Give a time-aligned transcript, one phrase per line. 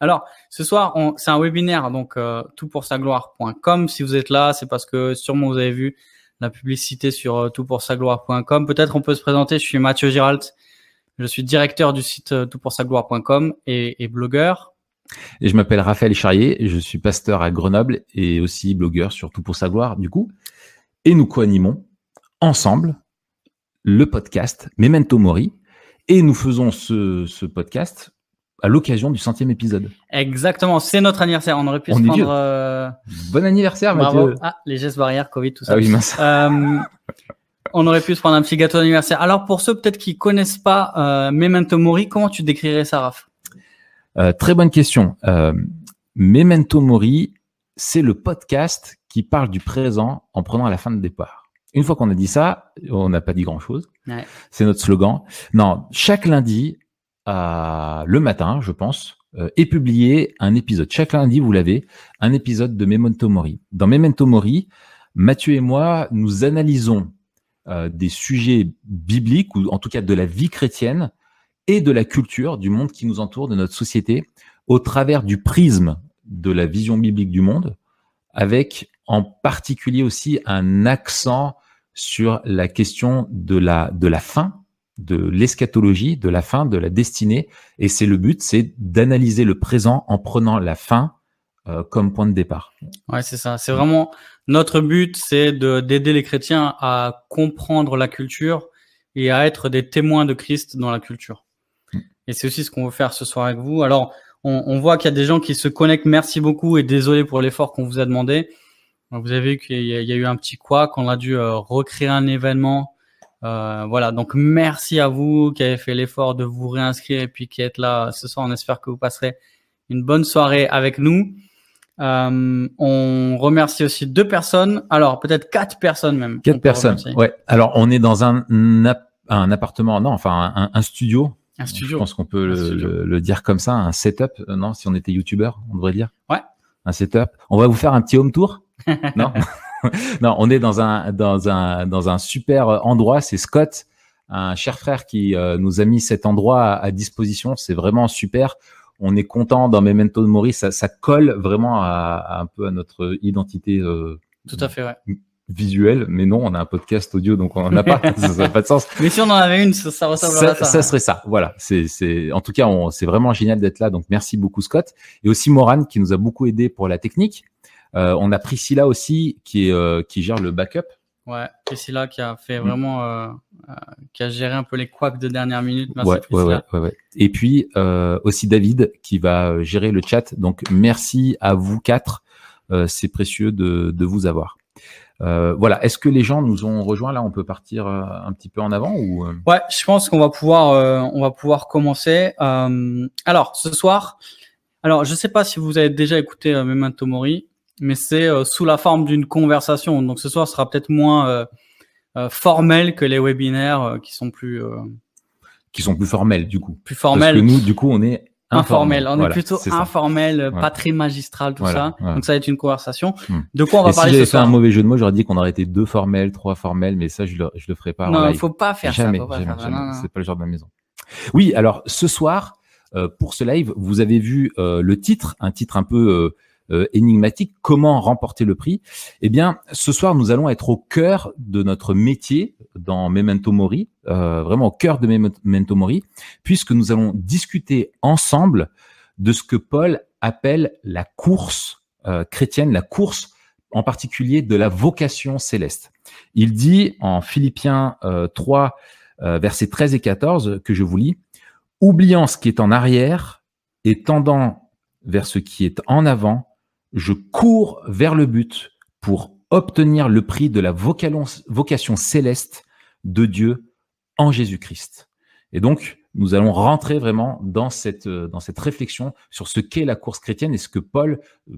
[0.00, 3.88] Alors, ce soir, c'est un webinaire, donc euh, toutpoursagloire.com.
[3.88, 5.96] Si vous êtes là, c'est parce que sûrement vous avez vu
[6.40, 8.66] la publicité sur euh, toutpoursagloire.com.
[8.66, 9.58] Peut-être on peut se présenter.
[9.58, 10.54] Je suis Mathieu Giralt.
[11.18, 14.74] Je suis directeur du site euh, toutpoursagloire.com et, et blogueur.
[15.40, 16.66] Et je m'appelle Raphaël Charrier.
[16.66, 20.30] Je suis pasteur à Grenoble et aussi blogueur sur Tout pour sa gloire, du coup.
[21.04, 21.84] Et nous co-animons
[22.40, 22.96] ensemble
[23.82, 25.52] le podcast Memento Mori.
[26.08, 28.13] Et nous faisons ce, ce podcast
[28.62, 29.90] à l'occasion du centième épisode.
[30.10, 31.58] Exactement, c'est notre anniversaire.
[31.58, 32.30] On aurait pu se prendre.
[32.30, 32.90] Euh...
[33.32, 34.34] Bon anniversaire, Mathieu.
[34.40, 35.74] Ah, les gestes barrières, Covid, tout ça.
[35.74, 36.16] Ah oui, mince.
[36.18, 36.78] Euh,
[37.72, 39.20] on aurait pu se prendre un petit gâteau d'anniversaire.
[39.20, 43.28] Alors pour ceux peut-être qui connaissent pas euh, Memento Mori, comment tu décrirais ça, Raph?
[44.38, 45.16] Très bonne question.
[46.14, 47.34] Memento Mori,
[47.76, 51.50] c'est le podcast qui parle du présent en prenant la fin de départ.
[51.72, 53.88] Une fois qu'on a dit ça, on n'a pas dit grand-chose.
[54.06, 54.24] Ouais.
[54.52, 55.22] C'est notre slogan.
[55.52, 56.78] Non, chaque lundi,
[57.26, 60.92] le matin, je pense, euh, est publié un épisode.
[60.92, 61.86] Chaque lundi, vous l'avez,
[62.20, 63.60] un épisode de Memento Mori.
[63.72, 64.68] Dans Memento Mori,
[65.16, 67.10] Mathieu et moi, nous analysons
[67.66, 71.10] euh, des sujets bibliques, ou en tout cas de la vie chrétienne,
[71.66, 74.30] et de la culture, du monde qui nous entoure, de notre société,
[74.68, 77.76] au travers du prisme de la vision biblique du monde,
[78.32, 81.56] avec en particulier aussi un accent
[81.92, 84.63] sur la question de la, de la fin,
[84.98, 87.48] de l'eschatologie, de la fin, de la destinée.
[87.78, 91.14] Et c'est le but, c'est d'analyser le présent en prenant la fin
[91.66, 92.74] euh, comme point de départ.
[93.08, 93.58] Ouais, c'est ça.
[93.58, 94.10] C'est vraiment
[94.46, 98.68] notre but, c'est de d'aider les chrétiens à comprendre la culture
[99.14, 101.44] et à être des témoins de Christ dans la culture.
[101.92, 101.98] Mm.
[102.28, 103.82] Et c'est aussi ce qu'on veut faire ce soir avec vous.
[103.82, 104.12] Alors,
[104.42, 106.06] on, on voit qu'il y a des gens qui se connectent.
[106.06, 108.48] Merci beaucoup et désolé pour l'effort qu'on vous a demandé.
[109.10, 112.08] Vous avez vu qu'il y, a eu un petit quoi, qu'on a dû euh, recréer
[112.08, 112.93] un événement
[113.44, 117.46] euh, voilà, donc merci à vous qui avez fait l'effort de vous réinscrire et puis
[117.46, 118.46] qui êtes là ce soir.
[118.46, 119.36] On espère que vous passerez
[119.90, 121.34] une bonne soirée avec nous.
[122.00, 126.40] Euh, on remercie aussi deux personnes, alors peut-être quatre personnes même.
[126.40, 127.32] Quatre personnes, ouais.
[127.46, 128.44] Alors on est dans un,
[129.28, 131.36] un appartement, non, enfin un, un studio.
[131.58, 131.90] Un studio.
[131.90, 134.32] Je pense qu'on peut le, le, dire comme ça, un setup.
[134.48, 136.08] Euh, non, si on était youtubeur, on devrait dire.
[136.28, 136.40] Ouais.
[136.84, 137.30] Un setup.
[137.48, 138.62] On va vous faire un petit home tour.
[139.16, 139.32] non?
[140.20, 143.20] non, on est dans un dans un dans un super endroit.
[143.20, 143.86] C'est Scott,
[144.28, 147.56] un cher frère qui euh, nous a mis cet endroit à, disposition.
[147.56, 148.56] C'est vraiment super.
[149.00, 150.58] On est content dans Memento de Maurice.
[150.58, 153.78] Ça, ça colle vraiment à, un peu à notre identité.
[153.78, 154.96] Euh, Tout à fait, ouais
[155.48, 158.48] visuel, mais non, on a un podcast audio, donc on n'en a pas, ça n'a
[158.48, 158.86] pas de sens.
[159.00, 160.64] Mais si on en avait une, ça, ça ressemblerait à ça.
[160.64, 161.54] Ça serait ça, voilà.
[161.58, 165.28] C'est, c'est, en tout cas, c'est vraiment génial d'être là, donc merci beaucoup Scott, et
[165.28, 167.44] aussi Moran qui nous a beaucoup aidé pour la technique.
[167.96, 170.82] Euh, on a Priscilla aussi qui est euh, qui gère le backup.
[171.26, 172.62] Ouais, Priscilla qui a fait mm.
[172.62, 173.28] vraiment euh,
[174.12, 175.90] qui a géré un peu les couacs de dernière minute.
[175.94, 176.64] Merci ouais, Priscilla.
[176.72, 177.68] Ouais, ouais, Et puis
[178.24, 180.38] aussi David qui va gérer le chat.
[180.38, 182.22] Donc merci à vous quatre.
[182.86, 184.56] c'est précieux de, de vous avoir.
[185.20, 185.82] Euh, voilà.
[185.84, 187.12] Est-ce que les gens nous ont rejoints?
[187.12, 190.30] Là On peut partir un petit peu en avant ou Ouais, je pense qu'on va
[190.30, 192.32] pouvoir on va pouvoir commencer.
[192.38, 194.18] alors ce soir,
[194.82, 197.46] alors je sais pas si vous avez déjà écouté Memento Mori
[197.80, 200.00] mais c'est euh, sous la forme d'une conversation.
[200.02, 201.46] Donc ce soir sera peut-être moins euh,
[202.16, 204.62] euh, formel que les webinaires qui sont plus
[205.72, 206.78] qui sont plus formels du coup.
[206.84, 207.34] Plus formels.
[207.34, 209.08] Parce que nous, du coup, on est informel.
[209.08, 211.96] On est plutôt informel, pas très magistral, tout ça.
[212.00, 213.14] Donc ça va être une conversation.
[213.28, 213.40] Hmm.
[213.54, 215.24] De quoi on va parler si j'avais fait un mauvais jeu de mots, j'aurais dit
[215.24, 218.10] qu'on aurait été deux formels, trois formels, mais ça, je le, je le ferai pas.
[218.10, 219.40] Non, il faut pas faire jamais, ça.
[219.40, 219.92] Jamais, jamais.
[220.00, 220.66] C'est pas le genre de ma maison.
[221.32, 222.60] Oui, alors ce soir,
[223.18, 226.36] pour ce live, vous avez vu le titre, un titre un peu euh,
[226.92, 228.80] énigmatique, comment remporter le prix
[229.20, 233.88] Eh bien, ce soir, nous allons être au cœur de notre métier dans Memento Mori,
[234.08, 236.02] euh, vraiment au cœur de Memento Mori,
[236.42, 238.70] puisque nous allons discuter ensemble
[239.18, 243.32] de ce que Paul appelle la course euh, chrétienne, la course
[243.70, 245.92] en particulier de la vocation céleste.
[246.34, 247.96] Il dit en Philippiens
[248.34, 248.76] 3,
[249.18, 251.18] versets 13 et 14, que je vous lis,
[251.80, 253.42] oubliant ce qui est en arrière
[253.82, 254.70] et tendant
[255.04, 256.53] vers ce qui est en avant,
[256.94, 262.64] je cours vers le but pour obtenir le prix de la vocation céleste
[263.04, 263.72] de Dieu
[264.16, 265.10] en Jésus-Christ.
[265.52, 269.84] Et donc, nous allons rentrer vraiment dans cette, euh, dans cette réflexion sur ce qu'est
[269.84, 271.20] la course chrétienne et ce que Paul
[271.50, 271.56] euh,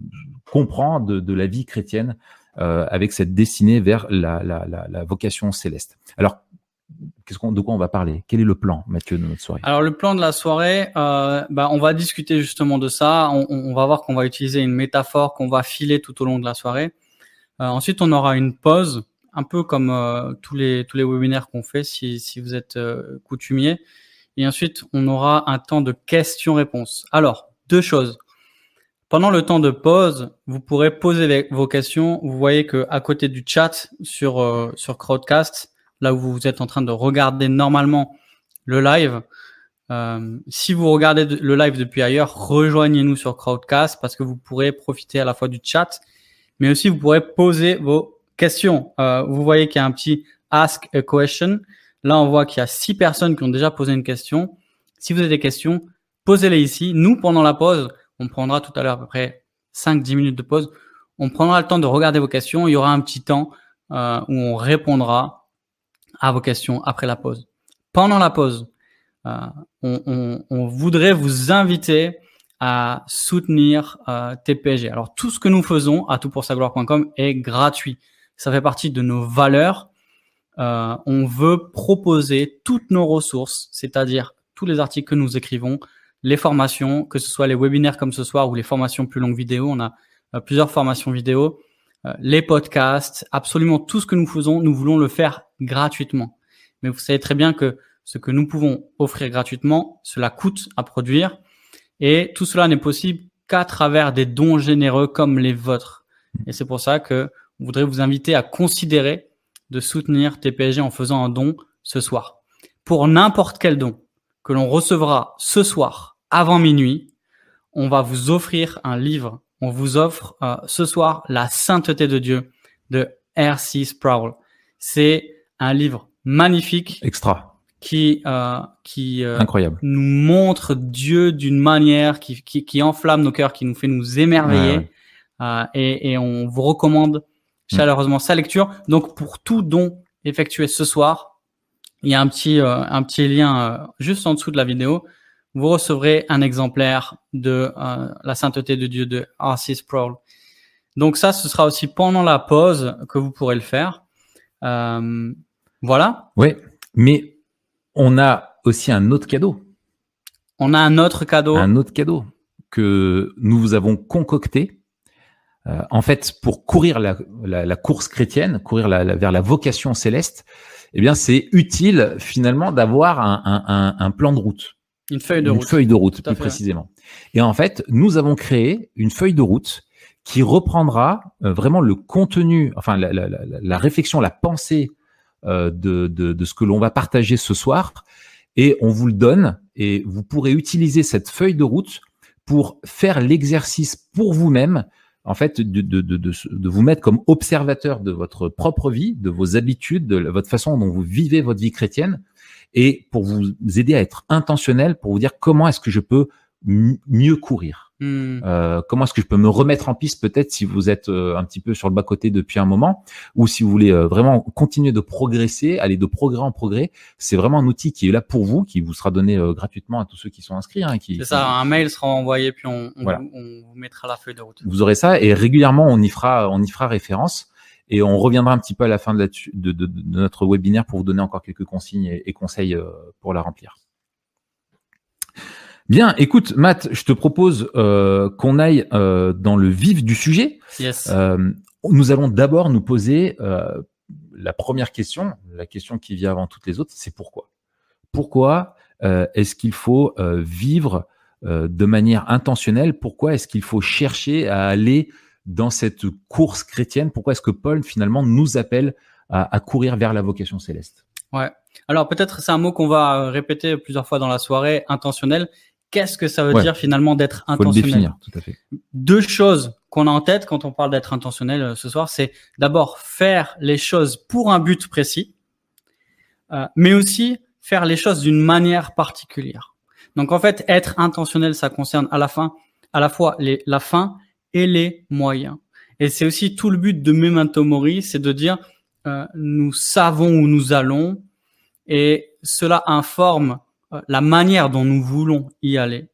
[0.51, 2.17] comprend de, de la vie chrétienne
[2.59, 5.99] euh, avec cette destinée vers la, la, la, la vocation céleste.
[6.17, 6.39] Alors,
[6.89, 8.25] de quoi on va parler?
[8.29, 9.61] Quel est le plan, Mathieu, de notre soirée?
[9.65, 13.31] Alors, le plan de la soirée, euh, bah, on va discuter justement de ça.
[13.33, 16.39] On, on va voir qu'on va utiliser une métaphore qu'on va filer tout au long
[16.39, 16.93] de la soirée.
[17.61, 21.49] Euh, ensuite, on aura une pause un peu comme euh, tous les tous les webinaires
[21.49, 23.81] qu'on fait si si vous êtes euh, coutumier.
[24.37, 27.07] Et ensuite, on aura un temps de questions-réponses.
[27.13, 28.19] Alors, deux choses.
[29.09, 32.21] Pendant le temps de pause, vous pourrez poser vos questions.
[32.23, 36.61] Vous voyez que à côté du chat sur euh, sur Crowdcast, là où vous êtes
[36.61, 38.17] en train de regarder normalement
[38.65, 39.23] le live,
[39.91, 44.73] euh, si vous regardez le live depuis ailleurs, rejoignez-nous sur Crowdcast parce que vous pourrez
[44.73, 46.01] profiter à la fois du chat,
[46.59, 48.93] mais aussi vous pourrez poser vos Question.
[49.01, 51.61] Euh, vous voyez qu'il y a un petit Ask a question.
[52.03, 54.57] Là, on voit qu'il y a six personnes qui ont déjà posé une question.
[54.99, 55.81] Si vous avez des questions,
[56.25, 56.93] posez-les ici.
[56.95, 57.89] Nous, pendant la pause,
[58.19, 59.45] on prendra tout à l'heure à peu près
[59.75, 60.71] 5-10 minutes de pause.
[61.19, 62.69] On prendra le temps de regarder vos questions.
[62.69, 63.51] Il y aura un petit temps
[63.91, 65.46] euh, où on répondra
[66.21, 67.49] à vos questions après la pause.
[67.93, 68.69] Pendant la pause,
[69.27, 69.47] euh,
[69.83, 72.19] on, on, on, voudrait vous inviter
[72.61, 74.91] à soutenir euh, TPG.
[74.91, 77.99] Alors tout ce que nous faisons à toutpoursagloire.com est gratuit
[78.37, 79.91] ça fait partie de nos valeurs.
[80.59, 85.79] Euh, on veut proposer toutes nos ressources, c'est-à-dire tous les articles que nous écrivons,
[86.23, 89.37] les formations, que ce soit les webinaires comme ce soir ou les formations plus longues
[89.37, 89.69] vidéo.
[89.71, 89.95] On a
[90.35, 91.61] euh, plusieurs formations vidéo,
[92.19, 96.39] les podcasts, absolument tout ce que nous faisons, nous voulons le faire gratuitement.
[96.83, 100.85] Mais vous savez très bien que ce que nous pouvons offrir gratuitement, cela coûte à
[100.85, 101.39] produire.
[102.01, 106.05] Et tout cela n'est possible qu'à travers des dons généreux comme les vôtres.
[106.47, 109.29] Et c'est pour ça que on voudrait vous inviter à considérer
[109.71, 112.43] de soutenir TPG en faisant un don ce soir.
[112.85, 114.01] Pour n'importe quel don
[114.45, 117.13] que l'on recevra ce soir avant minuit,
[117.73, 119.41] on va vous offrir un livre.
[119.61, 122.53] On vous offre euh, ce soir La sainteté de Dieu
[122.91, 123.85] de R.C.
[123.85, 124.35] Sproul.
[124.79, 126.99] C'est un livre magnifique.
[127.03, 127.61] Extra.
[127.81, 129.79] Qui, euh, qui euh, Incroyable.
[129.83, 134.19] nous montre Dieu d'une manière qui, qui, qui, enflamme nos cœurs, qui nous fait nous
[134.19, 134.91] émerveiller.
[135.43, 137.23] Euh, et, et on vous recommande
[137.73, 137.77] Mm.
[137.77, 138.71] chaleureusement sa lecture.
[138.89, 141.41] Donc pour tout don effectué ce soir,
[142.03, 145.05] il y a un petit un petit lien juste en dessous de la vidéo.
[145.57, 149.75] Vous recevrez un exemplaire de euh, la sainteté de Dieu de R.C.
[149.75, 150.15] Sproul.
[150.97, 154.05] Donc ça, ce sera aussi pendant la pause que vous pourrez le faire.
[154.63, 156.31] voilà.
[156.37, 156.55] Oui,
[156.95, 157.39] mais
[157.97, 159.61] on a aussi un autre cadeau.
[160.59, 161.57] On a un autre cadeau.
[161.57, 162.25] Un autre cadeau
[162.71, 164.77] que nous vous avons concocté
[165.67, 169.95] euh, en fait, pour courir la, la, la course chrétienne, courir la, vers la vocation
[169.95, 170.45] céleste,
[170.95, 174.76] eh bien, c'est utile finalement d'avoir un, un, un, plan de route.
[175.11, 175.69] Une feuille de une route.
[175.69, 176.91] feuille de route, plus précisément.
[177.35, 179.83] Et en fait, nous avons créé une feuille de route
[180.25, 184.89] qui reprendra euh, vraiment le contenu, enfin la, la, la réflexion, la pensée
[185.45, 187.93] euh, de, de, de, ce que l'on va partager ce soir.
[188.57, 192.01] Et on vous le donne et vous pourrez utiliser cette feuille de route
[192.47, 194.87] pour faire l'exercice pour vous-même
[195.27, 200.19] en fait, de, vous mettre comme observateur de votre propre vie, de vos habitudes, de
[200.29, 202.23] votre façon dont vous vivez votre vie chrétienne,
[202.75, 206.29] et pour vous aider à être intentionnel, pour vous dire comment est-ce que je peux
[206.65, 207.87] mieux courir.
[207.99, 208.41] Hmm.
[208.45, 211.35] Euh, comment est-ce que je peux me remettre en piste peut-être si vous êtes euh,
[211.39, 213.03] un petit peu sur le bas-côté depuis un moment
[213.35, 217.37] ou si vous voulez euh, vraiment continuer de progresser, aller de progrès en progrès, c'est
[217.37, 220.17] vraiment un outil qui est là pour vous, qui vous sera donné gratuitement à tous
[220.17, 220.85] ceux qui sont inscrits.
[220.85, 224.17] Hein, qui, c'est ça, un mail sera envoyé puis on, on, on, vous mettra la
[224.17, 224.63] feuille de route.
[224.67, 227.49] Vous aurez ça et régulièrement on y fera, on y fera référence.
[227.89, 230.47] Et on reviendra un petit peu à la fin de, la, de, de, de notre
[230.47, 232.77] webinaire pour vous donner encore quelques consignes et, et conseils
[233.21, 233.77] pour la remplir.
[235.89, 240.59] Bien, écoute, Matt, je te propose euh, qu'on aille euh, dans le vif du sujet.
[240.81, 241.09] Yes.
[241.13, 241.53] Euh,
[241.89, 243.83] nous allons d'abord nous poser euh,
[244.33, 247.51] la première question, la question qui vient avant toutes les autres, c'est pourquoi?
[248.11, 248.75] Pourquoi
[249.05, 251.07] euh, est-ce qu'il faut euh, vivre
[251.43, 252.99] de manière intentionnelle?
[252.99, 255.11] Pourquoi est-ce qu'il faut chercher à aller
[255.47, 258.95] dans cette course chrétienne Pourquoi est-ce que Paul finalement nous appelle
[259.29, 261.07] à, à courir vers la vocation céleste?
[261.33, 261.51] Ouais.
[261.89, 265.49] Alors peut-être c'est un mot qu'on va répéter plusieurs fois dans la soirée, intentionnel
[265.91, 268.13] qu'est-ce que ça veut dire finalement d'être intentionnel?
[268.21, 268.59] tout à fait.
[268.93, 272.33] Deux choses qu'on a en tête quand on parle d'être intentionnel euh, ce soir, c'est
[272.59, 275.35] d'abord faire les choses pour un but précis,
[276.53, 279.75] euh, mais aussi faire les choses d'une manière particulière.
[280.17, 282.53] Donc en fait, être intentionnel, ça concerne à la fin,
[282.93, 284.19] à la fois les, la fin
[284.57, 285.57] et les moyens.
[286.01, 288.57] Et c'est aussi tout le but de Memento Mori, c'est de dire
[289.07, 291.23] euh, nous savons où nous allons
[291.87, 293.59] et cela informe
[294.09, 296.09] la manière dont nous voulons y aller.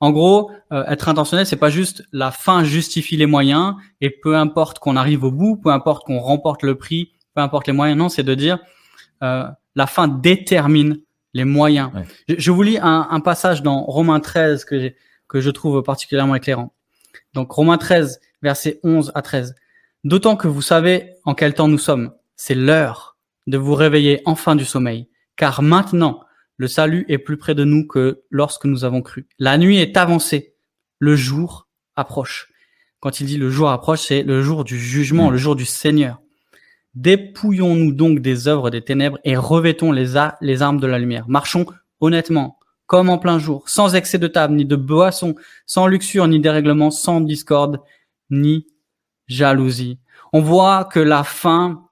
[0.00, 4.80] En gros, être intentionnel, c'est pas juste la fin justifie les moyens et peu importe
[4.80, 7.98] qu'on arrive au bout, peu importe qu'on remporte le prix, peu importe les moyens.
[7.98, 8.58] Non, c'est de dire
[9.20, 10.98] la fin détermine
[11.34, 11.90] les moyens.
[12.28, 14.92] Je, vous lis un, un, passage dans Romains 13 que,
[15.28, 16.74] que je trouve particulièrement éclairant.
[17.34, 19.54] Donc Romains 13, versets 11 à 13.
[20.04, 22.12] D'autant que vous savez en quel temps nous sommes.
[22.36, 23.16] C'est l'heure
[23.46, 25.08] de vous réveiller enfin du sommeil.
[25.36, 26.20] Car maintenant,
[26.56, 29.26] le salut est plus près de nous que lorsque nous avons cru.
[29.38, 30.54] La nuit est avancée.
[30.98, 32.48] Le jour approche.
[33.00, 36.20] Quand il dit le jour approche, c'est le jour du jugement, le jour du Seigneur.
[36.94, 41.28] Dépouillons-nous donc des œuvres des ténèbres et revêtons les, les armes de la lumière.
[41.28, 41.66] Marchons
[42.00, 45.34] honnêtement, comme en plein jour, sans excès de table, ni de boisson,
[45.66, 47.80] sans luxure, ni dérèglement, sans discorde,
[48.30, 48.66] ni
[49.28, 49.98] jalousie.
[50.32, 51.88] On voit que la fin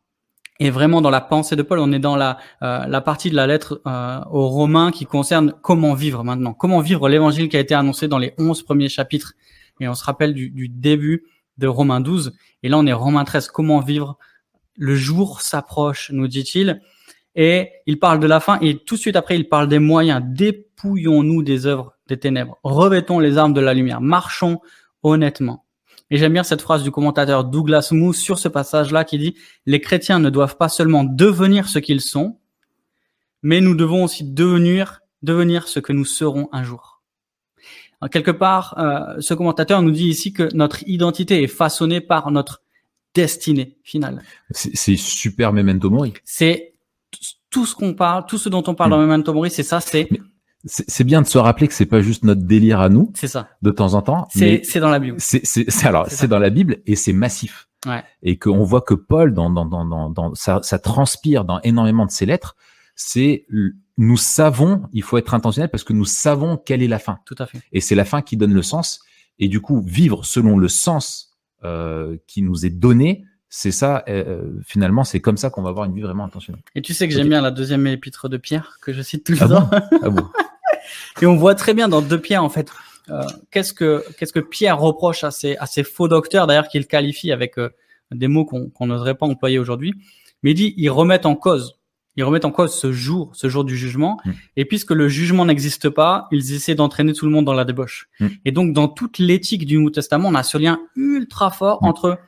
[0.58, 1.78] est vraiment dans la pensée de Paul.
[1.78, 5.54] On est dans la, euh, la partie de la lettre euh, aux Romains qui concerne
[5.62, 9.34] comment vivre maintenant, comment vivre l'évangile qui a été annoncé dans les onze premiers chapitres.
[9.80, 11.24] Et on se rappelle du, du début
[11.56, 12.32] de Romains 12.
[12.62, 13.48] Et là, on est Romains 13.
[13.48, 14.18] Comment vivre
[14.76, 16.80] le jour s'approche, nous dit-il.
[17.34, 20.22] Et il parle de la fin et tout de suite après, il parle des moyens.
[20.24, 22.58] Dépouillons-nous des œuvres des ténèbres.
[22.64, 24.00] Revêtons les armes de la lumière.
[24.00, 24.60] Marchons
[25.02, 25.64] honnêtement.
[26.10, 29.80] Et j'aime bien cette phrase du commentateur Douglas Moo sur ce passage-là qui dit Les
[29.80, 32.38] chrétiens ne doivent pas seulement devenir ce qu'ils sont,
[33.42, 37.00] mais nous devons aussi devenir, devenir ce que nous serons un jour.
[38.10, 42.62] quelque part, euh, ce commentateur nous dit ici que notre identité est façonnée par notre
[43.14, 44.22] destinée finale.
[44.50, 46.14] C'est super Memento Mori.
[46.24, 46.69] C'est
[47.50, 49.02] tout ce qu'on parle, tout ce dont on parle dans hmm.
[49.02, 50.08] Memento Mori, c'est ça, c'est
[50.64, 53.10] c'est bien de se rappeler que c'est pas juste notre délire à nous.
[53.14, 53.48] C'est ça.
[53.62, 54.28] De temps en temps.
[54.30, 55.16] C'est c'est dans la Bible.
[55.18, 55.42] C'est
[55.84, 57.68] alors c'est dans la Bible et c'est massif.
[57.86, 58.04] Ouais.
[58.22, 62.04] Et qu'on voit que Paul dans dans dans dans, dans ça, ça transpire dans énormément
[62.04, 62.56] de ses lettres.
[62.94, 63.46] C'est
[63.96, 67.20] nous savons, il faut être intentionnel parce que nous savons quelle est la fin.
[67.24, 67.60] Tout à fait.
[67.72, 69.00] Et c'est la fin qui donne le sens.
[69.38, 74.42] Et du coup, vivre selon le sens euh, qui nous est donné, c'est ça, euh,
[74.64, 76.62] finalement, c'est comme ça qu'on va avoir une vie vraiment intentionnelle.
[76.76, 79.32] Et tu sais que j'aime bien la deuxième épître de Pierre, que je cite tout
[79.32, 79.70] le ah temps.
[80.02, 80.26] ah bon?
[81.20, 82.70] Et on voit très bien dans deux Pierre, en fait,
[83.10, 86.86] euh, qu'est-ce que qu'est-ce que Pierre reproche à ces, à ces faux docteurs, d'ailleurs, qu'il
[86.86, 87.70] qualifie avec euh,
[88.12, 89.94] des mots qu'on n'oserait pas employer aujourd'hui.
[90.42, 91.80] Mais il dit, ils remettent en cause
[92.16, 94.20] ils remettent en cause ce jour, ce jour du jugement.
[94.24, 94.30] Mm.
[94.56, 98.08] Et puisque le jugement n'existe pas, ils essaient d'entraîner tout le monde dans la débauche.
[98.18, 98.26] Mm.
[98.44, 101.86] Et donc, dans toute l'éthique du Nouveau Testament, on a ce lien ultra fort mm.
[101.86, 102.18] entre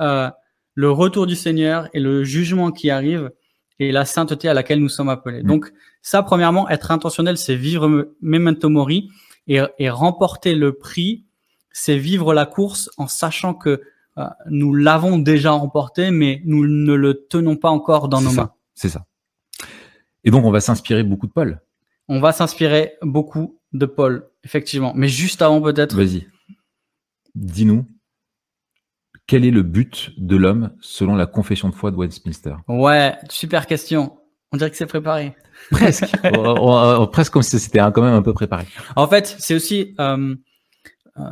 [0.00, 0.30] euh,
[0.74, 3.30] le retour du Seigneur et le jugement qui arrive
[3.78, 5.42] et la sainteté à laquelle nous sommes appelés.
[5.42, 9.10] Donc, ça, premièrement, être intentionnel, c'est vivre memento mori
[9.46, 11.24] et, et remporter le prix,
[11.72, 13.80] c'est vivre la course en sachant que
[14.18, 18.52] euh, nous l'avons déjà remporté, mais nous ne le tenons pas encore dans nos mains.
[18.74, 19.06] C'est ça.
[20.24, 21.60] Et donc, on va s'inspirer beaucoup de Paul.
[22.08, 24.92] On va s'inspirer beaucoup de Paul, effectivement.
[24.94, 25.96] Mais juste avant, peut-être.
[25.96, 26.28] Vas-y.
[27.34, 27.86] Dis-nous,
[29.26, 33.66] quel est le but de l'homme selon la confession de foi de Westminster Ouais, super
[33.66, 34.18] question.
[34.52, 35.34] On dirait que c'est préparé.
[35.70, 36.04] Presque.
[37.12, 38.66] presque comme si c'était quand même un peu préparé.
[38.96, 40.34] En fait, c'est aussi euh,
[41.18, 41.22] euh,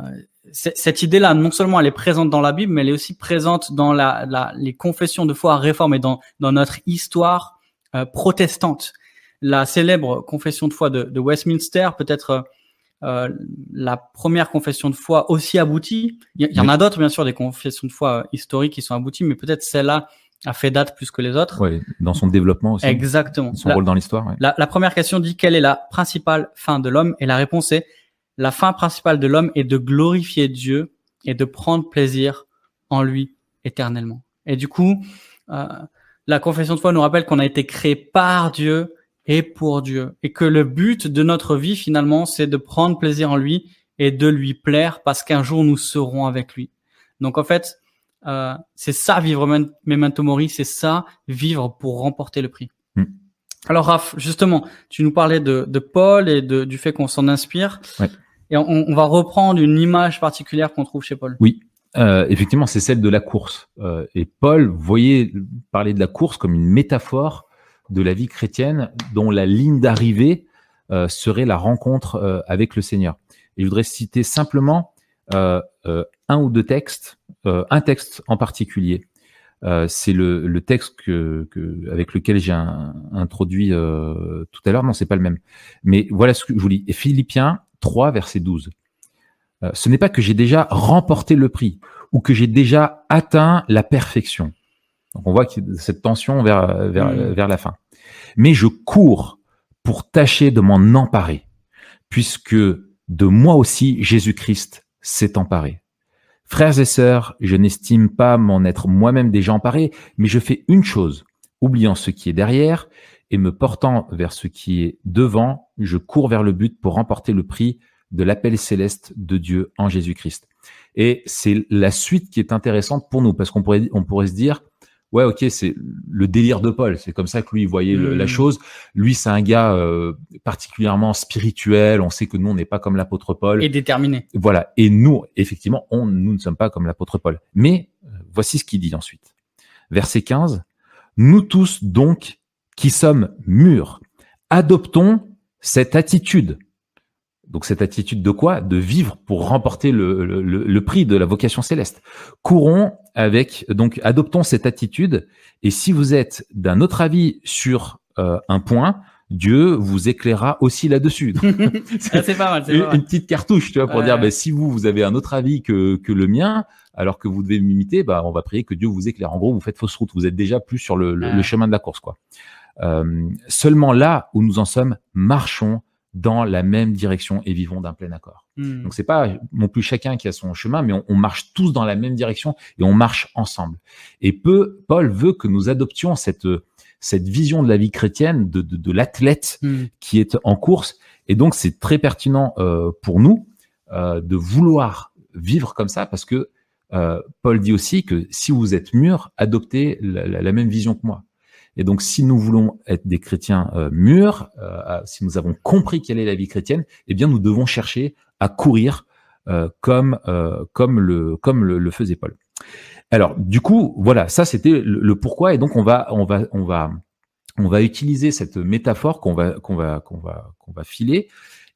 [0.51, 1.33] cette idée-là.
[1.33, 4.25] Non seulement elle est présente dans la Bible, mais elle est aussi présente dans la,
[4.27, 7.59] la les confessions de foi réformées, dans dans notre histoire
[7.93, 8.93] euh, protestante.
[9.41, 12.45] La célèbre confession de foi de, de Westminster, peut-être
[13.03, 13.29] euh,
[13.73, 16.19] la première confession de foi aussi aboutie.
[16.35, 19.23] Il y, en a d'autres, bien sûr, des confessions de foi historiques qui sont abouties,
[19.23, 20.07] mais peut-être celle-là
[20.45, 21.61] a fait date plus que les autres.
[21.61, 22.85] Oui, dans son développement aussi.
[22.85, 23.53] Exactement.
[23.53, 24.35] Son rôle dans l'histoire.
[24.39, 27.71] La, la, première question dit quelle est la principale fin de l'homme Et la réponse
[27.71, 27.85] est
[28.37, 30.93] la fin principale de l'homme est de glorifier Dieu
[31.25, 32.45] et de prendre plaisir
[32.89, 34.23] en lui éternellement.
[34.45, 35.03] Et du coup,
[35.49, 35.67] euh,
[36.27, 40.17] la confession de foi nous rappelle qu'on a été créé par Dieu et pour Dieu.
[40.23, 44.11] Et que le but de notre vie, finalement, c'est de prendre plaisir en lui et
[44.11, 46.71] de lui plaire parce qu'un jour nous serons avec lui.
[47.19, 47.77] Donc, en fait,
[48.25, 49.47] euh, c'est ça vivre
[49.85, 52.69] Memento Mori, c'est ça vivre pour remporter le prix.
[52.95, 53.05] Hmm.
[53.67, 57.79] Alors, Raph, justement, tu nous parlais de, Paul et de, du fait qu'on s'en inspire.
[58.49, 61.37] Et on, on, va reprendre une image particulière qu'on trouve chez Paul.
[61.39, 61.61] Oui.
[61.97, 63.69] Euh, effectivement, c'est celle de la course.
[63.79, 65.33] Euh, et Paul voyait
[65.71, 67.47] parler de la course comme une métaphore
[67.91, 70.45] de la vie chrétienne dont la ligne d'arrivée
[70.91, 73.17] euh, serait la rencontre avec le Seigneur.
[73.57, 74.93] Et je voudrais citer simplement
[75.33, 79.07] un ou deux textes, un texte en particulier.
[79.87, 82.51] c'est le, le, texte que, que, avec lequel j'ai
[83.13, 84.83] introduit tout à l'heure.
[84.83, 85.37] Non, c'est pas le même.
[85.83, 86.85] Mais voilà ce que je vous lis.
[86.91, 88.71] Philippiens 3, verset 12.
[89.63, 91.79] Euh, ce n'est pas que j'ai déjà remporté le prix
[92.11, 94.53] ou que j'ai déjà atteint la perfection.
[95.13, 95.45] Donc on voit
[95.77, 97.75] cette tension vers, vers, vers la fin.
[98.37, 99.39] Mais je cours
[99.83, 101.45] pour tâcher de m'en emparer,
[102.09, 105.81] puisque de moi aussi Jésus-Christ s'est emparé.
[106.45, 110.83] Frères et sœurs, je n'estime pas m'en être moi-même déjà emparé, mais je fais une
[110.83, 111.23] chose,
[111.61, 112.89] oubliant ce qui est derrière
[113.31, 117.31] et me portant vers ce qui est devant, je cours vers le but pour remporter
[117.31, 117.79] le prix
[118.11, 120.49] de l'appel céleste de Dieu en Jésus-Christ.
[120.95, 124.33] Et c'est la suite qui est intéressante pour nous, parce qu'on pourrait, on pourrait se
[124.33, 124.61] dire,
[125.11, 125.75] ouais, ok, c'est
[126.09, 126.97] le délire de Paul.
[126.97, 128.27] C'est comme ça que lui voyait la mmh.
[128.27, 128.59] chose.
[128.95, 130.13] Lui, c'est un gars euh,
[130.43, 132.01] particulièrement spirituel.
[132.01, 133.63] On sait que nous, on n'est pas comme l'apôtre Paul.
[133.63, 134.27] Et déterminé.
[134.33, 134.71] Voilà.
[134.77, 137.39] Et nous, effectivement, on, nous ne sommes pas comme l'apôtre Paul.
[137.53, 139.35] Mais euh, voici ce qu'il dit ensuite.
[139.89, 140.63] Verset 15.
[141.17, 142.39] Nous tous, donc,
[142.77, 143.99] qui sommes mûrs,
[144.49, 145.21] adoptons
[145.59, 146.57] cette attitude
[147.51, 148.61] donc cette attitude de quoi?
[148.61, 152.01] De vivre pour remporter le, le, prix de la vocation céleste.
[152.41, 155.27] Courons avec, donc adoptons cette attitude.
[155.61, 160.87] Et si vous êtes d'un autre avis sur euh, un point, Dieu vous éclairera aussi
[160.87, 161.35] là-dessus.
[162.13, 162.63] Ah, c'est pas mal.
[162.69, 165.33] Une, une, petite cartouche, tu vois, pour dire, ben, si vous vous avez un autre
[165.33, 168.73] avis que, que le mien, alors que vous devez m'imiter, bah, on va prier que
[168.73, 169.31] Dieu vous éclaire.
[169.31, 170.09] En gros, vous faites fausse route.
[170.13, 172.17] Vous êtes déjà plus sur le, le chemin de la course, quoi.
[172.81, 175.81] Euh, seulement là où nous en sommes, marchons
[176.13, 178.45] dans la même direction et vivons d'un plein accord.
[178.57, 178.83] Hmm.
[178.83, 181.85] Donc c'est pas non plus chacun qui a son chemin, mais on, marche tous dans
[181.85, 183.77] la même direction et on marche ensemble.
[184.19, 186.47] Et peu, Paul veut que nous adoptions cette
[186.99, 189.85] cette vision de la vie chrétienne de, de, de l'athlète hmm.
[189.99, 190.99] qui est en course.
[191.27, 193.47] Et donc c'est très pertinent euh, pour nous
[193.91, 196.49] euh, de vouloir vivre comme ça parce que
[196.93, 201.01] euh, Paul dit aussi que si vous êtes mûr, adoptez la, la même vision que
[201.03, 201.23] moi.
[201.77, 206.01] Et donc, si nous voulons être des chrétiens euh, mûrs, euh, si nous avons compris
[206.01, 209.05] quelle est la vie chrétienne, eh bien, nous devons chercher à courir
[209.47, 210.19] euh, comme
[210.73, 212.35] comme le comme le, faisait Paul.
[213.09, 215.53] Alors, du coup, voilà, ça c'était le, pourquoi.
[215.53, 216.91] Et donc, on va on va on va
[217.57, 221.29] on va utiliser cette métaphore qu'on va qu'on va qu'on va qu'on va filer.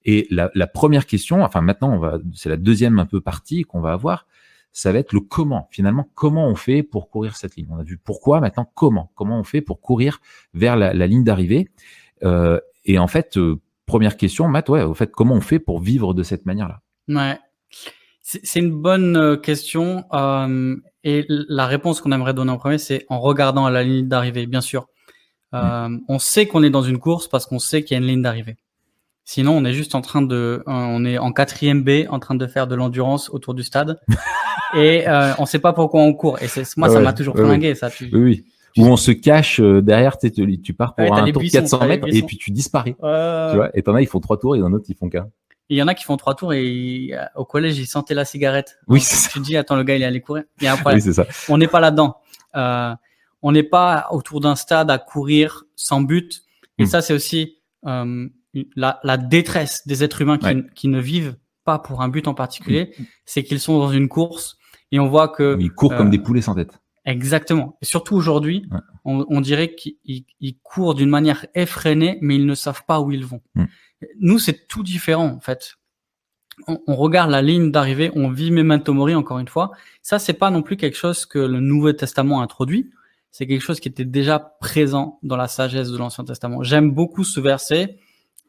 [0.08, 3.64] Et la, la première question, enfin maintenant, on va, c'est la deuxième un peu partie
[3.64, 4.28] qu'on va avoir
[4.76, 5.70] ça va être le comment.
[5.72, 7.68] Finalement, comment on fait pour courir cette ligne?
[7.72, 9.10] On a vu pourquoi, maintenant comment?
[9.16, 10.20] Comment on fait pour courir
[10.54, 11.70] vers la, ligne d'arrivée?
[12.24, 15.80] Euh, Et en fait, euh, première question, Matt, ouais, au fait, comment on fait pour
[15.80, 16.82] vivre de cette manière-là?
[17.08, 17.40] Ouais,
[18.22, 20.04] c'est une bonne euh, question.
[21.06, 24.46] et la réponse qu'on aimerait donner en premier, c'est en regardant à la ligne d'arrivée,
[24.46, 24.88] bien sûr.
[25.54, 26.00] Mm.
[26.10, 28.22] On sait qu'on est dans une course parce qu'on sait qu'il y a une ligne
[28.22, 28.58] d'arrivée.
[29.28, 32.46] Sinon, on est juste en train de, on est en quatrième B, en train de
[32.46, 34.00] faire de l'endurance autour du stade,
[34.76, 36.42] et euh, on sait pas pourquoi on court.
[36.42, 37.90] Et c'est moi, ça m'a toujours flingué, ça.
[37.90, 38.06] Tu...
[38.14, 38.46] Oui, oui.
[38.78, 42.08] Où on se cache euh, derrière, tu, tu pars pour un tour de 400 mètres
[42.08, 42.92] et puis tu disparais.
[42.92, 45.28] Tu vois, et t'en as, ils font trois tours et en autre, ils font qu'un.
[45.70, 48.26] Il y en a qui font trois tours et euh, au collège, ils sentaient la
[48.26, 48.78] cigarette.
[48.88, 49.30] Oui, c'est ça.
[49.32, 50.44] Tu dis, attends, le gars, il est allé courir.
[50.62, 50.98] Il y a un problème.
[50.98, 51.26] Oui, c'est ça.
[51.50, 52.18] On n'est pas là-dedans.
[52.56, 52.94] Euh,
[53.42, 56.44] on n'est pas autour d'un stade à courir sans but.
[56.78, 56.88] Et hmm.
[56.88, 57.58] ça, c'est aussi
[57.88, 58.28] euh,
[58.76, 62.34] la, la, détresse des êtres humains qui, qui, ne vivent pas pour un but en
[62.34, 63.04] particulier, mm.
[63.26, 64.58] c'est qu'ils sont dans une course
[64.92, 66.80] et on voit que ils courent comme des euh, poulets sans tête.
[67.06, 67.78] Exactement.
[67.82, 68.68] Et surtout aujourd'hui,
[69.04, 73.26] on, on, dirait qu'ils courent d'une manière effrénée, mais ils ne savent pas où ils
[73.26, 73.42] vont.
[73.56, 73.66] Mm.
[74.20, 75.76] Nous, c'est tout différent en fait.
[76.68, 79.72] On, on regarde la ligne d'arrivée, on vit Memento Mori encore une fois.
[80.02, 82.92] Ça, c'est pas non plus quelque chose que le Nouveau Testament a introduit.
[83.32, 86.64] C'est quelque chose qui était déjà présent dans la sagesse de l'Ancien Testament.
[86.64, 87.98] J'aime beaucoup ce verset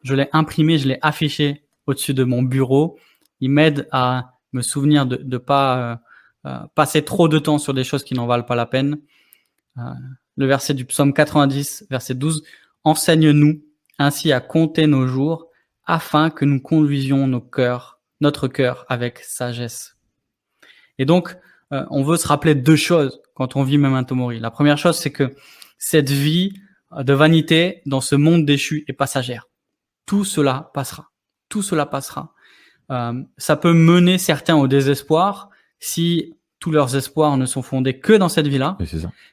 [0.03, 2.97] je l'ai imprimé, je l'ai affiché au-dessus de mon bureau.
[3.39, 5.95] Il m'aide à me souvenir de ne pas euh,
[6.49, 8.99] euh, passer trop de temps sur des choses qui n'en valent pas la peine.
[9.77, 9.81] Euh,
[10.35, 12.43] le verset du psaume 90, verset 12,
[12.83, 13.61] Enseigne-nous
[13.99, 15.47] ainsi à compter nos jours
[15.85, 19.97] afin que nous conduisions nos cœurs, notre cœur avec sagesse.
[20.99, 21.35] Et donc,
[21.71, 24.39] on veut se rappeler deux choses quand on vit Memento Mori.
[24.39, 25.35] La première chose, c'est que
[25.77, 26.53] cette vie
[26.95, 29.47] de vanité dans ce monde déchu est passagère
[30.07, 31.11] tout cela passera.
[31.49, 32.33] Tout cela passera.
[32.89, 38.13] Euh, ça peut mener certains au désespoir si tous leurs espoirs ne sont fondés que
[38.13, 38.77] dans cette vie-là.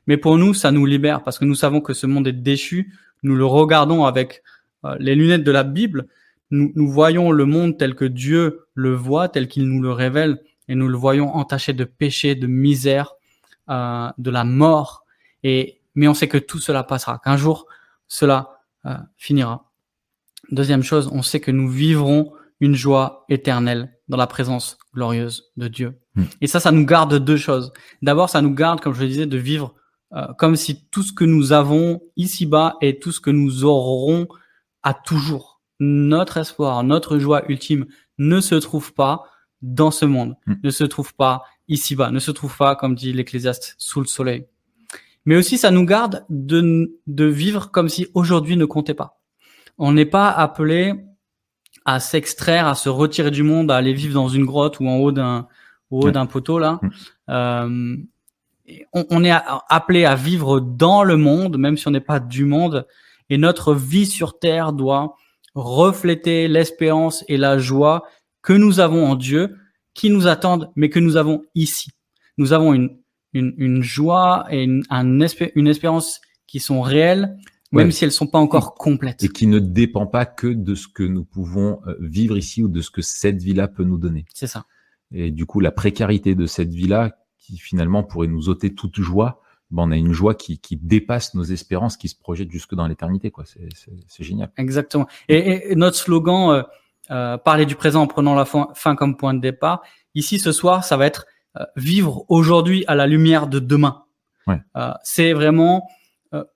[0.07, 2.93] Mais pour nous, ça nous libère parce que nous savons que ce monde est déchu.
[3.23, 4.43] Nous le regardons avec
[4.85, 6.09] euh, les lunettes de la Bible.
[6.51, 10.43] Nous, nous, voyons le monde tel que Dieu le voit, tel qu'il nous le révèle,
[10.69, 13.15] et nous le voyons entaché de péché, de misère,
[13.71, 15.05] euh, de la mort.
[15.43, 17.67] Et mais on sait que tout cela passera, qu'un jour
[18.09, 19.64] cela euh, finira.
[20.51, 25.69] Deuxième chose, on sait que nous vivrons une joie éternelle dans la présence glorieuse de
[25.69, 25.99] Dieu.
[26.15, 26.25] Hmm.
[26.41, 27.73] Et ça, ça nous garde deux choses.
[28.03, 29.75] D'abord, ça nous garde, comme je le disais, de vivre
[30.15, 34.29] euh, comme si tout ce que nous avons ici-bas et tout ce que nous aurons
[34.83, 35.63] à toujours.
[35.81, 37.87] Notre espoir, notre joie ultime
[38.19, 39.25] ne se trouve pas
[39.63, 40.55] dans ce monde, hmm.
[40.63, 44.47] ne se trouve pas ici-bas, ne se trouve pas, comme dit l'Ecclésiaste, sous le soleil.
[45.27, 49.14] Mais aussi, ça nous garde de, de vivre comme si aujourd'hui ne comptait pas.
[49.79, 50.95] On n'est pas appelé
[51.85, 54.97] à s'extraire, à se retirer du monde, à aller vivre dans une grotte ou en
[54.97, 55.49] haut d'un
[55.91, 56.81] haut d'un poteau là.
[56.83, 56.91] Mm.
[57.31, 57.97] Euh,
[58.93, 59.33] on, on, est
[59.69, 62.87] appelé à vivre dans le monde, même si on n'est pas du monde.
[63.29, 65.17] Et notre vie sur terre doit
[65.55, 68.05] refléter l'espérance et la joie
[68.43, 69.57] que nous avons en Dieu,
[69.93, 71.91] qui nous attendent, mais que nous avons ici.
[72.37, 72.97] Nous avons une,
[73.33, 77.37] une, une joie et une, un une espérance qui sont réelles,
[77.75, 79.23] même si elles sont pas encore complètes.
[79.23, 82.69] Et qui ne dépend pas que de ce que nous pouvons euh, vivre ici ou
[82.69, 84.25] de ce que cette vie-là peut nous donner.
[84.35, 84.67] C'est ça.
[85.13, 89.43] Et du coup, la précarité de cette vie-là, qui finalement pourrait nous ôter toute joie,
[89.71, 92.87] ben on a une joie qui, qui, dépasse nos espérances, qui se projette jusque dans
[92.87, 93.31] l'éternité.
[93.31, 93.45] quoi.
[93.45, 94.51] C'est génial.
[94.57, 95.07] Exactement.
[95.29, 96.63] Et, et notre slogan, euh,
[97.11, 99.83] euh, parler du présent en prenant la fin, fin, comme point de départ,
[100.15, 104.05] ici ce soir, ça va être euh, vivre aujourd'hui à la lumière de demain.
[104.47, 104.61] Ouais.
[105.03, 105.89] C'est vraiment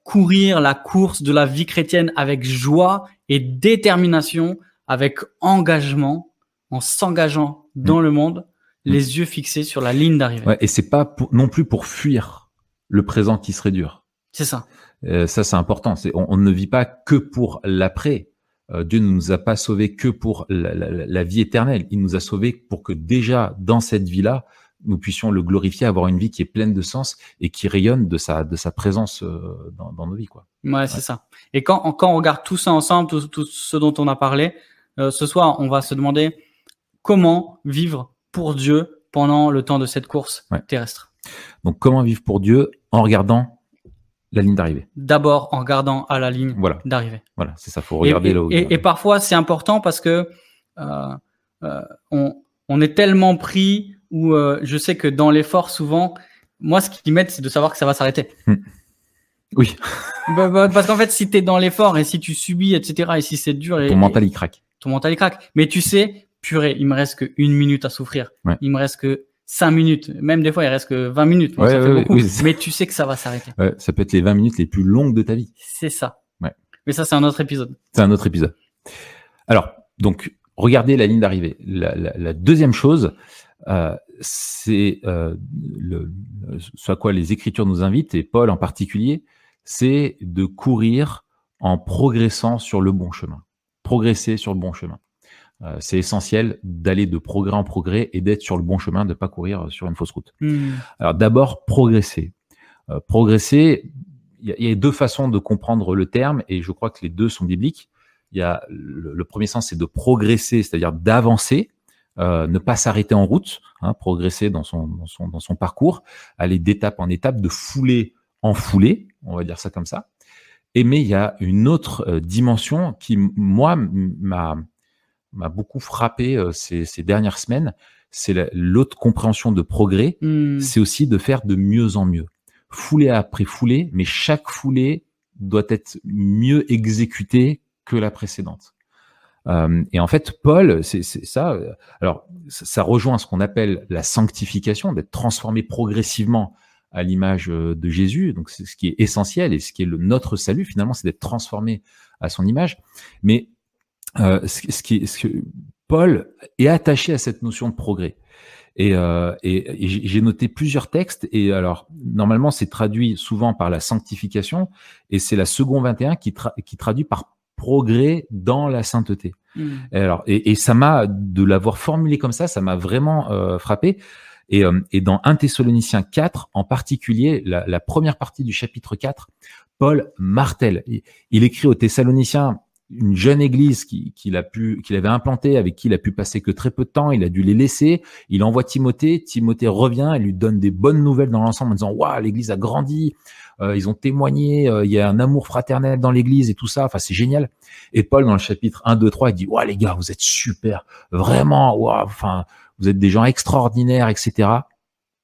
[0.02, 6.32] courir la course de la vie chrétienne avec joie et détermination, avec engagement,
[6.70, 8.02] en s'engageant dans mm.
[8.02, 8.46] le monde,
[8.84, 8.90] mm.
[8.90, 10.46] les yeux fixés sur la ligne d'arrivée.
[10.46, 12.50] Ouais, et c'est pas non plus pour fuir
[12.88, 14.04] le présent qui serait dur.
[14.32, 14.66] C'est ça.
[15.04, 15.96] Euh, ça, c'est important.
[15.96, 18.30] C'est, on, ne vit pas que pour l'après.
[18.70, 21.86] Euh, Dieu ne nous a pas sauvés que pour la, la, la, vie éternelle.
[21.90, 24.44] Il nous a sauvés pour que déjà dans cette vie-là,
[24.84, 28.08] nous puissions le glorifier, avoir une vie qui est pleine de sens et qui rayonne
[28.08, 30.46] de sa de sa présence euh, dans, dans nos vies, quoi.
[30.64, 31.26] Ouais, c'est ça.
[31.52, 34.54] Et quand quand on regarde tout ça ensemble, tout, tout ce dont on a parlé,
[34.98, 36.36] euh, ce soir, on va se demander
[37.02, 41.12] comment vivre pour Dieu pendant le temps de cette course terrestre.
[41.64, 43.60] Donc, comment vivre pour Dieu en regardant
[44.32, 44.88] la ligne d'arrivée?
[44.96, 46.78] D'abord en regardant à la ligne voilà.
[46.84, 47.22] d'arrivée.
[47.36, 47.80] Voilà, c'est ça.
[47.80, 50.28] Faut regarder et, là et, et, parfois, c'est important parce que
[50.78, 51.16] euh,
[51.62, 56.14] euh, on, on est tellement pris où euh, je sais que dans l'effort, souvent,
[56.60, 58.28] moi, ce qui m'aide, c'est de savoir que ça va s'arrêter.
[58.46, 58.56] Hmm.
[59.56, 59.76] Oui.
[60.36, 63.12] Bah, bah, parce qu'en fait, si tu es dans l'effort et si tu subis, etc.,
[63.16, 63.80] et si c'est dur...
[63.80, 64.62] Et, ton mental, il craque.
[64.78, 65.50] Ton mental, il craque.
[65.54, 68.28] Mais tu sais, purée, il me reste que une minute à souffrir.
[68.44, 68.58] Ouais.
[68.60, 70.12] Il me reste que cinq minutes.
[70.20, 71.56] Même des fois, il reste que 20 minutes.
[71.56, 72.14] Ouais, ça ouais, fait beaucoup.
[72.14, 73.50] oui, mais tu sais que ça va s'arrêter.
[73.78, 75.52] ça peut être les 20 minutes les plus longues de ta vie.
[75.56, 76.20] C'est ça.
[76.40, 76.52] Ouais.
[76.86, 77.74] Mais ça, c'est un autre épisode.
[77.92, 78.54] C'est un autre épisode.
[79.48, 81.56] Alors, donc, regardez la ligne d'arrivée.
[81.64, 83.14] La, la, la, deuxième chose,
[84.20, 85.36] c'est euh,
[85.78, 86.12] le,
[86.74, 89.24] ce à quoi les Écritures nous invitent, et Paul en particulier,
[89.64, 91.24] c'est de courir
[91.60, 93.42] en progressant sur le bon chemin.
[93.82, 94.98] Progresser sur le bon chemin.
[95.62, 99.14] Euh, c'est essentiel d'aller de progrès en progrès et d'être sur le bon chemin, de
[99.14, 100.32] pas courir sur une fausse route.
[100.40, 100.70] Mmh.
[101.00, 102.32] Alors d'abord, progresser.
[102.90, 103.90] Euh, progresser,
[104.40, 107.08] il y, y, a deux façons de comprendre le terme, et je crois que les
[107.08, 107.90] deux sont bibliques.
[108.30, 111.77] Il y a le, le premier sens, c'est de progresser, c'est-à-dire d'avancer, euh,
[112.18, 116.02] ne pas s'arrêter en route, hein, progresser dans son, dans son, dans son parcours,
[116.36, 120.08] aller d'étape en étape, de foulée en foulée, on va dire ça comme ça.
[120.74, 124.56] Et mais il y a une autre euh, dimension qui, moi, m'a
[125.32, 127.74] m'a beaucoup frappé euh, ces, ces, dernières semaines,
[128.10, 130.60] c'est l'autre compréhension de progrès, mmh.
[130.60, 132.26] c'est aussi de faire de mieux en mieux.
[132.70, 135.04] Foulée après foulée, mais chaque foulée
[135.38, 138.74] doit être mieux exécutée que la précédente.
[139.46, 141.58] Euh, et en fait, Paul, c'est ça.
[142.00, 146.54] Alors, ça rejoint ce qu'on appelle la sanctification, d'être transformé progressivement
[146.90, 148.32] à l'image de Jésus.
[148.32, 151.06] Donc, c'est ce qui est essentiel et ce qui est le, notre salut finalement, c'est
[151.06, 151.82] d'être transformé
[152.20, 152.78] à son image.
[153.22, 153.48] Mais
[154.20, 155.28] euh, ce, ce, qui, ce
[155.86, 158.16] Paul est attaché à cette notion de progrès.
[158.76, 161.28] Et, euh, et, j'ai noté plusieurs textes.
[161.32, 164.68] Et alors, normalement, c'est traduit souvent par la sanctification,
[165.10, 169.32] et c'est la seconde 21 qui, tra qui traduit par progrès dans la sainteté.
[169.56, 169.74] Mmh.
[169.92, 173.58] Et alors, et, et ça m'a de l'avoir formulé comme ça, ça m'a vraiment euh,
[173.58, 173.98] frappé.
[174.48, 178.96] Et, euh, et, dans 1 Thessaloniciens 4, en particulier, la, la, première partie du chapitre
[178.96, 179.28] 4,
[179.76, 180.82] Paul martèle.
[180.86, 185.56] Il, il écrit aux Thessaloniciens une jeune église qu'il qui a pu, qu'il avait implantée,
[185.56, 187.10] avec qui il a pu passer que très peu de temps.
[187.10, 188.02] Il a dû les laisser.
[188.28, 189.22] Il envoie Timothée.
[189.22, 192.56] Timothée revient et lui donne des bonnes nouvelles dans l'ensemble en disant waouh, l'église a
[192.56, 193.14] grandi.
[193.60, 194.68] Euh, ils ont témoigné.
[194.68, 196.84] Euh, il y a un amour fraternel dans l'église et tout ça.
[196.84, 197.50] Enfin, c'est génial.
[197.92, 200.20] Et Paul, dans le chapitre 1, 2, 3, il dit waouh, les gars, vous êtes
[200.20, 200.84] super.
[201.12, 202.04] Vraiment, waouh.
[202.04, 202.44] Enfin,
[202.78, 204.60] vous êtes des gens extraordinaires, etc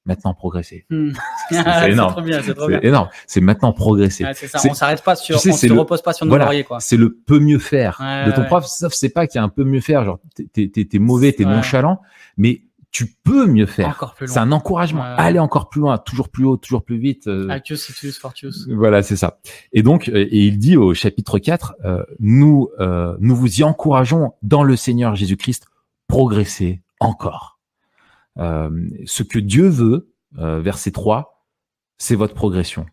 [0.05, 0.87] maintenant progresser.
[0.95, 1.13] Mmh.
[1.51, 2.25] C'est énorme.
[2.43, 3.09] C'est énorme.
[3.27, 4.25] C'est maintenant progresser.
[4.25, 4.61] Ouais, c'est ça.
[4.69, 6.65] On s'arrête pas sur, tu sais, on se le, repose pas sur nos voilà, lauriers,
[6.65, 6.79] quoi.
[6.81, 8.47] C'est le peu mieux faire ouais, de ton ouais.
[8.47, 8.65] prof.
[8.67, 10.05] Sauf c'est pas qu'il y a un peu mieux faire.
[10.05, 12.01] Genre, t'es, t'es, t'es mauvais, t'es nonchalant,
[12.37, 12.63] mais
[12.95, 14.15] tu peux mieux faire.
[14.25, 15.03] C'est un encouragement.
[15.03, 17.27] Aller encore plus loin, toujours plus haut, toujours plus vite.
[17.27, 17.49] Euh...
[17.49, 18.69] Actius, Itius, Fortius.
[18.69, 19.41] Voilà, c'est ça.
[19.73, 24.35] Et donc, et il dit au chapitre 4, euh, nous, euh, nous vous y encourageons
[24.43, 25.67] dans le Seigneur Jésus-Christ,
[26.07, 27.54] progresser encore.
[28.39, 28.71] Euh,
[29.05, 31.47] ce que Dieu veut, euh, verset 3,
[31.99, 32.87] c'est votre progression.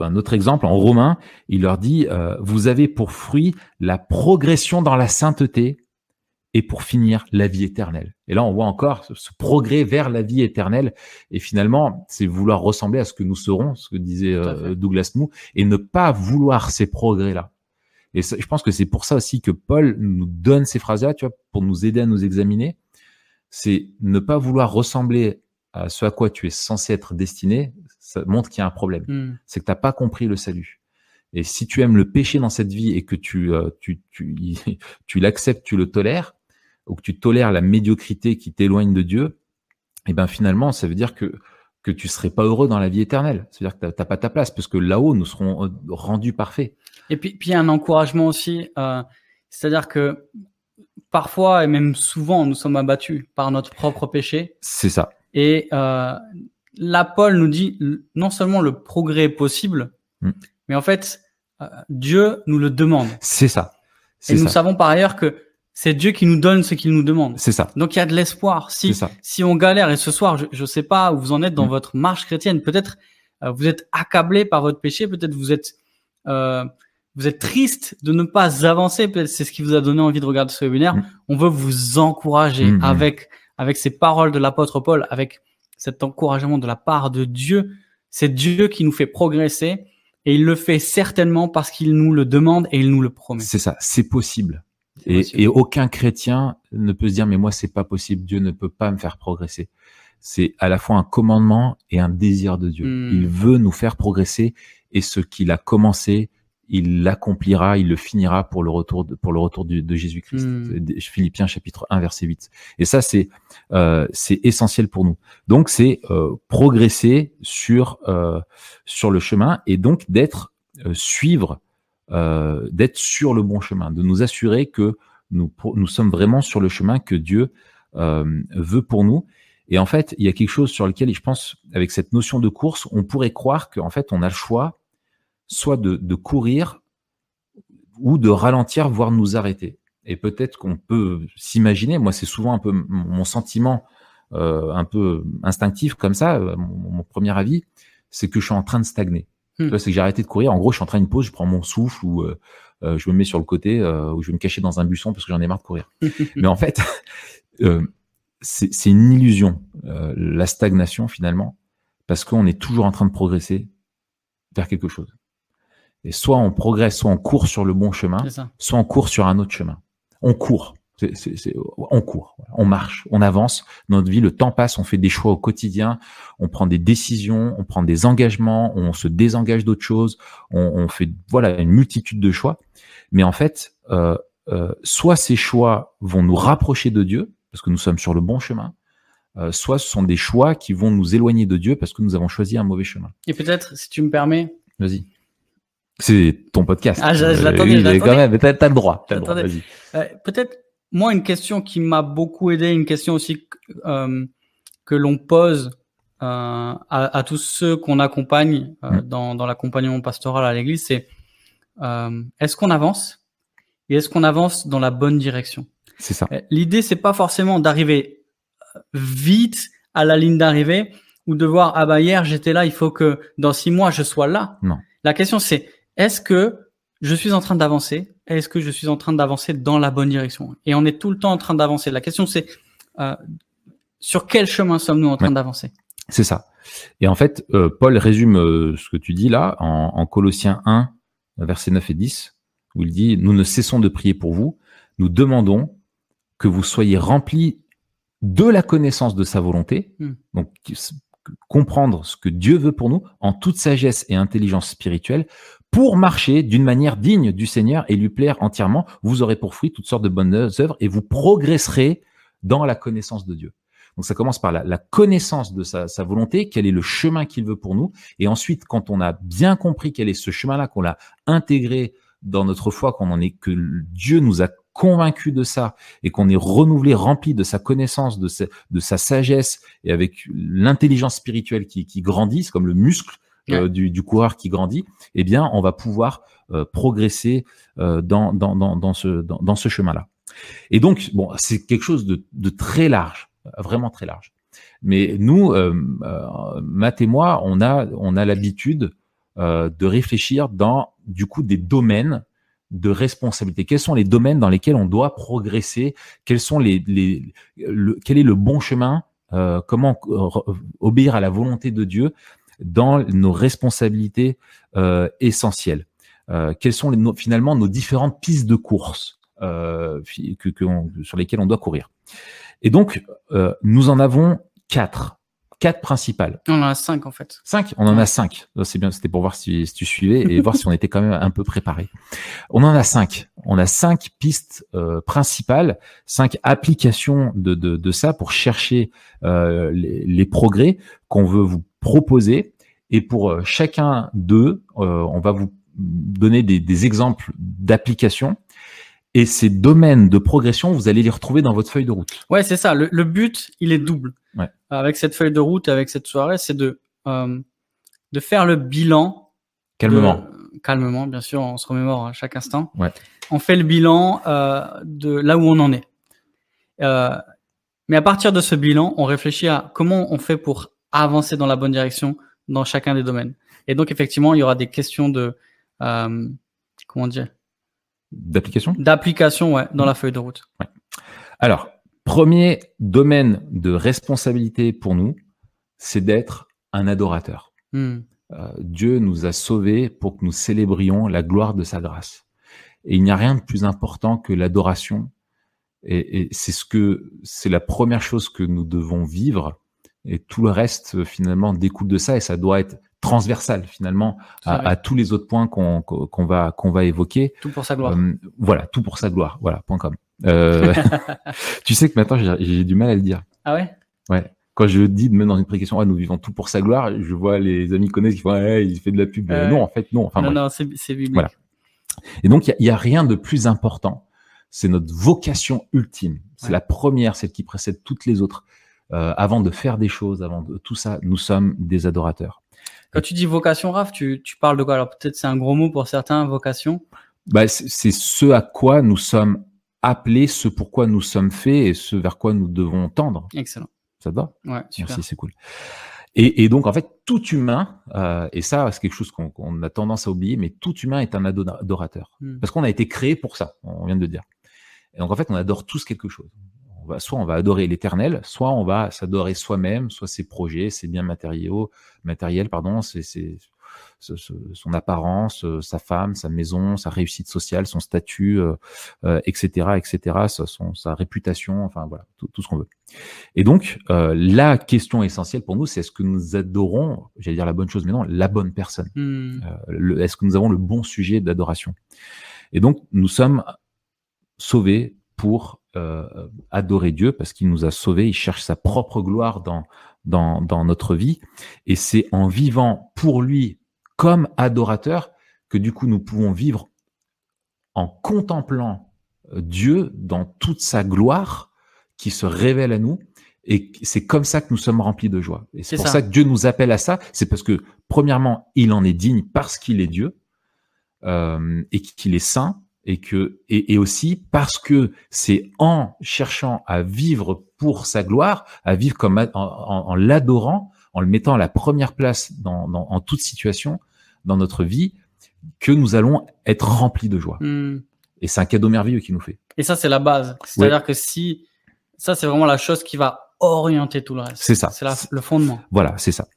[0.00, 4.80] un autre exemple, en Romain, il leur dit, euh, vous avez pour fruit la progression
[4.80, 5.82] dans la sainteté
[6.54, 8.14] et pour finir la vie éternelle.
[8.28, 10.94] Et là, on voit encore ce, progrès vers la vie éternelle.
[11.30, 15.12] Et finalement, c'est vouloir ressembler à ce que nous serons, ce que disait euh, Douglas
[15.14, 17.52] Moo, et ne pas vouloir ces progrès-là.
[18.14, 21.24] Et je pense que c'est pour ça aussi que Paul nous donne ces phrases-là, tu
[21.24, 22.76] vois, pour nous aider à nous examiner.
[23.54, 25.42] C'est ne pas vouloir ressembler
[25.74, 28.70] à ce à quoi tu es censé être destiné, ça montre qu'il y a un
[28.70, 29.04] problème.
[29.06, 29.38] Hmm.
[29.46, 30.80] C'est que tu n'as pas compris le salut.
[31.34, 34.34] Et si tu aimes le péché dans cette vie et que tu, euh, tu, tu,
[35.06, 36.34] tu l'acceptes, tu le tolères,
[36.86, 39.38] ou que tu tolères la médiocrité qui t'éloigne de Dieu,
[40.06, 41.32] et eh ben finalement, ça veut dire que
[41.82, 43.46] que tu serais pas heureux dans la vie éternelle.
[43.50, 46.74] C'est-à-dire que t'as pas ta place, parce que là-haut, nous serons euh, rendus parfaits.
[47.10, 49.02] Et puis, puis il y a un encouragement aussi, euh,
[49.50, 50.28] c'est-à-dire que
[51.10, 54.56] parfois et même souvent, nous sommes abattus par notre propre péché.
[54.60, 55.10] C'est ça.
[55.34, 56.14] Et euh,
[56.76, 57.78] là, Paul nous dit
[58.14, 60.30] non seulement le progrès est possible, hmm.
[60.68, 61.20] mais en fait,
[61.60, 63.08] euh, Dieu nous le demande.
[63.20, 63.72] C'est ça.
[64.28, 65.36] Et nous savons par ailleurs que
[65.74, 67.38] c'est Dieu qui nous donne ce qu'il nous demande.
[67.38, 67.70] C'est ça.
[67.76, 68.70] Donc il y a de l'espoir.
[68.70, 71.54] Si si on galère et ce soir, je ne sais pas où vous en êtes
[71.54, 71.70] dans hmm.
[71.70, 72.96] votre marche chrétienne, peut-être
[73.42, 75.74] euh, vous êtes accablé par votre péché, peut-être vous êtes
[76.28, 76.64] euh,
[77.14, 80.26] vous êtes triste de ne pas avancer, c'est ce qui vous a donné envie de
[80.26, 80.96] regarder ce webinaire.
[80.96, 81.04] Hmm.
[81.28, 85.40] On veut vous encourager avec avec ces paroles de l'apôtre Paul, avec
[85.76, 87.70] cet encouragement de la part de Dieu.
[88.10, 89.84] C'est Dieu qui nous fait progresser
[90.24, 93.42] et il le fait certainement parce qu'il nous le demande et il nous le promet.
[93.42, 94.64] C'est ça, c'est possible.
[95.06, 98.68] Et, aucun chrétien ne peut se dire mais moi c'est pas possible, Dieu ne peut
[98.68, 99.68] pas me faire progresser.
[100.20, 102.86] C'est à la fois un commandement et un désir de Dieu.
[102.86, 103.10] Hmm.
[103.12, 104.54] Il veut nous faire progresser
[104.92, 106.30] et ce qu'il a commencé,
[106.72, 110.44] il l'accomplira, il le finira pour le retour de, pour le retour de, Jésus-Christ.
[110.44, 110.86] Hmm.
[110.98, 112.50] Philippiens chapitre 1 verset 8.
[112.78, 113.28] Et ça c'est
[113.72, 115.16] euh, c'est essentiel pour nous.
[115.46, 118.40] Donc c'est euh, progresser sur euh,
[118.86, 120.52] sur le chemin et donc d'être
[120.86, 121.60] euh, suivre
[122.10, 124.96] euh, d'être sur le bon chemin, de nous assurer que
[125.30, 127.52] nous nous sommes vraiment sur le chemin que Dieu
[127.94, 129.26] euh, veut pour nous.
[129.68, 132.38] Et en fait, il y a quelque chose sur lequel, je pense, avec cette notion
[132.38, 134.81] de course, on pourrait croire qu'en fait, on a le choix
[135.52, 136.80] soit de, courir
[137.98, 139.78] ou de ralentir, voire nous arrêter.
[140.04, 143.84] Et peut-être qu'on peut, s'imaginer, moi c'est souvent un peu mon sentiment
[144.32, 147.64] euh, un peu instinctif comme ça, euh, mon, premier avis,
[148.10, 149.26] c'est que je suis en train de stagner.
[149.58, 149.76] Hmm.
[149.76, 150.52] C'est que j'ai arrêté de courir.
[150.52, 152.38] En gros, je suis en train de pause, je prends mon souffle ou euh,
[152.82, 155.24] je me mets sur le côté ou je vais me cacher dans un buisson parce
[155.24, 155.90] que j'en ai marre de courir.
[156.36, 156.80] Mais en fait,
[158.40, 161.56] c'est une illusion, la stagnation finalement,
[162.06, 163.68] parce qu'on est toujours en train de progresser
[164.56, 165.14] vers quelque chose.
[166.04, 168.24] Et soit on progresse, soit on court sur le bon chemin,
[168.58, 169.78] soit on court sur un autre chemin.
[170.20, 170.74] On court.
[171.90, 173.64] on court, on marche, on avance.
[173.88, 175.98] Dans notre vie, le temps passe, on fait des choix au quotidien,
[176.38, 180.18] on prend des décisions, on prend des engagements, on se désengage d'autres choses,
[180.50, 182.60] on, fait voilà une multitude de choix.
[183.10, 184.16] Mais en fait, euh,
[184.48, 188.20] euh, soit ces choix vont nous rapprocher de Dieu parce que nous sommes sur le
[188.20, 188.74] bon chemin,
[189.36, 192.14] euh, soit ce sont des choix qui vont nous éloigner de Dieu parce que nous
[192.14, 193.10] avons choisi un mauvais chemin.
[193.26, 195.06] Et peut-être, si tu me permets, vas-y.
[195.98, 197.00] C'est ton podcast.
[197.02, 197.84] Ah, je, je l'attendais.
[197.84, 199.04] Euh, quand même, t'as, le droit.
[199.08, 199.34] T'as le droit.
[199.34, 199.62] Vas-y.
[199.94, 200.56] Euh, peut-être,
[200.90, 203.46] moi, une question qui m'a beaucoup aidé, une question aussi
[203.84, 204.26] euh,
[204.84, 205.70] que l'on pose
[206.22, 209.00] euh, à, à, tous ceux qu'on accompagne euh, mm.
[209.02, 211.08] dans, dans l'accompagnement pastoral à l'église, c'est
[211.82, 213.26] euh, est-ce qu'on avance
[213.88, 215.66] et est-ce qu'on avance dans la bonne direction?
[215.98, 216.28] C'est ça.
[216.50, 218.22] L'idée, c'est pas forcément d'arriver
[218.94, 220.92] vite à la ligne d'arrivée
[221.26, 224.02] ou de voir ah bah hier j'étais là, il faut que dans six mois je
[224.02, 224.58] sois là.
[224.62, 224.78] Non.
[225.04, 228.96] La question c'est est-ce que je suis en train d'avancer Est-ce que je suis en
[228.96, 230.54] train d'avancer dans la bonne direction?
[230.66, 231.90] Et on est tout le temps en train d'avancer.
[231.90, 232.46] La question, c'est
[233.00, 233.16] euh,
[233.98, 235.72] sur quel chemin sommes-nous en train d'avancer?
[236.08, 236.46] C'est ça.
[237.00, 240.62] Et en fait, euh, Paul résume euh, ce que tu dis là en, en Colossiens
[240.64, 240.90] 1,
[241.38, 242.36] versets 9 et 10,
[242.74, 244.58] où il dit, nous ne cessons de prier pour vous,
[244.98, 245.76] nous demandons
[246.38, 247.60] que vous soyez remplis
[248.22, 250.12] de la connaissance de sa volonté, hmm.
[250.34, 250.52] donc
[251.48, 255.26] comprendre ce que Dieu veut pour nous en toute sagesse et intelligence spirituelle
[255.72, 258.86] pour marcher d'une manière digne du Seigneur et lui plaire entièrement.
[259.02, 262.02] Vous aurez pour fruit toutes sortes de bonnes œuvres et vous progresserez
[262.42, 263.52] dans la connaissance de Dieu.
[263.96, 267.56] Donc ça commence par la, connaissance de sa, volonté, quel est le chemin qu'il veut
[267.56, 267.92] pour nous.
[268.18, 272.44] Et ensuite, quand on a bien compris quel est ce chemin-là, qu'on l'a intégré dans
[272.44, 273.50] notre foi, qu'on en est que
[273.90, 278.28] Dieu nous a convaincu de ça et qu'on est renouvelé, rempli de sa connaissance, de
[278.28, 283.18] sa, de sa sagesse et avec l'intelligence spirituelle qui, qui grandit, comme le muscle
[283.50, 287.44] euh, du, du, coureur qui grandit, eh bien, on va pouvoir euh, progresser
[287.78, 290.08] euh, dans, dans, dans, dans, ce, dans, dans ce chemin-là.
[290.70, 294.32] Et donc, bon, c'est quelque chose de, de, très large, vraiment très large.
[294.82, 295.54] Mais nous,
[296.62, 298.92] Matt et moi, on a, on a l'habitude
[299.38, 302.22] euh, de réfléchir dans du coup des domaines
[302.70, 303.64] de responsabilité.
[303.64, 305.94] Quels sont les domaines dans lesquels on doit progresser?
[306.26, 307.32] Quels sont les, les
[308.04, 309.04] quel est le bon chemin?
[309.66, 309.98] Comment
[310.80, 312.12] obéir à la volonté de Dieu?
[312.60, 314.38] Dans nos responsabilités
[314.76, 315.86] euh, essentielles
[316.30, 320.00] euh, Quelles sont les, finalement nos différentes pistes de course euh,
[320.38, 320.64] que, que
[321.02, 321.90] sur lesquelles on doit courir
[322.62, 324.38] Et donc, euh, nous en avons
[324.68, 325.18] quatre
[325.62, 326.40] quatre principales.
[326.48, 327.40] On en a cinq en fait.
[327.44, 327.72] Cinq?
[327.76, 328.48] On en a cinq.
[328.64, 331.12] C'est bien, c'était pour voir si, tu suivais et voir si on était quand même
[331.12, 331.88] un peu préparé.
[332.50, 333.28] On en a cinq.
[333.44, 338.90] On a cinq pistes euh, principales, cinq applications de, de, de ça pour chercher
[339.22, 342.54] euh, les, les, progrès qu'on veut vous proposer.
[342.90, 348.36] Et pour euh, chacun d'eux, euh, on va vous donner des, des exemples d'applications
[349.14, 352.08] et ces domaines de progression, vous allez les retrouver dans votre feuille de route.
[352.30, 352.72] Ouais, c'est ça.
[352.74, 354.14] Le, le, but, il est double.
[354.36, 354.48] Ouais.
[354.70, 357.38] Avec cette feuille de route, avec cette soirée, c'est de euh,
[358.12, 359.30] de faire le bilan.
[359.76, 360.26] Calmement.
[360.54, 362.72] De, calmement, bien sûr, on se remémore à chaque instant.
[362.76, 362.92] Ouais.
[363.30, 365.84] On fait le bilan euh, de là où on en est.
[366.80, 367.16] Euh,
[367.88, 371.46] mais à partir de ce bilan, on réfléchit à comment on fait pour avancer dans
[371.46, 372.16] la bonne direction
[372.48, 373.34] dans chacun des domaines.
[373.66, 375.36] Et donc, effectivement, il y aura des questions de
[375.82, 376.28] euh,
[376.86, 377.28] comment dire?
[378.12, 378.74] D'application?
[378.78, 380.42] D'application, ouais, dans la feuille de route.
[380.60, 380.66] Ouais.
[381.38, 381.68] Alors,
[382.04, 385.16] premier domaine de responsabilité pour nous,
[385.78, 387.52] c'est d'être un adorateur.
[387.72, 388.00] Hmm.
[388.32, 392.26] Euh, Dieu nous a sauvés pour que nous célébrions la gloire de sa grâce.
[392.84, 395.10] Et il n'y a rien de plus important que l'adoration.
[395.82, 399.60] Et, et c'est ce que c'est la première chose que nous devons vivre.
[400.04, 402.16] Et tout le reste finalement découle de ça.
[402.16, 405.82] Et ça doit être transversal finalement à, à, tous les autres points qu'on
[406.24, 407.34] va qu'on va évoquer.
[407.42, 407.96] Tout pour sa gloire.
[407.98, 409.38] Euh, voilà, tout pour sa gloire.
[409.42, 409.94] Voilà, point com.
[410.24, 410.72] Euh,
[411.64, 413.22] tu sais que maintenant j'ai du mal à le dire.
[413.44, 413.74] Ah ouais?
[414.08, 414.32] Ouais.
[414.54, 416.92] Quand je dis de mettre dans une prédication, ah, nous vivons tout pour sa gloire,
[417.00, 419.30] je vois les amis connaissent qui font, il fait de la pub.
[419.30, 420.06] Euh, non, en fait, non.
[420.06, 421.14] Enfin, non, non, c'est biblique.
[421.14, 421.30] Voilà.
[422.22, 424.06] Et donc, il y, y a, rien de plus important.
[424.50, 426.20] C'est notre vocation ultime.
[426.36, 426.52] C'est ouais.
[426.52, 428.44] la première, celle qui précède toutes les autres.
[428.92, 432.42] Euh, avant de faire des choses, avant de tout ça, nous sommes des adorateurs.
[432.90, 434.74] Quand tu dis vocation, Raph, tu, tu parles de quoi?
[434.74, 436.84] Alors peut-être c'est un gros mot pour certains, vocation?
[437.26, 439.44] Bah, c'est ce à quoi nous sommes
[439.80, 443.28] appelés, ce pourquoi nous sommes faits et ce vers quoi nous devons tendre.
[443.34, 443.68] Excellent.
[443.98, 444.34] Ça te va?
[444.44, 444.96] Ouais, super.
[444.96, 445.30] Merci, c'est cool.
[446.14, 449.64] Et, et, donc en fait, tout humain, euh, et ça c'est quelque chose qu'on qu
[449.64, 452.10] a tendance à oublier, mais tout humain est un adorateur.
[452.20, 452.38] Hmm.
[452.40, 454.22] Parce qu'on a été créé pour ça, on vient de le dire.
[454.92, 456.28] Et donc en fait, on adore tous quelque chose
[456.82, 460.70] on va, soit on va adorer l'éternel, soit on va s'adorer soi-même, soit ses projets,
[460.70, 461.70] ses biens matériaux,
[462.04, 463.02] matériels, pardon, c'est
[464.00, 468.54] son apparence, euh, sa femme, sa maison, sa réussite sociale, son statut, euh,
[469.04, 472.68] euh, etc., etc., son, sa réputation, enfin voilà, tout, tout ce qu'on veut.
[473.36, 477.46] Et donc, euh, la question essentielle pour nous, c'est est-ce que nous adorons, j'allais dire
[477.46, 478.90] la bonne chose, mais non, la bonne personne.
[478.94, 479.40] Mm.
[479.68, 481.74] Euh, est-ce que nous avons le bon sujet d'adoration?
[482.52, 483.44] Et donc, nous sommes
[484.36, 489.40] sauvés pour euh, adorer Dieu parce qu'il nous a sauvés, il cherche sa propre gloire
[489.40, 489.62] dans,
[490.04, 491.20] dans, dans notre vie.
[491.64, 493.60] Et c'est en vivant pour lui
[493.94, 495.12] comme adorateur
[495.48, 496.70] que du coup nous pouvons vivre
[497.74, 498.92] en contemplant
[499.32, 501.52] euh, Dieu dans toute sa gloire
[501.96, 502.98] qui se révèle à nous.
[503.44, 505.46] Et c'est comme ça que nous sommes remplis de joie.
[505.54, 505.92] Et c'est pour ça.
[505.92, 506.02] ça.
[506.02, 506.98] que Dieu nous appelle à ça.
[507.12, 510.18] C'est parce que, premièrement, il en est digne parce qu'il est Dieu
[511.04, 516.64] euh, et qu'il est saint et que et, et aussi parce que c'est en cherchant
[516.66, 521.34] à vivre pour sa gloire, à vivre comme en, en, en l'adorant, en le mettant
[521.34, 523.80] à la première place dans, dans, en toute situation
[524.24, 524.94] dans notre vie,
[525.60, 527.38] que nous allons être remplis de joie.
[527.40, 527.82] Mm.
[528.20, 529.38] Et c'est un cadeau merveilleux qu'il nous fait.
[529.56, 530.36] Et ça, c'est la base.
[530.44, 530.82] C'est-à-dire ouais.
[530.82, 531.46] que si
[531.98, 534.36] ça, c'est vraiment la chose qui va orienter tout le reste.
[534.36, 534.70] C'est ça.
[534.70, 535.60] C'est le fondement.
[535.70, 536.28] Voilà, c'est ça.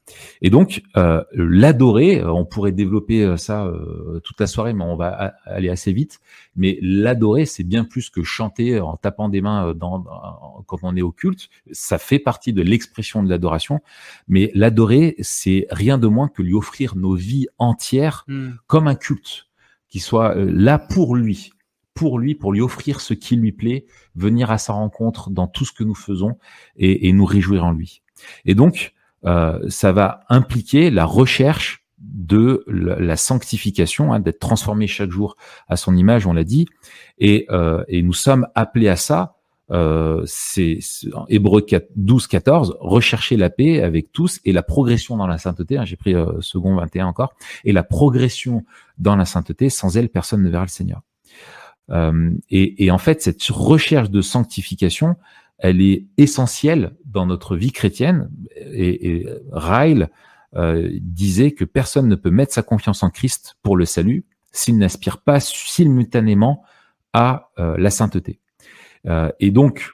[0.42, 4.84] Et donc, euh, l'adorer, euh, on pourrait développer euh, ça euh, toute la soirée, mais
[4.84, 6.20] on va aller assez vite.
[6.56, 10.96] Mais l'adorer, c'est bien plus que chanter en tapant des mains dans, dans, quand on
[10.96, 11.48] est au culte.
[11.70, 13.80] Ça fait partie de l'expression de l'adoration.
[14.26, 18.48] Mais l'adorer, c'est rien de moins que lui offrir nos vies entières mm.
[18.66, 19.46] comme un culte,
[19.88, 21.52] qui soit là pour lui
[21.96, 25.64] pour lui, pour lui offrir ce qui lui plaît, venir à sa rencontre dans tout
[25.64, 26.38] ce que nous faisons
[26.76, 28.02] et, et nous réjouir en lui.
[28.44, 28.92] Et donc,
[29.24, 35.36] euh, ça va impliquer la recherche de la, sanctification, hein, d'être transformé chaque jour
[35.68, 36.66] à son image, on l'a dit,
[37.18, 39.36] et, euh, et, nous sommes appelés à ça.
[39.72, 40.78] Euh, c'est
[41.28, 41.64] Hébreu
[41.96, 45.78] 12, 14, rechercher la paix avec tous et la progression dans la sainteté.
[45.78, 47.34] Hein, J'ai pris euh, second 21 encore.
[47.64, 48.64] Et la progression
[48.98, 51.00] dans la sainteté, sans elle, personne ne verra le Seigneur.
[51.90, 55.16] Euh, et, et, en fait, cette recherche de sanctification,
[55.58, 58.30] elle est essentielle dans notre vie chrétienne.
[58.56, 60.10] Et, et Ryle
[60.56, 64.78] euh, disait que personne ne peut mettre sa confiance en Christ pour le salut s'il
[64.78, 66.62] n'aspire pas simultanément
[67.12, 68.40] à euh, la sainteté.
[69.06, 69.92] Euh, et donc,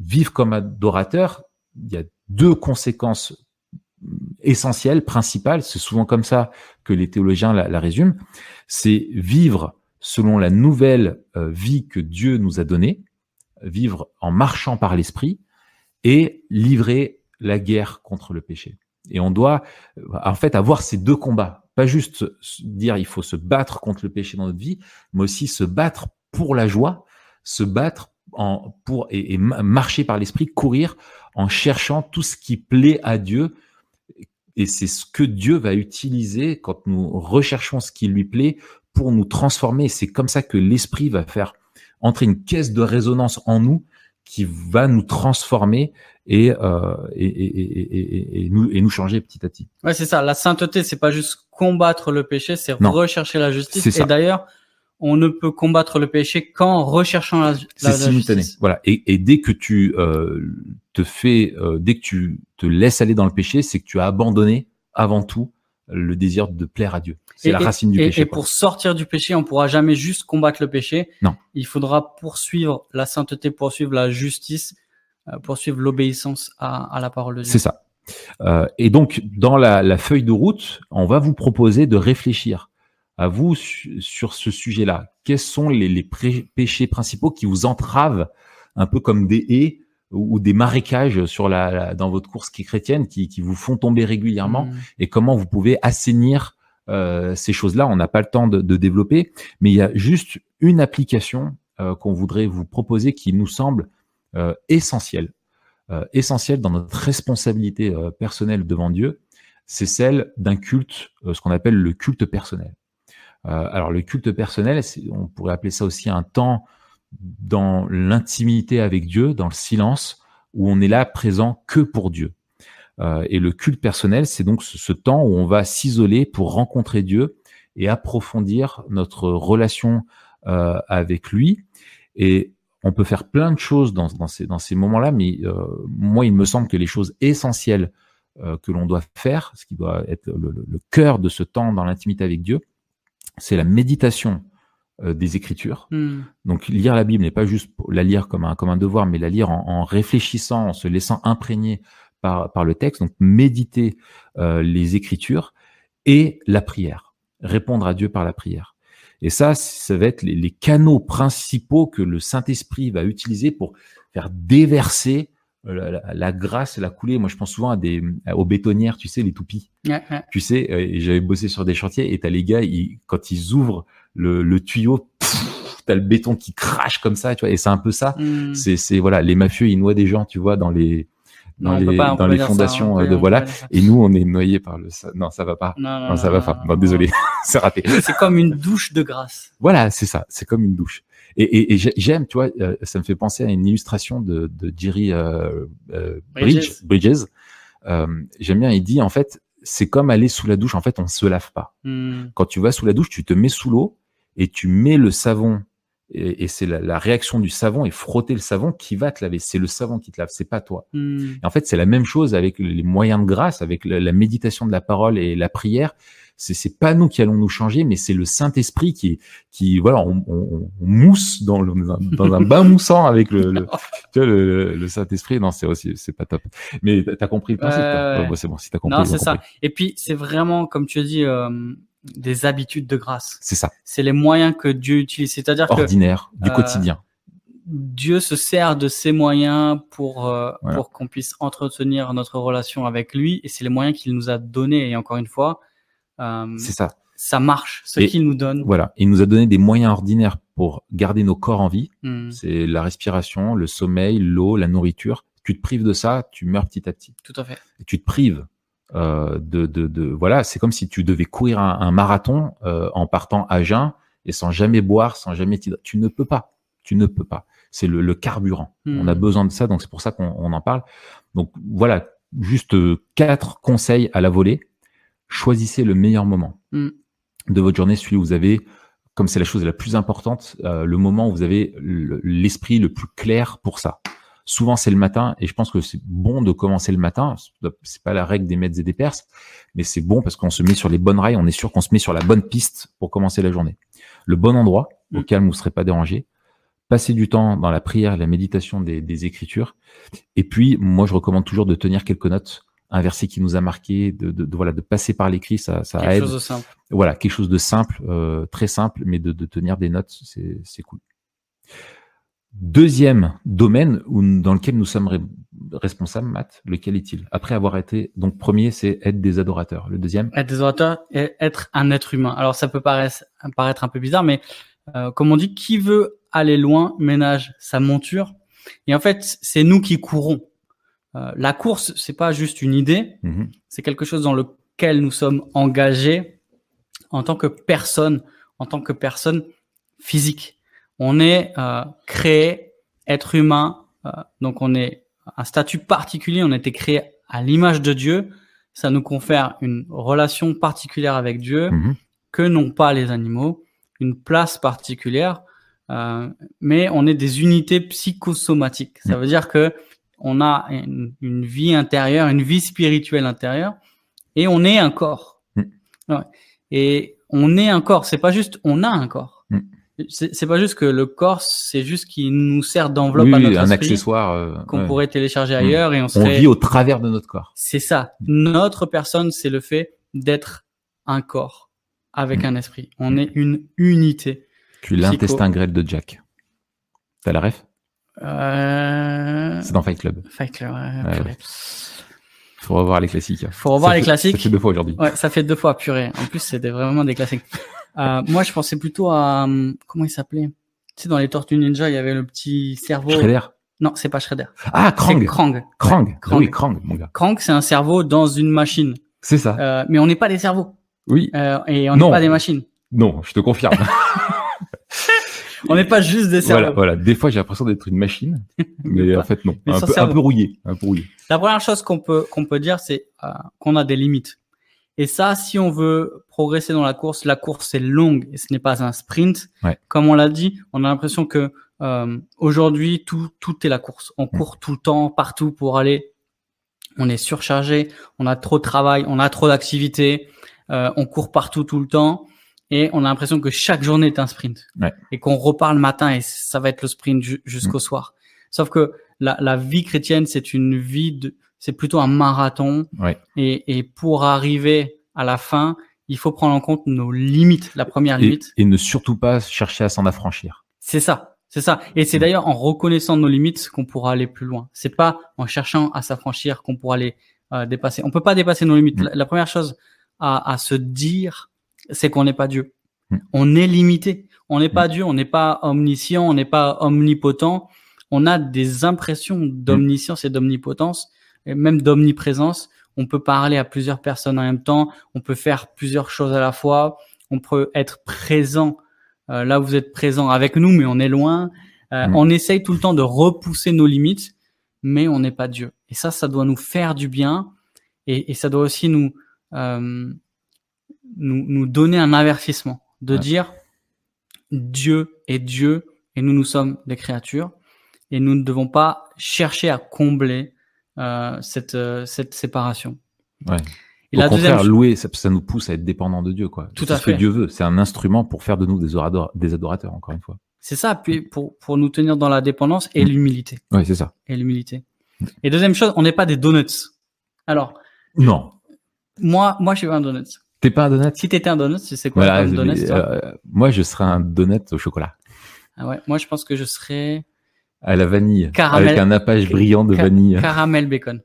[0.00, 1.42] vivre comme adorateur,
[1.74, 3.44] il y a deux conséquences
[4.40, 6.52] essentielles, principales, c'est souvent comme ça
[6.84, 8.14] que les théologiens la résument,
[8.68, 9.77] c'est vivre
[10.08, 13.04] selon la nouvelle vie que Dieu nous a donnée,
[13.60, 15.38] vivre en marchant par l'esprit
[16.02, 18.78] et livrer la guerre contre le péché.
[19.10, 19.62] Et on doit
[20.24, 22.24] en fait avoir ces deux combats, pas juste
[22.60, 24.78] dire il faut se battre contre le péché dans notre vie,
[25.12, 27.04] mais aussi se battre pour la joie,
[27.44, 30.96] se battre en, pour et, marcher par l'esprit, courir
[31.34, 33.56] en cherchant tout ce qui plaît à Dieu.
[34.56, 38.56] Et c'est ce que Dieu va utiliser quand nous recherchons ce qui lui plaît
[38.98, 39.88] pour nous transformer.
[39.88, 41.52] C'est comme ça que l'esprit va faire
[42.00, 43.84] entrer une caisse de résonance en nous
[44.24, 45.92] qui va nous transformer
[46.26, 49.68] et, euh, et, et, et, nous, et nous changer petit à petit.
[49.84, 50.20] Ouais, c'est ça.
[50.20, 53.86] La sainteté, c'est pas juste combattre le péché, c'est rechercher la justice.
[53.98, 54.46] Et d'ailleurs,
[54.98, 58.40] on ne peut combattre le péché qu'en recherchant la, la, simultané.
[58.40, 58.58] justice.
[58.58, 58.80] Voilà.
[58.84, 60.40] Et, dès que tu euh,
[60.92, 64.00] te fais, euh, dès que tu te laisses aller dans le péché, c'est que tu
[64.00, 65.52] as abandonné avant tout
[65.88, 67.16] le désir de plaire à Dieu.
[67.36, 68.22] C'est la racine du péché.
[68.22, 71.10] Et pour sortir du péché, on pourra jamais juste combattre le péché.
[71.22, 71.36] Non.
[71.54, 74.74] Il faudra poursuivre la sainteté, poursuivre la justice,
[75.28, 77.50] euh, poursuivre l'obéissance à, à, la parole de Dieu.
[77.50, 77.82] C'est ça.
[78.40, 82.70] Euh, et donc, dans la, la, feuille de route, on va vous proposer de réfléchir
[83.16, 85.12] à vous sur ce sujet-là.
[85.24, 86.08] Quels sont les, les
[86.54, 88.28] péchés principaux qui vous entravent
[88.76, 89.80] un peu comme des haies
[90.10, 93.76] ou des marécages sur la, dans votre course qui est chrétienne qui, qui vous font
[93.76, 94.72] tomber régulièrement mmh.
[95.00, 96.56] et comment vous pouvez assainir
[96.88, 97.86] euh, ces choses-là.
[97.86, 101.54] On n'a pas le temps de, de, développer, mais il y a juste une application
[101.80, 103.90] euh, qu'on voudrait vous proposer qui nous semble
[104.36, 105.32] euh, essentielle,
[105.90, 109.20] euh, essentielle dans notre responsabilité euh, personnelle devant Dieu.
[109.64, 112.74] C'est celle d'un culte, ce qu'on appelle le culte personnel.
[113.44, 116.64] alors le culte personnel, on pourrait appeler ça aussi un temps
[117.12, 120.20] dans l'intimité avec Dieu, dans le silence,
[120.54, 122.34] où on est là présent que pour Dieu.
[123.00, 127.02] Euh, et le culte personnel, c'est donc ce, temps où on va s'isoler pour rencontrer
[127.02, 127.36] Dieu
[127.76, 130.02] et approfondir notre relation
[130.46, 131.64] euh, avec lui.
[132.16, 132.52] Et
[132.82, 136.68] on peut faire plein de choses dans, ces, moments-là, mais euh, moi, il me semble
[136.68, 137.92] que les choses essentielles
[138.62, 142.22] que l'on doit faire, ce qui doit être le cœur de ce temps dans l'intimité
[142.22, 142.60] avec Dieu,
[143.36, 144.44] c'est la méditation
[145.02, 145.86] euh, des Écritures.
[145.90, 146.22] Hmm.
[146.44, 149.18] Donc lire la Bible n'est pas juste la lire comme un comme un devoir, mais
[149.18, 151.82] la lire en, en réfléchissant, en se laissant imprégner
[152.20, 153.02] par par le texte.
[153.02, 153.96] Donc méditer
[154.38, 155.54] euh, les Écritures
[156.04, 158.74] et la prière, répondre à Dieu par la prière.
[159.20, 163.50] Et ça, ça va être les, les canaux principaux que le Saint Esprit va utiliser
[163.50, 163.74] pour
[164.12, 165.30] faire déverser
[165.66, 167.18] euh, la, grâce et la coulée.
[167.18, 169.72] Moi, je pense souvent à des aux bétonnières, tu sais, les toupies.
[170.30, 173.84] Tu sais, j'avais bossé sur des chantiers et t'as les gars, ils, quand ils ouvrent
[174.18, 175.08] le, le tuyau,
[175.86, 177.50] t'as le béton qui crache comme ça, tu vois.
[177.50, 178.14] Et c'est un peu ça.
[178.18, 178.54] Hmm.
[178.54, 181.08] C'est c'est voilà, les mafieux, ils noient des gens, tu vois, dans les
[181.60, 183.44] dans les, dans les fondations de voilà.
[183.70, 184.88] Et nous, on est noyés par le.
[185.14, 185.74] Non, ça va pas.
[185.78, 186.62] Non, ça va pas.
[186.66, 187.10] Non, désolé,
[187.44, 187.82] c'est raté.
[188.00, 189.52] C'est comme une douche de grâce.
[189.60, 190.24] Voilà, c'est ça.
[190.28, 191.02] C'est comme une douche.
[191.36, 194.50] Et, et, et j'aime, tu vois, euh, ça me fait penser à une illustration de,
[194.52, 196.82] de Jerry euh, euh, Bridges.
[196.84, 197.24] Bridges.
[198.40, 198.70] j'aime bien.
[198.70, 200.74] Il dit en fait, c'est comme aller sous la douche.
[200.74, 201.74] En fait, on se lave pas.
[201.84, 202.26] Hmm.
[202.34, 203.97] Quand tu vas sous la douche, tu te mets sous l'eau
[204.38, 205.62] et tu mets le savon
[206.10, 209.22] et, et c'est la, la, réaction du savon et frotter le savon qui va te
[209.22, 209.38] laver.
[209.38, 210.86] C'est le savon qui te lave, c'est pas toi.
[210.92, 211.18] Hmm.
[211.42, 214.64] Et en fait, c'est la même chose avec les moyens de grâce, avec la, méditation
[214.66, 215.94] de la parole et la prière.
[216.40, 219.18] C'est c'est pas nous qui allons nous changer, mais c'est le Saint Esprit qui
[219.50, 221.74] qui voilà, on, on, on mousse dans, le,
[222.16, 223.66] dans un bain moussant avec le le,
[224.14, 225.40] le, le Saint Esprit.
[225.40, 226.42] Non, c'est aussi c'est pas top.
[226.80, 227.80] Mais t'as compris le principe.
[227.80, 228.98] Euh, c'est bon, si t'as compris.
[228.98, 229.40] Non, c'est ça.
[229.62, 231.24] Et puis c'est vraiment comme tu as dit.
[231.24, 231.50] Euh
[232.16, 233.38] des habitudes de grâce.
[233.40, 233.70] C'est ça.
[233.84, 235.32] C'est les moyens que Dieu utilise.
[235.32, 237.00] C'est-à-dire que ordinaire du euh, quotidien.
[237.68, 243.14] Dieu se sert de ces moyens pour euh, pour qu'on puisse entretenir notre relation avec
[243.14, 245.60] lui et c'est les moyens qu'il nous a donnés et encore une fois
[246.18, 249.58] euh, c'est ça ça marche ce qu'il nous donne voilà il nous a donné des
[249.58, 252.30] moyens ordinaires pour garder nos corps en vie hmm.
[252.30, 256.66] c'est la respiration le sommeil l'eau la nourriture tu te prives de ça tu meurs
[256.68, 258.46] petit à petit tout à fait et tu te prives
[258.94, 262.90] euh, de, de, de, voilà, c'est comme si tu devais courir un, un marathon euh,
[262.94, 263.92] en partant à jeun
[264.24, 267.44] et sans jamais boire, sans jamais tu ne peux pas, tu ne peux pas.
[267.70, 268.76] C'est le, le, carburant.
[268.86, 269.18] On a hmm.
[269.18, 270.82] besoin de ça, donc c'est pour ça qu'on on en parle.
[271.34, 272.06] Donc voilà,
[272.40, 274.60] juste euh, quatre conseils à la volée.
[275.28, 276.88] Choisissez le meilleur moment hmm.
[277.48, 278.66] de votre journée, celui où vous avez,
[279.12, 283.08] comme c'est la chose la plus importante, le moment où vous avez l'esprit le plus
[283.16, 284.00] clair pour ça
[284.50, 287.34] Souvent, c'est le matin, et je pense que c'est bon de commencer le matin.
[287.82, 289.26] C'est pas la règle des maîtres et des perses,
[289.74, 291.82] mais c'est bon parce qu'on se met sur les bonnes rails, on est sûr qu'on
[291.82, 293.76] se met sur la bonne piste pour commencer la journée.
[294.24, 295.24] Le bon endroit, au mm.
[295.24, 296.26] calme où vous ne serez pas dérangé.
[296.88, 299.76] Passer du temps dans la prière, la méditation des, des écritures.
[300.34, 303.60] Et puis, moi, je recommande toujours de tenir quelques notes un verset qui nous a
[303.60, 306.74] marqué, de, de, voilà, de passer par l'écrit, ça, ça quelque Chose de simple.
[306.90, 310.18] Voilà, quelque chose de simple, euh, très simple, mais de, de tenir des notes,
[310.64, 311.00] c'est cool.
[312.52, 315.28] Deuxième domaine où, dans lequel nous sommes
[315.72, 317.26] responsables, Matt, lequel est-il?
[317.30, 319.88] Après avoir été, donc premier, c'est être des adorateurs.
[319.90, 320.30] Le deuxième?
[320.34, 322.34] Être des adorateurs et être un être humain.
[322.36, 323.24] Alors ça peut paraître,
[323.56, 324.40] paraître un peu bizarre, mais
[324.94, 328.34] euh, comme on dit, qui veut aller loin ménage sa monture.
[328.86, 330.40] Et en fait, c'est nous qui courons.
[331.14, 333.50] Euh, la course, c'est pas juste une idée, mhm.
[333.68, 336.40] c'est quelque chose dans lequel nous sommes engagés
[337.10, 338.22] en tant que personne,
[338.58, 339.44] en tant que personne
[340.00, 340.57] physique.
[340.98, 342.72] On est euh, créé,
[343.06, 345.04] être humain, euh, donc on est
[345.36, 348.30] un statut particulier, on a été créé à l'image de Dieu.
[348.72, 351.94] Ça nous confère une relation particulière avec Dieu mhm.
[352.32, 353.64] que n'ont pas les animaux,
[354.00, 355.42] une place particulière,
[356.60, 358.98] mais on est des unités psychosomatiques.
[359.04, 359.20] Ça mhm.
[359.20, 359.74] veut dire que
[360.18, 363.74] on a une, vie intérieure, une vie spirituelle intérieure,
[364.36, 365.40] et on est un corps.
[365.56, 366.14] Mm.
[366.70, 368.04] Et on est un corps.
[368.04, 369.37] C'est pas juste on a un corps.
[370.08, 373.70] C'est pas juste que le corps, c'est juste qui nous sert d'enveloppe à notre un
[373.70, 375.58] accessoire euh, qu'on pourrait télécharger mm.
[375.58, 376.36] ailleurs et on serait.
[376.36, 377.52] On vit au travers de notre corps.
[377.56, 378.12] C'est ça.
[378.20, 380.66] Notre personne, c'est le fait d'être
[381.06, 381.70] un corps
[382.12, 382.90] avec un esprit.
[382.98, 384.46] On est une unité.
[384.82, 386.20] Tu l'intestin grêle de Jack.
[387.24, 387.64] T'as la ref?
[388.22, 389.60] Euh...
[389.62, 390.22] C'est dans Fight Club.
[390.28, 391.20] Fight Club, ouais.
[391.24, 391.36] ouais.
[392.68, 393.46] Faut revoir les classiques.
[393.50, 394.36] Faut revoir les classiques.
[394.36, 394.94] Ça fait deux fois aujourd'hui.
[394.98, 396.12] Ouais, ça fait deux fois, purée.
[396.20, 397.42] En plus, c'était vraiment des classiques.
[397.98, 400.50] euh, moi, je pensais plutôt à, hum, comment il s'appelait?
[400.94, 403.08] Tu sais, dans les Tortues Ninja, il y avait le petit cerveau.
[403.08, 403.40] Shredder.
[403.80, 404.44] Non, c'est pas Shredder.
[404.70, 405.24] Ah, Krang.
[405.24, 405.62] Krang.
[405.78, 406.18] Krang.
[406.20, 406.38] Krang.
[406.38, 407.08] Oui, Krang, mon gars.
[407.14, 408.92] Krang, c'est un cerveau dans une machine.
[409.22, 409.56] C'est ça.
[409.58, 410.74] Euh, mais on n'est pas des cerveaux.
[411.06, 411.30] Oui.
[411.34, 412.64] Euh, et on n'est pas des machines.
[412.92, 413.78] Non, je te confirme.
[415.68, 416.60] on n'est pas juste des cerveaux.
[416.60, 416.96] Voilà, voilà.
[416.96, 418.42] Des fois, j'ai l'impression d'être une machine,
[418.84, 421.04] mais en fait non, un peu, un peu, rouillé, un peu rouillé.
[421.30, 423.28] La première chose qu'on peut qu'on peut dire, c'est euh,
[423.58, 424.38] qu'on a des limites.
[424.96, 428.46] Et ça, si on veut progresser dans la course, la course est longue et ce
[428.50, 429.48] n'est pas un sprint.
[429.62, 429.78] Ouais.
[429.88, 434.12] Comme on l'a dit, on a l'impression que euh, aujourd'hui tout tout est la course.
[434.18, 434.30] On mm.
[434.30, 436.12] court tout le temps, partout pour aller.
[436.98, 440.28] On est surchargé, on a trop de travail, on a trop d'activités,
[440.70, 442.26] euh, on court partout tout le temps
[442.70, 444.92] et on a l'impression que chaque journée est un sprint ouais.
[445.10, 447.80] et qu'on repart le matin et ça va être le sprint jusqu'au mm.
[447.80, 448.14] soir.
[448.50, 452.86] Sauf que la, la vie chrétienne, c'est une vie de, c'est plutôt un marathon.
[452.98, 453.18] Ouais.
[453.36, 455.76] Et, et pour arriver à la fin,
[456.08, 458.52] il faut prendre en compte nos limites, la première limite.
[458.56, 460.64] Et, ne surtout pas chercher à s'en affranchir.
[460.80, 461.36] C'est ça.
[461.48, 461.80] C'est ça.
[461.96, 462.20] Et c'est mm.
[462.20, 464.68] d'ailleurs en reconnaissant nos limites qu'on pourra aller plus loin.
[464.72, 467.16] C'est pas en cherchant à s'affranchir qu'on pourra les
[467.52, 468.02] euh, dépasser.
[468.04, 469.00] On peut pas dépasser nos limites.
[469.00, 469.10] Mm.
[469.14, 469.76] La, première chose
[470.18, 471.50] à, à se dire,
[471.90, 472.74] c'est qu'on n'est pas Dieu.
[473.10, 473.18] Hmm.
[473.32, 474.26] On est limité.
[474.48, 474.92] On n'est pas hmm.
[474.92, 477.68] Dieu, on n'est pas omniscient, on n'est pas omnipotent.
[478.10, 481.10] On a des impressions d'omniscience et d'omnipotence,
[481.44, 482.70] et même d'omniprésence.
[482.96, 486.40] On peut parler à plusieurs personnes en même temps, on peut faire plusieurs choses à
[486.40, 486.96] la fois,
[487.30, 488.78] on peut être présent
[489.30, 491.50] euh, là vous êtes présent avec nous, mais on est loin.
[491.92, 492.16] Euh, hmm.
[492.16, 494.34] On essaye tout le temps de repousser nos limites,
[494.82, 495.72] mais on n'est pas Dieu.
[495.88, 497.52] Et ça, ça doit nous faire du bien,
[498.06, 499.12] et, et ça doit aussi nous
[499.54, 500.12] euh,
[501.18, 503.52] nous, nous donner un avertissement, de dire
[504.50, 505.84] Dieu est Dieu
[506.16, 507.50] et nous, nous sommes des créatures
[508.10, 510.54] et nous ne devons pas chercher à combler
[510.98, 512.98] euh, cette, euh, cette séparation.
[513.46, 513.56] Ouais.
[514.12, 516.70] Et Au la contraire, louer, ça, ça, nous pousse à être dépendants de Dieu, quoi.
[516.74, 517.00] Tout à fait.
[517.00, 517.48] ce que Dieu veut.
[517.48, 520.38] C'est un instrument pour faire de nous des, adorateurs, des adorateurs, encore une fois.
[520.60, 523.08] C'est ça, puis pour, pour nous tenir dans la dépendance et mm.
[523.08, 523.58] l'humilité.
[523.70, 524.14] Oui, c'est ça.
[524.26, 524.84] Et l'humilité.
[525.42, 526.64] Et deuxième chose, on n'est pas des donuts.
[527.46, 527.74] Alors.
[528.16, 528.52] Non.
[529.20, 530.24] Moi, moi, je suis pas un donut.
[530.60, 531.12] T'es pas un donut?
[531.14, 534.20] Si t'étais un donut, tu sais quoi voilà, un donut euh, Moi, je serais un
[534.20, 535.14] donut au chocolat.
[535.78, 537.24] Ah ouais, moi je pense que je serais
[537.80, 540.38] à la vanille, caramel, avec un nappage brillant de vanille.
[540.40, 541.22] Caramel bacon.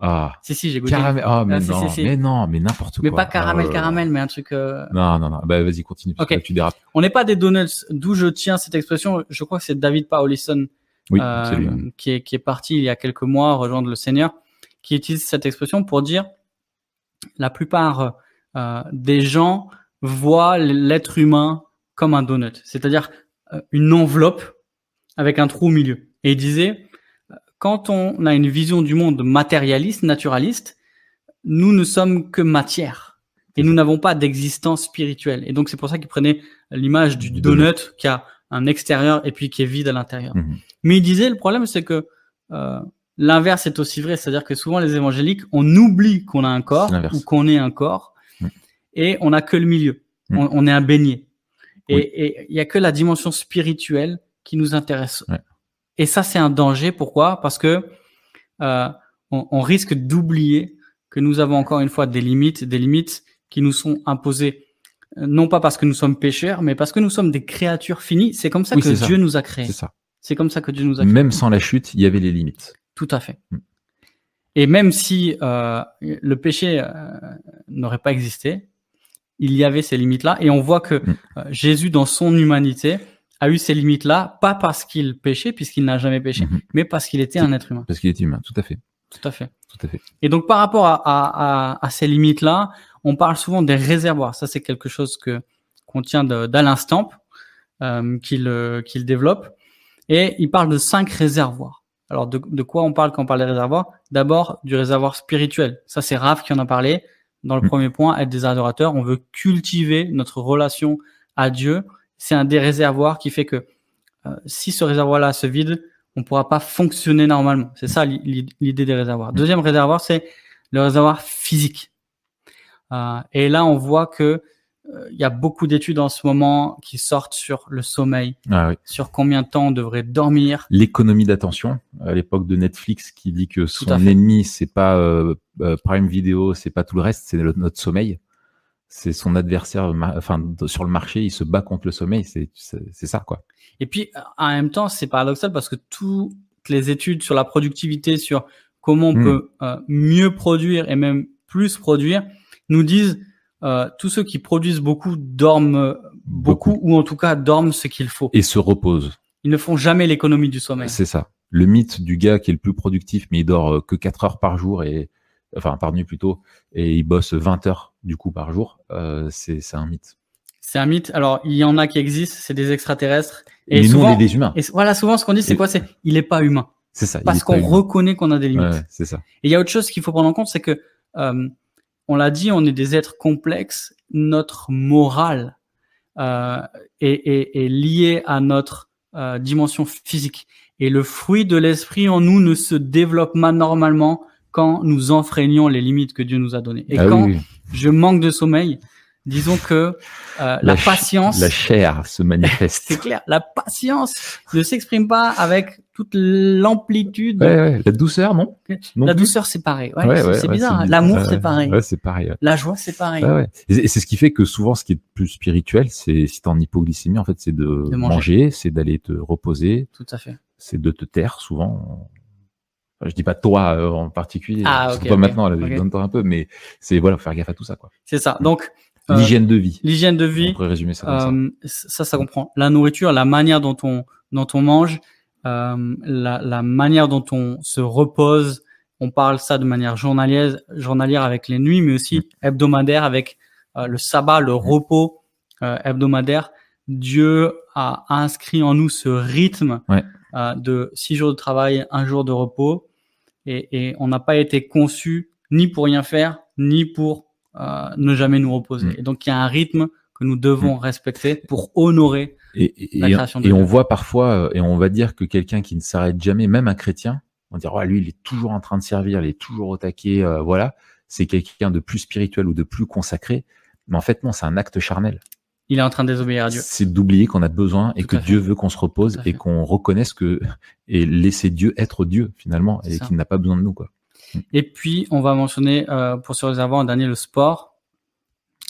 [0.00, 0.32] Ah.
[0.40, 0.92] Si si, j'ai goûté.
[0.92, 1.22] Caramel.
[1.26, 3.02] Oh mais, ah, non, si, si, mais non, mais n'importe quoi.
[3.02, 4.52] Mais pas caramel oh caramel, mais un truc.
[4.52, 4.86] Euh...
[4.94, 5.40] Non non non.
[5.44, 6.14] Bah vas-y continue.
[6.14, 6.76] Parce que tu dérapes.
[6.94, 7.84] On n'est pas des donuts.
[7.90, 9.22] D'où je tiens cette expression?
[9.28, 10.66] Je crois que c'est David Paulison
[11.10, 14.32] oui, euh, qui est qui est parti il y a quelques mois rejoindre le Seigneur,
[14.80, 16.24] qui utilise cette expression pour dire
[17.36, 18.16] la plupart
[18.56, 19.68] euh, des gens
[20.02, 21.62] voient l'être humain
[21.94, 23.10] comme un donut, c'est-à-dire
[23.52, 24.42] euh, une enveloppe
[25.16, 26.08] avec un trou au milieu.
[26.24, 26.86] Et il disait,
[27.58, 30.78] quand on a une vision du monde matérialiste, naturaliste,
[31.44, 33.20] nous ne sommes que matière
[33.56, 35.44] et nous n'avons pas d'existence spirituelle.
[35.46, 36.40] Et donc c'est pour ça qu'il prenait
[36.70, 40.34] l'image du donut qui a un extérieur et puis qui est vide à l'intérieur.
[40.36, 40.56] Mhm.
[40.82, 42.06] Mais il disait le problème c'est que
[42.52, 42.80] euh,
[43.28, 46.90] l'inverse est aussi vrai, c'est-à-dire que souvent les évangéliques on oublie qu'on a un corps
[47.14, 48.50] ou qu'on est un corps Mhm.
[48.94, 49.94] et on n'a que le milieu,
[50.30, 50.38] Mhm.
[50.38, 51.18] on, on est un beignet.
[51.88, 52.00] Et- Oui.
[52.22, 55.24] Et il y a que la dimension spirituelle qui nous intéresse.
[55.28, 55.40] Ouais.
[55.98, 56.92] Et ça c'est un danger.
[56.92, 57.40] Pourquoi?
[57.42, 57.72] Parce que
[58.62, 58.88] euh,
[59.30, 60.76] on, on risque d'oublier
[61.10, 64.66] que nous avons encore une fois des limites, des limites qui nous sont imposées
[65.18, 68.00] euh, non pas parce que nous sommes pécheurs, mais parce que nous sommes des créatures
[68.00, 68.32] finies.
[68.32, 69.06] C'est comme ça Oui, que ça.
[69.06, 69.66] Dieu nous a créés.
[69.66, 69.92] C'est ça.
[70.20, 71.12] C'est comme ça que Dieu nous a créés.
[71.12, 72.74] Même sans la chute, il y avait les limites.
[73.00, 73.38] Tout à fait.
[73.50, 73.56] Mm.
[74.56, 76.88] Et même si euh, le péché euh,
[77.68, 78.68] n'aurait pas existé,
[79.38, 80.36] il y avait ces limites-là.
[80.40, 81.16] Et on voit que Mm.
[81.38, 82.98] euh, Jésus, dans son humanité,
[83.40, 86.60] a eu ces limites-là, pas parce qu'il péchait, puisqu'il n'a jamais péché, Mhm.
[86.74, 87.84] mais parce qu'il était un être humain.
[87.88, 88.38] Parce qu'il est humain.
[88.44, 88.78] Tout à fait.
[89.08, 89.48] Tout à fait.
[89.70, 90.00] Tout à fait.
[90.20, 92.68] Et donc par rapport à, à, à, à ces limites-là,
[93.02, 94.34] on parle souvent des réservoirs.
[94.34, 95.40] Ça, c'est quelque chose que
[95.86, 97.08] qu'on tient d'Alain Stamp,
[98.22, 99.48] qu'il qu'il développe.
[100.10, 101.79] Et il parle de cinq réservoirs.
[102.10, 103.86] Alors de, de quoi on parle quand on parle des réservoirs?
[104.10, 105.80] D'abord du réservoir spirituel.
[105.86, 107.04] Ça, c'est Raph qui en a parlé
[107.44, 107.68] dans le Mm.
[107.68, 108.94] premier point, être des adorateurs.
[108.94, 110.98] On veut cultiver notre relation
[111.36, 111.84] à Dieu.
[112.18, 113.64] C'est un des réservoirs qui fait que
[114.26, 115.82] euh, si ce réservoir-là se vide,
[116.16, 117.70] on pourra pas fonctionner normalement.
[117.76, 119.32] C'est ça l'i- l'i- l'idée des réservoirs.
[119.32, 120.24] Deuxième réservoir, c'est
[120.72, 121.92] le réservoir physique.
[122.92, 124.42] Euh, et là, on voit que
[125.10, 128.74] il y a beaucoup d'études en ce moment qui sortent sur le sommeil, Ah oui.
[128.84, 130.66] sur combien de temps on devrait dormir.
[130.70, 135.76] L'économie d'attention à l'époque de Netflix qui dit que son ennemi c'est pas euh, euh,
[135.84, 138.18] Prime Video, c'est pas tout le reste, c'est notre sommeil.
[138.92, 142.24] C'est son adversaire, enfin sur le marché, il se bat contre le sommeil.
[142.24, 143.44] C'est ça quoi.
[143.78, 146.32] Et puis, en même temps, c'est paradoxal parce que toutes
[146.68, 148.46] les études sur la productivité, sur
[148.80, 149.22] comment on Mm.
[149.24, 152.24] peut euh, mieux produire et même plus produire,
[152.68, 153.20] nous disent
[153.62, 155.94] euh, tous ceux qui produisent beaucoup dorment euh,
[156.24, 158.30] beaucoup, ou en tout cas dorment ce qu'il faut.
[158.32, 159.18] Et se repose.
[159.44, 160.88] Ils ne font jamais l'économie du sommeil.
[160.88, 161.30] C'est ça.
[161.50, 164.24] Le mythe du gars qui est le plus productif, mais il dort euh, que 4
[164.24, 165.10] heures par jour et
[165.56, 166.40] enfin par nuit plutôt,
[166.72, 170.16] et il bosse 20 heures du coup par jour, euh, c'est un mythe.
[170.60, 171.10] C'est un mythe.
[171.14, 173.44] Alors, il y en a qui existent, c'est des extraterrestres.
[173.66, 174.52] Et mais nous on est des humains.
[174.56, 175.66] et voilà, souvent ce qu'on dit, c'est quoi?
[175.66, 176.68] C'est il est pas humain.
[176.92, 177.20] C'est ça.
[177.20, 178.72] Parce qu'on reconnaît qu'on a des limites.
[178.72, 179.18] Ouais, c'est ça.
[179.42, 180.80] Et il y a autre chose qu'il faut prendre en compte, c'est que,
[181.16, 181.48] euh,
[182.10, 183.94] on l'a dit, on est des êtres complexes.
[184.12, 185.56] Notre morale
[186.18, 186.58] euh,
[187.00, 190.46] est, est, est liée à notre euh, dimension physique.
[190.80, 195.68] Et le fruit de l'esprit en nous ne se développe pas normalement quand nous enfreignons
[195.68, 196.84] les limites que Dieu nous a données.
[196.88, 197.38] Et Ah quand oui.
[197.72, 198.80] je manque de sommeil,
[199.26, 199.96] disons que
[200.40, 202.98] euh, la, ch- patience, la chair se c'est manifeste.
[203.00, 204.14] clair, la patience
[204.52, 207.42] ne s'exprime pas avec toute l'amplitude.
[207.42, 207.80] ouais, ouais.
[207.84, 208.56] La douceur, non?
[208.96, 209.92] Non la douceur, c'est pareil.
[209.96, 210.80] Ouais, Ouais, c'est ouais, c'est ouais, bizarre.
[210.80, 210.84] hein.
[210.84, 211.70] c'est- L'amour, c'est pareil.
[211.70, 212.32] Ouais, c'est pareil.
[212.40, 213.24] La joie, c'est pareil.
[213.24, 213.48] Ouais, ouais.
[213.68, 216.48] Et c'est ce qui fait que souvent, ce qui est plus spirituel, c'est si t'es
[216.48, 218.14] en hypoglycémie, en fait, c'est de, De manger.
[218.14, 220.36] manger, c'est d'aller te reposer, Tout à fait.
[220.58, 222.08] c'est de te taire souvent.
[223.00, 225.56] Enfin, je dis pas toi euh, en particulier, Ah, surtout ok, pas ok, maintenant, là,
[225.58, 225.74] je ok.
[225.76, 226.48] donne toi un peu, mais
[226.80, 227.90] c'est voilà, faut faire gaffe à tout ça, quoi.
[228.04, 228.36] C'est ça.
[228.42, 228.70] Donc,
[229.10, 229.80] euh, L'hygiène de vie.
[229.82, 231.28] l'hygiène de On vie, pourrait résumer ça comme ça.
[231.28, 235.00] euh, ça, ça comprend la nourriture, la manière dont on dont on mange,
[235.46, 238.62] euh, la, la manière dont on se repose.
[239.00, 241.94] On parle ça de manière journalière, journalière avec les nuits, mais Mm.
[241.94, 243.38] aussi hebdomadaire avec
[243.76, 245.22] euh, le sabbat, le repos
[245.62, 246.50] euh, hebdomadaire.
[246.88, 250.04] Dieu a inscrit en nous ce rythme Ouais.
[250.34, 252.88] euh, de six jours de travail, un jour de repos,
[253.46, 257.26] et, et on n'a pas été conçu ni pour rien faire, ni pour
[257.58, 258.88] euh, ne jamais nous reposer.
[258.88, 258.94] Mm.
[258.98, 262.36] Et donc il y a un rythme que nous devons respecter pour honorer.
[262.54, 266.46] Et, on voit parfois, euh, et on va dire que quelqu'un qui ne s'arrête jamais,
[266.46, 269.20] même un chrétien, on va dire, ouais, lui, il est toujours en train de servir,
[269.22, 270.74] il est toujours au taquet, euh, voilà,
[271.08, 273.44] c'est quelqu'un de plus spirituel ou de plus consacré.
[273.88, 275.20] Mais en fait, non, c'est un acte charnel.
[275.68, 276.60] Il est en train de désobéir à Dieu.
[276.62, 278.24] C'est d'oublier qu'on a besoin et Tout que fait.
[278.24, 280.40] Dieu veut qu'on se repose et qu'on reconnaisse que,
[280.88, 283.90] et laisser Dieu être Dieu, finalement, et qu'il n'a pas besoin de nous, quoi.
[284.52, 287.76] Et puis, on va mentionner, euh, pour se réserver en dernier, le sport.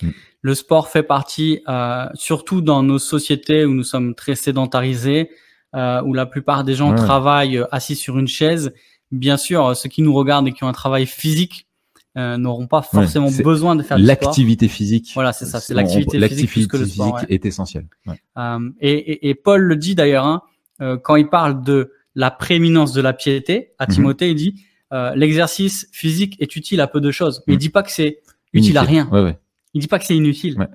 [0.02, 0.10] Mm.
[0.43, 5.30] Le sport fait partie, euh, surtout dans nos sociétés où nous sommes très sédentarisés,
[5.76, 6.97] euh, où la plupart des gens Ouais.
[6.97, 8.72] travaillent assis sur une chaise.
[9.12, 11.66] Bien sûr, euh, ceux qui nous regardent et qui ont un travail physique
[12.18, 14.16] euh, n'auront pas forcément besoin de faire du sport.
[14.24, 15.12] L'activité physique.
[15.14, 17.34] Voilà, c'est ça, c'est l'activité physique plus que le sport, physique ouais.
[17.36, 17.86] est essentielle.
[18.36, 20.43] Euh, et, et- et Paul le dit d'ailleurs, hein,
[20.80, 23.93] euh, quand il parle de la prééminence de la piété, à Mhm.
[23.95, 24.55] Timothée, il dit
[24.93, 27.45] euh, l'exercice physique est utile à peu de choses.
[27.47, 27.61] Mais il Mhm.
[27.61, 28.18] dit pas que c'est
[28.53, 29.09] utile à rien.
[29.12, 29.38] Ouais, ouais.
[29.74, 30.58] Il dit pas que c'est inutile.
[30.58, 30.68] Ouais.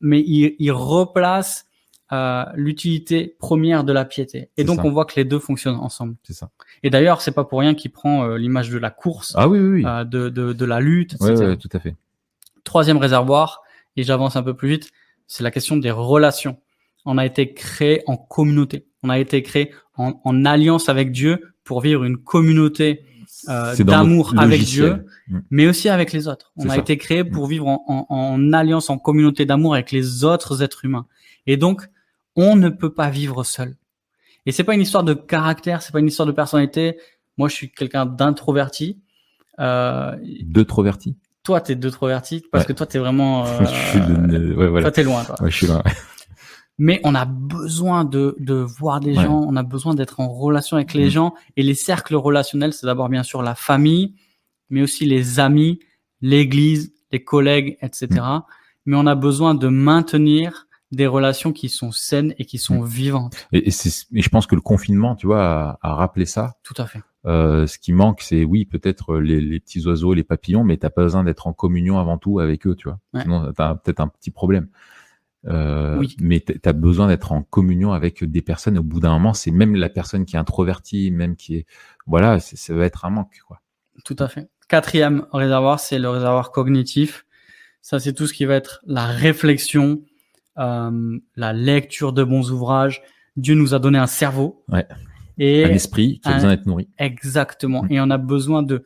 [0.00, 1.66] Mais il, il replace
[2.12, 4.50] euh, l'utilité première de la piété.
[4.56, 4.86] Et donc ça.
[4.86, 6.14] on voit que les deux fonctionnent ensemble.
[6.22, 6.50] C'est ça.
[6.82, 9.58] Et d'ailleurs, c'est pas pour rien qu'il prend euh, l'image de la course, Ah oui,
[9.58, 9.84] oui, oui.
[9.86, 11.32] euh, de, de, de la lutte, etc.
[11.34, 11.96] ouais, ouais, tout à fait.
[12.64, 13.62] Troisième réservoir,
[13.96, 14.90] et j'avance un peu plus vite,
[15.26, 16.58] c'est la question des relations.
[17.04, 18.86] on a été créé en communauté.
[19.02, 23.02] On a été créé en, en alliance avec Dieu pour vivre une communauté
[23.48, 25.38] euh, d'amour avec Dieu, mm.
[25.50, 26.52] mais aussi avec les autres.
[26.56, 27.50] On a été créé pour mm.
[27.50, 31.06] vivre en, en, en alliance, en communauté d'amour avec les autres êtres humains.
[31.46, 31.82] Et donc,
[32.34, 33.76] on ne peut pas vivre seul.
[34.46, 36.98] Et c'est pas une histoire de caractère, c'est pas une histoire de personnalité.
[37.36, 39.00] Moi, je suis quelqu'un d'introverti.
[39.58, 41.16] Euh, D'eutroverti.
[41.42, 43.46] Toi, t'es d'introverti parce que toi, t'es vraiment.
[43.46, 44.54] Euh, je suis de...
[44.54, 44.84] ouais, voilà.
[44.84, 45.24] Toi, t'es loin.
[45.24, 45.36] Toi.
[45.40, 45.82] Ouais, je suis loin.
[46.78, 50.76] Mais on a besoin de, de voir des gens, on a besoin d'être en relation
[50.76, 51.10] avec les mm.
[51.10, 51.34] gens.
[51.56, 54.14] Et les cercles relationnels, c'est d'abord bien sûr la famille,
[54.68, 55.78] mais aussi les amis,
[56.20, 58.08] l'église, les collègues, etc.
[58.10, 58.40] Mm.
[58.86, 62.86] Mais on a besoin de maintenir des relations qui sont saines et qui sont mm.
[62.86, 63.48] vivantes.
[63.52, 66.56] Et, et, je pense que le confinement, tu vois, a, rappelé ça.
[66.62, 67.00] Tout à fait.
[67.24, 70.90] Euh, ce qui manque, c'est oui, peut-être les, les, petits oiseaux, les papillons, mais t'as
[70.90, 73.00] pas besoin d'être en communion avant tout avec eux, tu vois.
[73.14, 73.22] Ouais.
[73.22, 74.68] Sinon, t'as peut-être un petit problème.
[75.46, 76.16] Euh, oui.
[76.20, 78.78] Mais tu as besoin d'être en communion avec des personnes.
[78.78, 81.66] Au bout d'un moment, c'est même la personne qui est introvertie, même qui est,
[82.06, 83.60] voilà, ça va être un manque, quoi.
[84.04, 84.48] Tout à fait.
[84.68, 87.24] Quatrième réservoir, c'est le réservoir cognitif.
[87.80, 90.02] Ça, c'est tout ce qui va être la réflexion,
[90.58, 93.02] euh, la lecture de bons ouvrages.
[93.36, 94.64] Dieu nous a donné un cerveau.
[94.68, 94.86] Ouais.
[95.38, 96.88] Et un esprit qui a besoin d'être nourri.
[96.98, 97.84] Exactement.
[97.84, 97.92] Mm.
[97.92, 98.84] Et on a besoin de,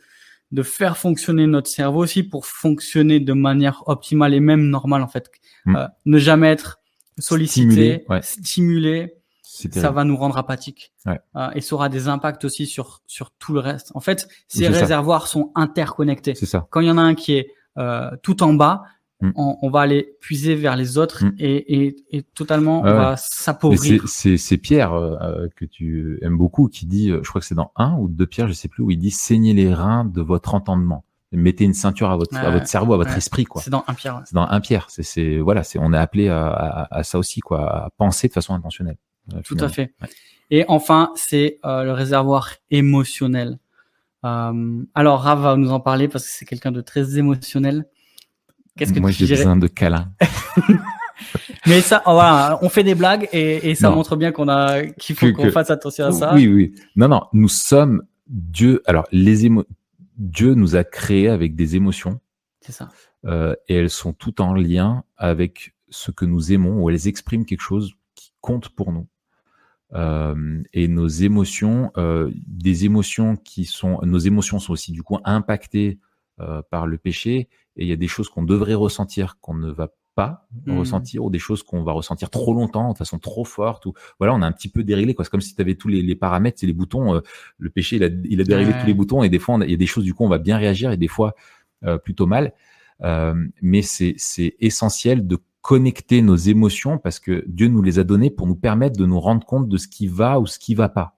[0.53, 5.09] de faire fonctionner notre cerveau aussi pour fonctionner de manière optimale et même normale en
[5.09, 5.31] fait.
[5.65, 5.77] Mm.
[5.77, 6.81] Euh, ne jamais être
[7.19, 10.93] sollicité, stimulé, ça va nous rendre apathiques.
[11.07, 11.21] Ouais.
[11.37, 13.93] Euh, et ça aura des impacts aussi sur sur tout le reste.
[13.95, 16.35] En fait, ces réservoirs sont interconnectés.
[16.35, 16.67] Ça.
[16.71, 18.83] Quand il y en a un qui est euh, tout en bas,
[19.23, 19.33] Mm.
[19.35, 21.35] on, va aller puiser vers les autres mm.
[21.39, 24.05] et, et, totalement on va s'appauvrir.
[24.09, 27.55] C'est Pierre euh, euh, que tu aimes beaucoup qui dit, euh, je crois que c'est
[27.55, 30.23] dans un ou deux Pierre, je sais plus, où il dit saignez les reins de
[30.23, 31.05] votre entendement.
[31.33, 33.61] Mettez une ceinture à votre, à votre cerveau, à votre esprit, quoi.
[33.61, 34.23] C'est dans un Pierre.
[34.25, 34.87] C'est dans un Pierre.
[34.89, 38.53] C'est, voilà, c'est, on est appelé à, à, ça aussi, quoi, à penser de façon
[38.55, 38.97] intentionnelle.
[39.45, 39.95] Tout à fait.
[40.51, 43.59] Et enfin, c'est le réservoir émotionnel.
[44.23, 47.87] alors, Rav va nous en parler parce que c'est quelqu'un de très émotionnel.
[48.81, 50.11] Qu'est-ce que Moi, j'ai besoin de câlins.
[51.67, 55.15] Mais ça, voilà, on fait des blagues et, et ça montre bien qu'on a qu'il
[55.15, 56.35] faut qu'on fasse attention à ça.
[56.35, 56.75] Oui, oui.
[56.97, 58.83] Non, non, nous sommes Dieu.
[58.87, 59.65] Alors, les émo...
[60.17, 62.21] Dieu nous a créés avec des émotions.
[62.63, 62.89] C'est ça.
[63.27, 67.45] Euh, et elles sont toutes en lien avec ce que nous aimons, ou elles expriment
[67.45, 69.07] quelque chose qui compte pour nous.
[69.93, 75.19] Euh, et nos émotions, euh, des émotions qui sont, nos émotions sont aussi du coup
[75.25, 75.99] impactées
[76.71, 77.51] par le péché
[77.81, 80.79] et il y a des choses qu'on devrait ressentir qu'on ne va pas mmh.
[80.79, 84.35] ressentir ou des choses qu'on va ressentir trop longtemps de façon trop forte ou voilà
[84.35, 85.25] on a un petit peu déréglé quoi.
[85.25, 87.21] C'est comme si tu avais tous les, les paramètres c'est les boutons euh,
[87.59, 89.75] le péché il a, il a déréglé tous les boutons et des fois il y
[89.75, 91.35] a des choses du coup on va bien réagir et des fois
[91.85, 92.53] euh, plutôt mal.
[93.03, 98.05] Euh, mais c'est c'est essentiel de connecter nos émotions parce que Dieu nous les a
[98.05, 100.75] données pour nous permettre de nous rendre compte de ce qui va ou ce qui
[100.75, 101.17] va pas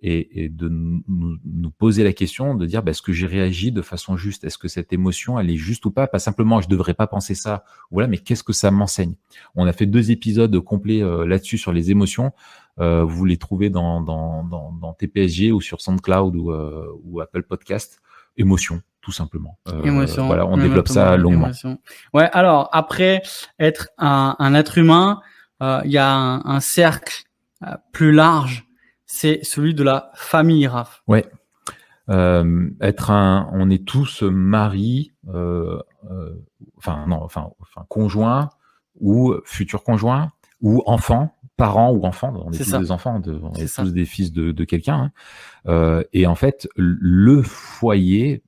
[0.00, 3.72] et, et de nous, nous, poser la question de dire bah, est-ce que j'ai réagi
[3.72, 4.44] de façon juste?
[4.44, 6.06] Est-ce que cette émotion elle est juste ou pas?
[6.06, 7.64] Pas simplement je devrais pas penser ça.
[7.90, 9.14] Voilà, mais qu'est-ce que ça m'enseigne?
[9.54, 12.32] On a fait deux épisodes complets euh, là-dessus sur les émotions.
[12.80, 17.20] Euh, vous les trouvez dans, dans, dans, dans, TPSG ou sur SoundCloud ou, euh, ou
[17.20, 18.00] Apple Podcast.
[18.36, 19.58] Émotion, tout simplement.
[19.68, 21.52] Euh, voilà, on développe ça longuement.
[22.12, 22.28] Ouais.
[22.32, 23.22] Alors après
[23.60, 25.20] être un, un être humain,
[25.60, 27.22] il y a un, un cercle
[27.92, 28.66] plus large
[29.06, 31.02] c'est celui de la famille, Raph.
[31.06, 31.24] Ouais.
[32.10, 35.80] Euh, être un, on est tous mari, euh,
[36.10, 36.34] euh,
[36.76, 38.50] enfin non, enfin, enfin conjoint
[39.00, 40.30] ou futur conjoint
[40.60, 42.32] ou enfant, parents ou enfants.
[42.44, 45.10] On est, tous des enfants, de, on est, tous des fils de, de quelqu'un.
[45.66, 46.02] Hein.
[46.12, 48.42] et en fait, le foyer,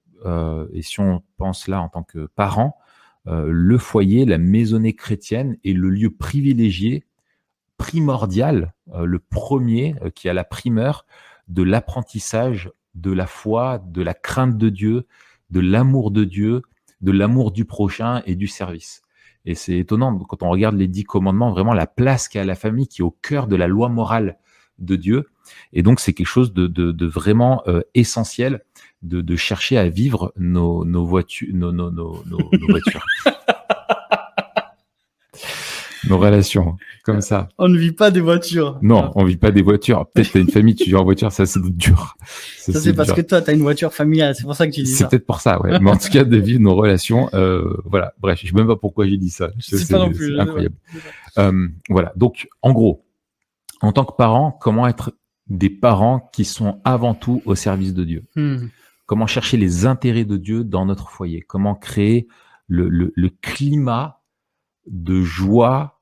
[0.72, 2.78] et si on pense là en tant que parent,
[3.26, 7.04] le foyer, la maisonnée chrétienne est le lieu privilégié
[7.76, 11.06] primordial, euh, le premier euh, qui a la primeur
[11.48, 15.06] de l'apprentissage de la foi, de la crainte de Dieu,
[15.50, 16.62] de l'amour de Dieu,
[17.00, 19.02] de l'amour du prochain et du service.
[19.44, 22.88] Et c'est étonnant quand on regarde les dix commandements, vraiment la place qu'a la famille
[22.88, 24.38] qui est au cœur de la loi morale
[24.78, 25.28] de Dieu.
[25.72, 28.64] Et donc c'est quelque chose de, vraiment euh, essentiel
[29.02, 33.04] de, chercher à vivre nos, voitures, nos, nos, nos voitures.
[36.08, 37.48] nos relations, comme ça.
[37.58, 38.78] On ne vit pas des voitures.
[38.82, 40.06] Non, on vit pas des voitures.
[40.12, 42.16] Peut-être t'as une famille, tu vis en voiture, ça c'est dur.
[42.58, 44.90] Ça, c'est parce que toi t'as une voiture familiale, c'est pour ça que tu dis
[44.90, 44.98] ça.
[44.98, 45.78] C'est peut-être pour ça, ouais.
[45.80, 48.14] Mais en tout cas, de vivre nos relations, euh, voilà.
[48.20, 49.50] Bref, je sais même pas pourquoi j'ai dit ça.
[49.58, 50.38] C'est pas non plus.
[50.38, 50.74] incroyable.
[51.38, 52.12] Euh, voilà.
[52.16, 53.04] Donc, en gros,
[53.82, 55.12] en tant que parent, comment être
[55.48, 58.24] des parents qui sont avant tout au service de Dieu?
[58.34, 58.66] Hmm.
[59.06, 61.40] Comment chercher les intérêts de Dieu dans notre foyer?
[61.40, 62.26] Comment créer
[62.66, 64.20] le, le, le climat
[64.88, 65.95] de joie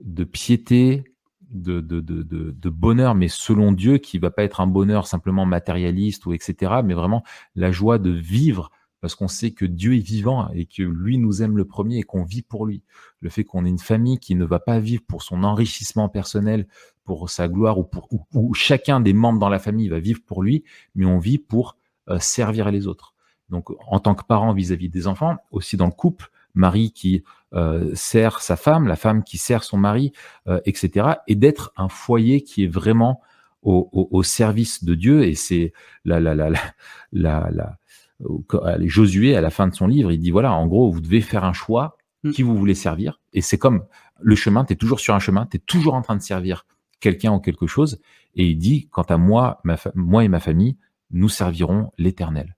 [0.00, 1.04] de piété
[1.50, 5.46] de, de, de, de, bonheur, mais selon Dieu, qui va pas être un bonheur simplement
[5.46, 7.22] matérialiste ou etc., mais vraiment
[7.54, 8.70] la joie de vivre
[9.00, 12.02] parce qu'on sait que Dieu est vivant et que lui nous aime le premier et
[12.02, 12.82] qu'on vit pour lui.
[13.20, 16.66] Le fait qu'on ait une famille qui ne va pas vivre pour son enrichissement personnel,
[17.04, 20.42] pour sa gloire ou pour ou, chacun des membres dans la famille va vivre pour
[20.42, 21.76] lui, mais on vit pour
[22.08, 23.14] euh, servir les autres.
[23.50, 27.22] Donc en tant que parent vis-à-vis des enfants, aussi dans le couple, Marie qui
[27.54, 30.12] euh, sert sa femme, la femme qui sert son mari,
[30.46, 31.08] euh, etc.
[31.26, 33.20] Et d'être un foyer qui est vraiment
[33.62, 35.24] au, au, au service de Dieu.
[35.24, 35.72] Et c'est
[36.04, 36.50] la, la, la,
[37.12, 37.78] la, la
[38.80, 41.44] Josué, à la fin de son livre, il dit voilà, en gros, vous devez faire
[41.44, 42.30] un choix mm.
[42.32, 43.20] qui vous voulez servir.
[43.32, 43.84] Et c'est comme
[44.20, 46.66] le chemin, tu es toujours sur un chemin, tu es toujours en train de servir
[47.00, 48.00] quelqu'un ou quelque chose.
[48.34, 50.76] Et il dit, quant à moi, ma moi et ma famille,
[51.10, 52.56] nous servirons l'éternel.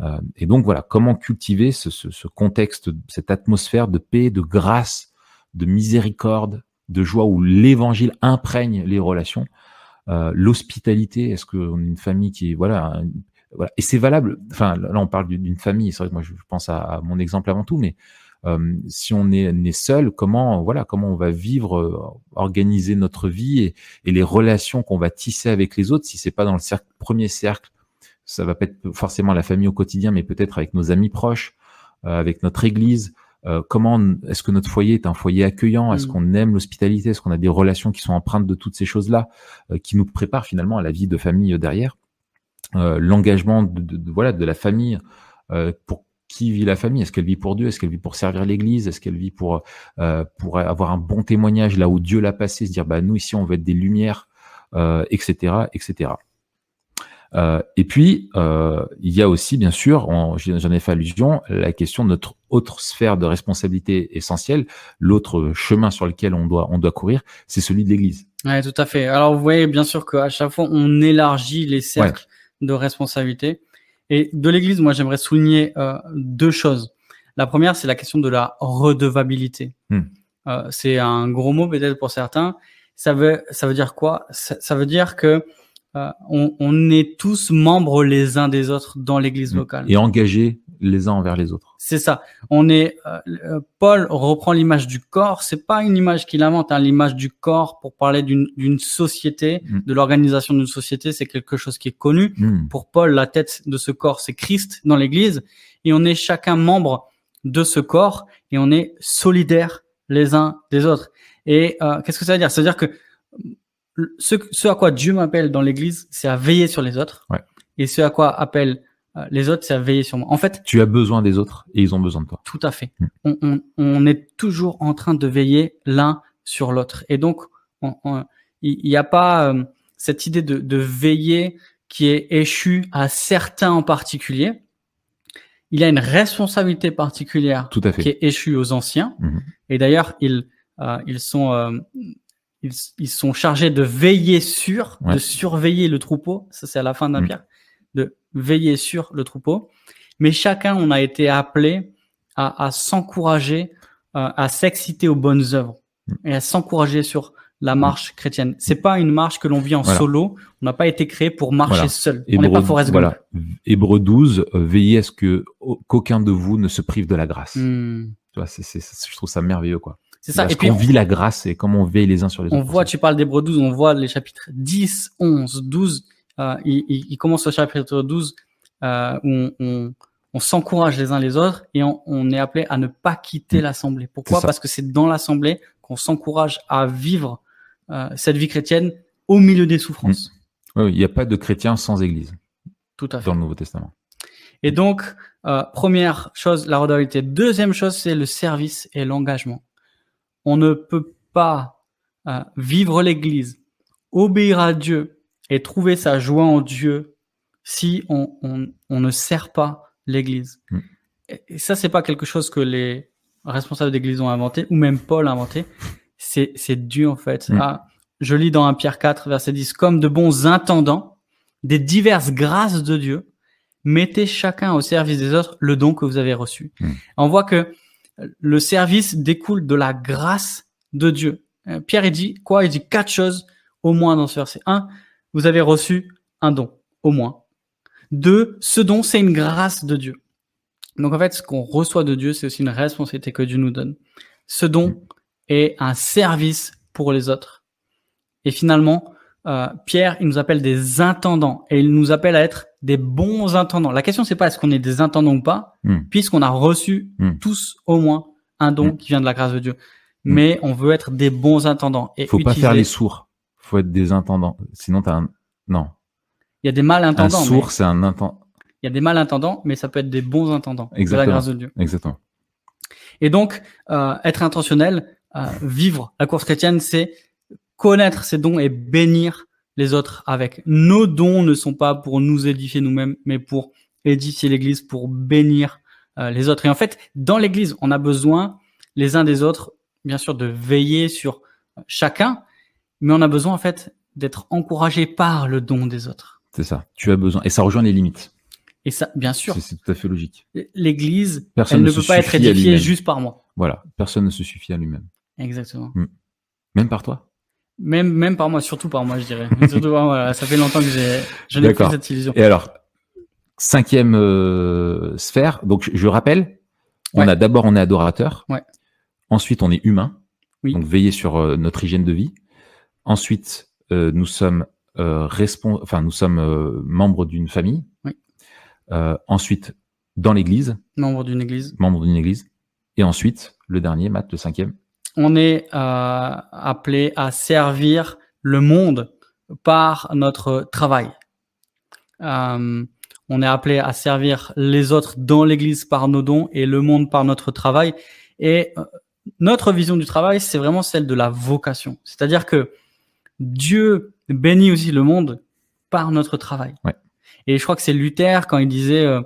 [0.00, 4.40] Euh, et donc voilà, comment cultiver ce, ce, ce, contexte, cette atmosphère de paix, de
[4.40, 5.12] grâce,
[5.54, 9.46] de miséricorde, de joie où l'évangile imprègne les relations.
[10.08, 13.02] Euh, L'hospitalité, est-ce qu'on est une famille qui voilà
[13.54, 13.70] voilà.
[13.76, 14.38] Et c'est valable.
[14.50, 15.92] Enfin, là, on parle d'une famille.
[15.92, 17.96] C'est vrai que moi, je pense à, mon exemple avant tout, mais
[18.44, 22.00] euh, si on est né seul, comment voilà, comment on va vivre, euh,
[22.34, 23.74] organiser notre vie et,
[24.04, 26.06] et les relations qu'on va tisser avec les autres.
[26.06, 27.70] Si c'est pas dans le cercle, premier cercle,
[28.34, 31.54] ça va pas être forcément la famille au quotidien, mais peut-être avec nos amis proches,
[32.04, 33.14] euh, avec notre Église.
[33.44, 35.92] Euh, comment est-ce que notre foyer est un foyer accueillant?
[35.92, 36.10] Est-ce mm.
[36.10, 37.10] qu'on aime l'hospitalité?
[37.10, 39.28] Est-ce qu'on a des relations qui sont empreintes de toutes ces choses-là,
[39.82, 41.96] qui nous préparent finalement à la vie de famille derrière?
[42.74, 44.98] Euh, l'engagement de, de, voilà de la famille
[45.50, 47.02] euh, pour qui vit la famille?
[47.02, 47.66] Est-ce qu'elle vit pour Dieu?
[47.68, 48.88] Est-ce qu'elle vit pour servir l'Église?
[48.88, 49.62] Est-ce qu'elle vit pour
[49.98, 53.16] euh, pour avoir un bon témoignage là où Dieu l'a passé Se dire bah nous
[53.16, 54.28] ici on veut être des lumières,
[54.74, 56.12] euh, etc., etc.
[57.34, 61.72] Euh, et puis euh, il y a aussi bien sûr, j'en ai fait allusion, la
[61.72, 64.66] question de notre autre sphère de responsabilité essentielle,
[64.98, 68.26] l'autre chemin sur lequel on doit on doit courir, c'est celui de l'Église.
[68.44, 69.06] Ouais, tout à fait.
[69.06, 72.26] Alors vous voyez bien sûr qu'à chaque fois on élargit les cercles
[72.62, 73.60] de responsabilité.
[74.08, 76.92] Et de l'Église, moi, j'aimerais souligner euh, deux choses.
[77.36, 79.72] La première, c'est la question de la redevabilité.
[79.90, 80.02] Hmm.
[80.48, 82.56] Euh, c'est un gros mot peut-être pour certains.
[82.94, 84.26] Ça veut, ça veut dire quoi?
[84.30, 85.44] Ça, ça, veut dire que
[85.94, 89.58] on, on, est tous membres les uns des autres dans l'Église hmm.
[89.58, 89.84] locale.
[89.88, 91.74] Et engagés les uns envers les autres.
[91.78, 92.22] C'est ça.
[92.50, 95.42] On est euh, euh, Paul reprend l'image du corps.
[95.42, 96.72] C'est pas une image qu'il invente.
[96.72, 96.80] Hein.
[96.80, 99.80] L'image du corps pour parler d'une société, mm.
[99.86, 102.34] de l'organisation d'une société, c'est quelque chose qui est connu.
[102.36, 102.68] Mm.
[102.68, 105.42] Pour Paul, la tête de ce corps, c'est Christ dans l'Église,
[105.84, 107.08] et on est chacun membre
[107.44, 111.10] de ce corps et on est solidaires les uns des autres.
[111.46, 112.50] Et euh, qu'est-ce que ça veut dire?
[112.50, 112.92] Ça veut dire que
[114.18, 117.26] ce, ce à quoi Dieu m'appelle dans l'Église, c'est à veiller sur les autres.
[117.30, 117.40] Ouais.
[117.78, 118.82] Et ce à quoi appelle
[119.16, 120.28] euh, les autres, c'est à veiller sur moi.
[120.30, 122.40] En fait, tu as besoin des autres et ils ont besoin de toi.
[122.44, 122.92] Tout à fait.
[122.98, 123.06] Mm.
[123.24, 127.04] On, on, on, est toujours en train de veiller l'un sur l'autre.
[127.08, 127.42] Et donc,
[128.62, 129.64] il n'y a pas euh,
[129.96, 134.62] cette idée de, de, veiller qui est échue à certains en particulier.
[135.70, 138.02] Il y a une responsabilité particulière Tout à fait.
[138.02, 139.14] qui est échue aux anciens.
[139.20, 139.40] Mm-hmm.
[139.70, 140.46] Et d'ailleurs, ils,
[140.80, 141.78] euh, ils sont euh,
[142.62, 146.48] ils, ils, sont chargés de veiller sur, de surveiller le troupeau.
[146.50, 147.26] Ça, c'est à la fin d'un mm.
[147.26, 147.44] pierre
[147.94, 149.68] de veiller sur le troupeau.
[150.18, 151.92] Mais chacun, on a été appelé
[152.36, 153.72] à, à s'encourager,
[154.16, 156.14] euh, à s'exciter aux bonnes œuvres mm.
[156.28, 158.56] et à s'encourager sur la marche chrétienne.
[158.58, 160.34] C'est pas une marche que l'on vit en solo.
[160.60, 162.24] On n'a pas été créé pour marcher seul.
[162.28, 163.18] on n'est pas Forrest Voilà.
[163.64, 165.44] Hébreu 12, euh, veillez à ce que
[165.86, 167.54] qu'aucun de vous ne se prive de la grâce.
[167.54, 168.10] Mm.
[168.32, 169.98] Tu vois, c'est, je trouve ça merveilleux, quoi.
[170.22, 170.46] C'est ça.
[170.48, 172.56] et puis on vit la grâce et comment on veille les uns sur les autres.
[172.56, 176.04] On voit, tu parles d'Hébreu 12, on voit les chapitres 10, 11, 12
[176.38, 178.34] euh, il, il, commence au chapitre 12
[178.84, 179.94] euh, où on,
[180.32, 183.58] on, s'encourage les uns les autres et on, on, est appelé à ne pas quitter
[183.58, 183.62] mm.
[183.62, 184.06] l'assemblée.
[184.06, 184.40] Pourquoi?
[184.40, 187.42] Parce que c'est dans l'assemblée qu'on s'encourage à vivre
[187.90, 188.92] euh, cette vie chrétienne
[189.28, 190.30] au milieu des souffrances.
[190.30, 190.82] Mm.
[190.82, 192.32] Oui, il n'y a pas de chrétien sans Église.
[192.96, 193.26] Tout à fait.
[193.26, 193.92] Dans le Nouveau Testament.
[194.62, 195.02] Et donc,
[195.44, 197.20] euh, première chose, la redevabilité.
[197.20, 199.62] Deuxième chose, c'est le service et l'engagement.
[200.44, 201.84] On ne peut pas
[202.28, 203.60] euh, vivre l'Église,
[204.10, 205.20] obéir à Dieu
[205.50, 207.16] et trouver sa joie en Dieu
[207.64, 210.60] si on, on, on ne sert pas l'Église.
[210.70, 210.78] Mm.
[211.48, 213.10] Et ça, c'est pas quelque chose que les
[213.44, 215.64] responsables d'Église ont inventé, ou même Paul a inventé.
[216.16, 217.50] C'est, c'est Dieu, en fait.
[217.58, 217.86] Ah,
[218.20, 221.18] je lis dans 1 Pierre 4, verset 10, comme de bons intendants
[221.62, 223.32] des diverses grâces de Dieu,
[223.84, 226.72] mettez chacun au service des autres le don que vous avez reçu.
[226.80, 226.90] Mm.
[227.16, 227.72] On voit que
[228.16, 231.44] le service découle de la grâce de Dieu.
[231.68, 232.64] Euh, Pierre, il dit quoi?
[232.64, 233.46] Il dit quatre choses
[233.82, 234.60] au moins dans ce verset.
[234.66, 234.88] Un,
[235.32, 237.42] vous avez reçu un don, au moins.
[238.10, 240.14] Deux, ce don, c'est une grâce de Dieu.
[240.96, 243.70] Donc en fait, ce qu'on reçoit de Dieu, c'est aussi une responsabilité que Dieu nous
[243.70, 243.96] donne.
[244.46, 245.02] Ce don
[245.48, 247.64] est un service pour les autres.
[248.44, 249.14] Et finalement,
[249.46, 253.56] euh, Pierre, il nous appelle des intendants et il nous appelle à être des bons
[253.56, 253.90] intendants.
[253.92, 256.00] La question, c'est pas est-ce qu'on est des intendants ou pas, Hmm.
[256.10, 257.38] puisqu'on a reçu Hmm.
[257.38, 258.26] tous au moins
[258.60, 258.96] un don Hmm.
[258.96, 259.76] qui vient de la grâce de Dieu.
[260.24, 262.12] Mais on veut être des bons intendants.
[262.16, 263.28] Et Faut pas faire les sourds.
[263.56, 264.56] Faut être des intendants.
[264.72, 265.28] Sinon, t'as un,
[265.66, 265.88] non.
[266.62, 267.40] Il y a des mal Un intendants.
[267.40, 268.38] mais- sourd, c'est un intendant.
[268.82, 271.00] Il y a des mal intendants, mais ça peut être des bons intendants de la
[271.00, 271.32] Exactement.
[271.32, 271.72] grâce de Dieu.
[271.78, 272.18] Exactement.
[273.20, 277.12] Et donc, euh, être intentionnel, euh, vivre la course chrétienne, c'est
[277.82, 280.62] connaître ses dons et bénir les autres avec.
[280.66, 283.72] Nos dons ne sont pas pour nous édifier nous-mêmes, mais pour
[284.04, 285.80] édifier l'Église, pour bénir
[286.20, 286.64] euh, les autres.
[286.64, 288.58] Et en fait, dans l'Église, on a besoin
[288.94, 289.72] les uns des autres,
[290.04, 291.42] bien sûr, de veiller sur
[291.88, 292.44] chacun,
[293.00, 296.40] mais on a besoin en fait d'être encouragé par le don des autres.
[296.54, 296.86] C'est ça.
[296.94, 297.42] Tu as besoin.
[297.42, 298.32] Et ça rejoint les limites.
[298.84, 300.46] Et ça, bien sûr, C'est tout à fait logique.
[300.74, 303.44] l'Église, Personne elle ne ne peut pas être édifiée juste par moi.
[303.56, 303.82] Voilà.
[303.96, 305.06] Personne ne se suffit à lui-même.
[305.38, 305.92] Exactement.
[306.76, 307.31] Même par toi.
[307.78, 309.48] Même, même par moi, surtout par moi, je dirais.
[309.68, 310.34] surtout par moi, voilà.
[310.34, 311.90] Ça fait longtemps que j'ai, je n'ai plus D'accord.
[311.90, 312.32] cette illusion.
[312.36, 312.70] Et alors,
[313.58, 315.60] cinquième euh, sphère.
[315.64, 316.58] Donc, je, rappelle,
[317.14, 317.28] on Ouais.
[317.28, 318.44] a d'abord, on est adorateur.
[318.48, 318.62] Ouais.
[319.30, 320.18] Ensuite, on est humain.
[320.64, 320.74] Oui.
[320.74, 322.32] Donc, veiller sur euh, notre hygiène de vie.
[323.04, 324.66] Ensuite, euh, nous sommes
[324.96, 327.82] respons- enfin, nous sommes membres d'une famille.
[328.04, 328.12] Oui.
[329.26, 329.74] Ensuite,
[330.18, 331.74] dans l'église, Membre d'une église.
[331.78, 332.46] membre d'une église.
[332.98, 334.74] Et ensuite, le dernier, Matt, le cinquième.
[335.16, 339.12] On est euh, appelé à servir le monde
[339.62, 341.10] par notre travail.
[342.22, 342.84] Euh,
[343.28, 347.10] on est appelé à servir les autres dans l'église par nos dons et le monde
[347.10, 347.94] par notre travail.
[348.38, 348.84] Et euh,
[349.40, 351.98] notre vision du travail, c'est vraiment celle de la vocation.
[352.04, 352.72] C'est-à-dire que
[353.38, 355.42] Dieu bénit aussi le monde
[355.90, 356.74] par notre travail.
[356.84, 356.94] Ouais.
[357.46, 359.20] Et je crois que c'est Luther quand il disait euh,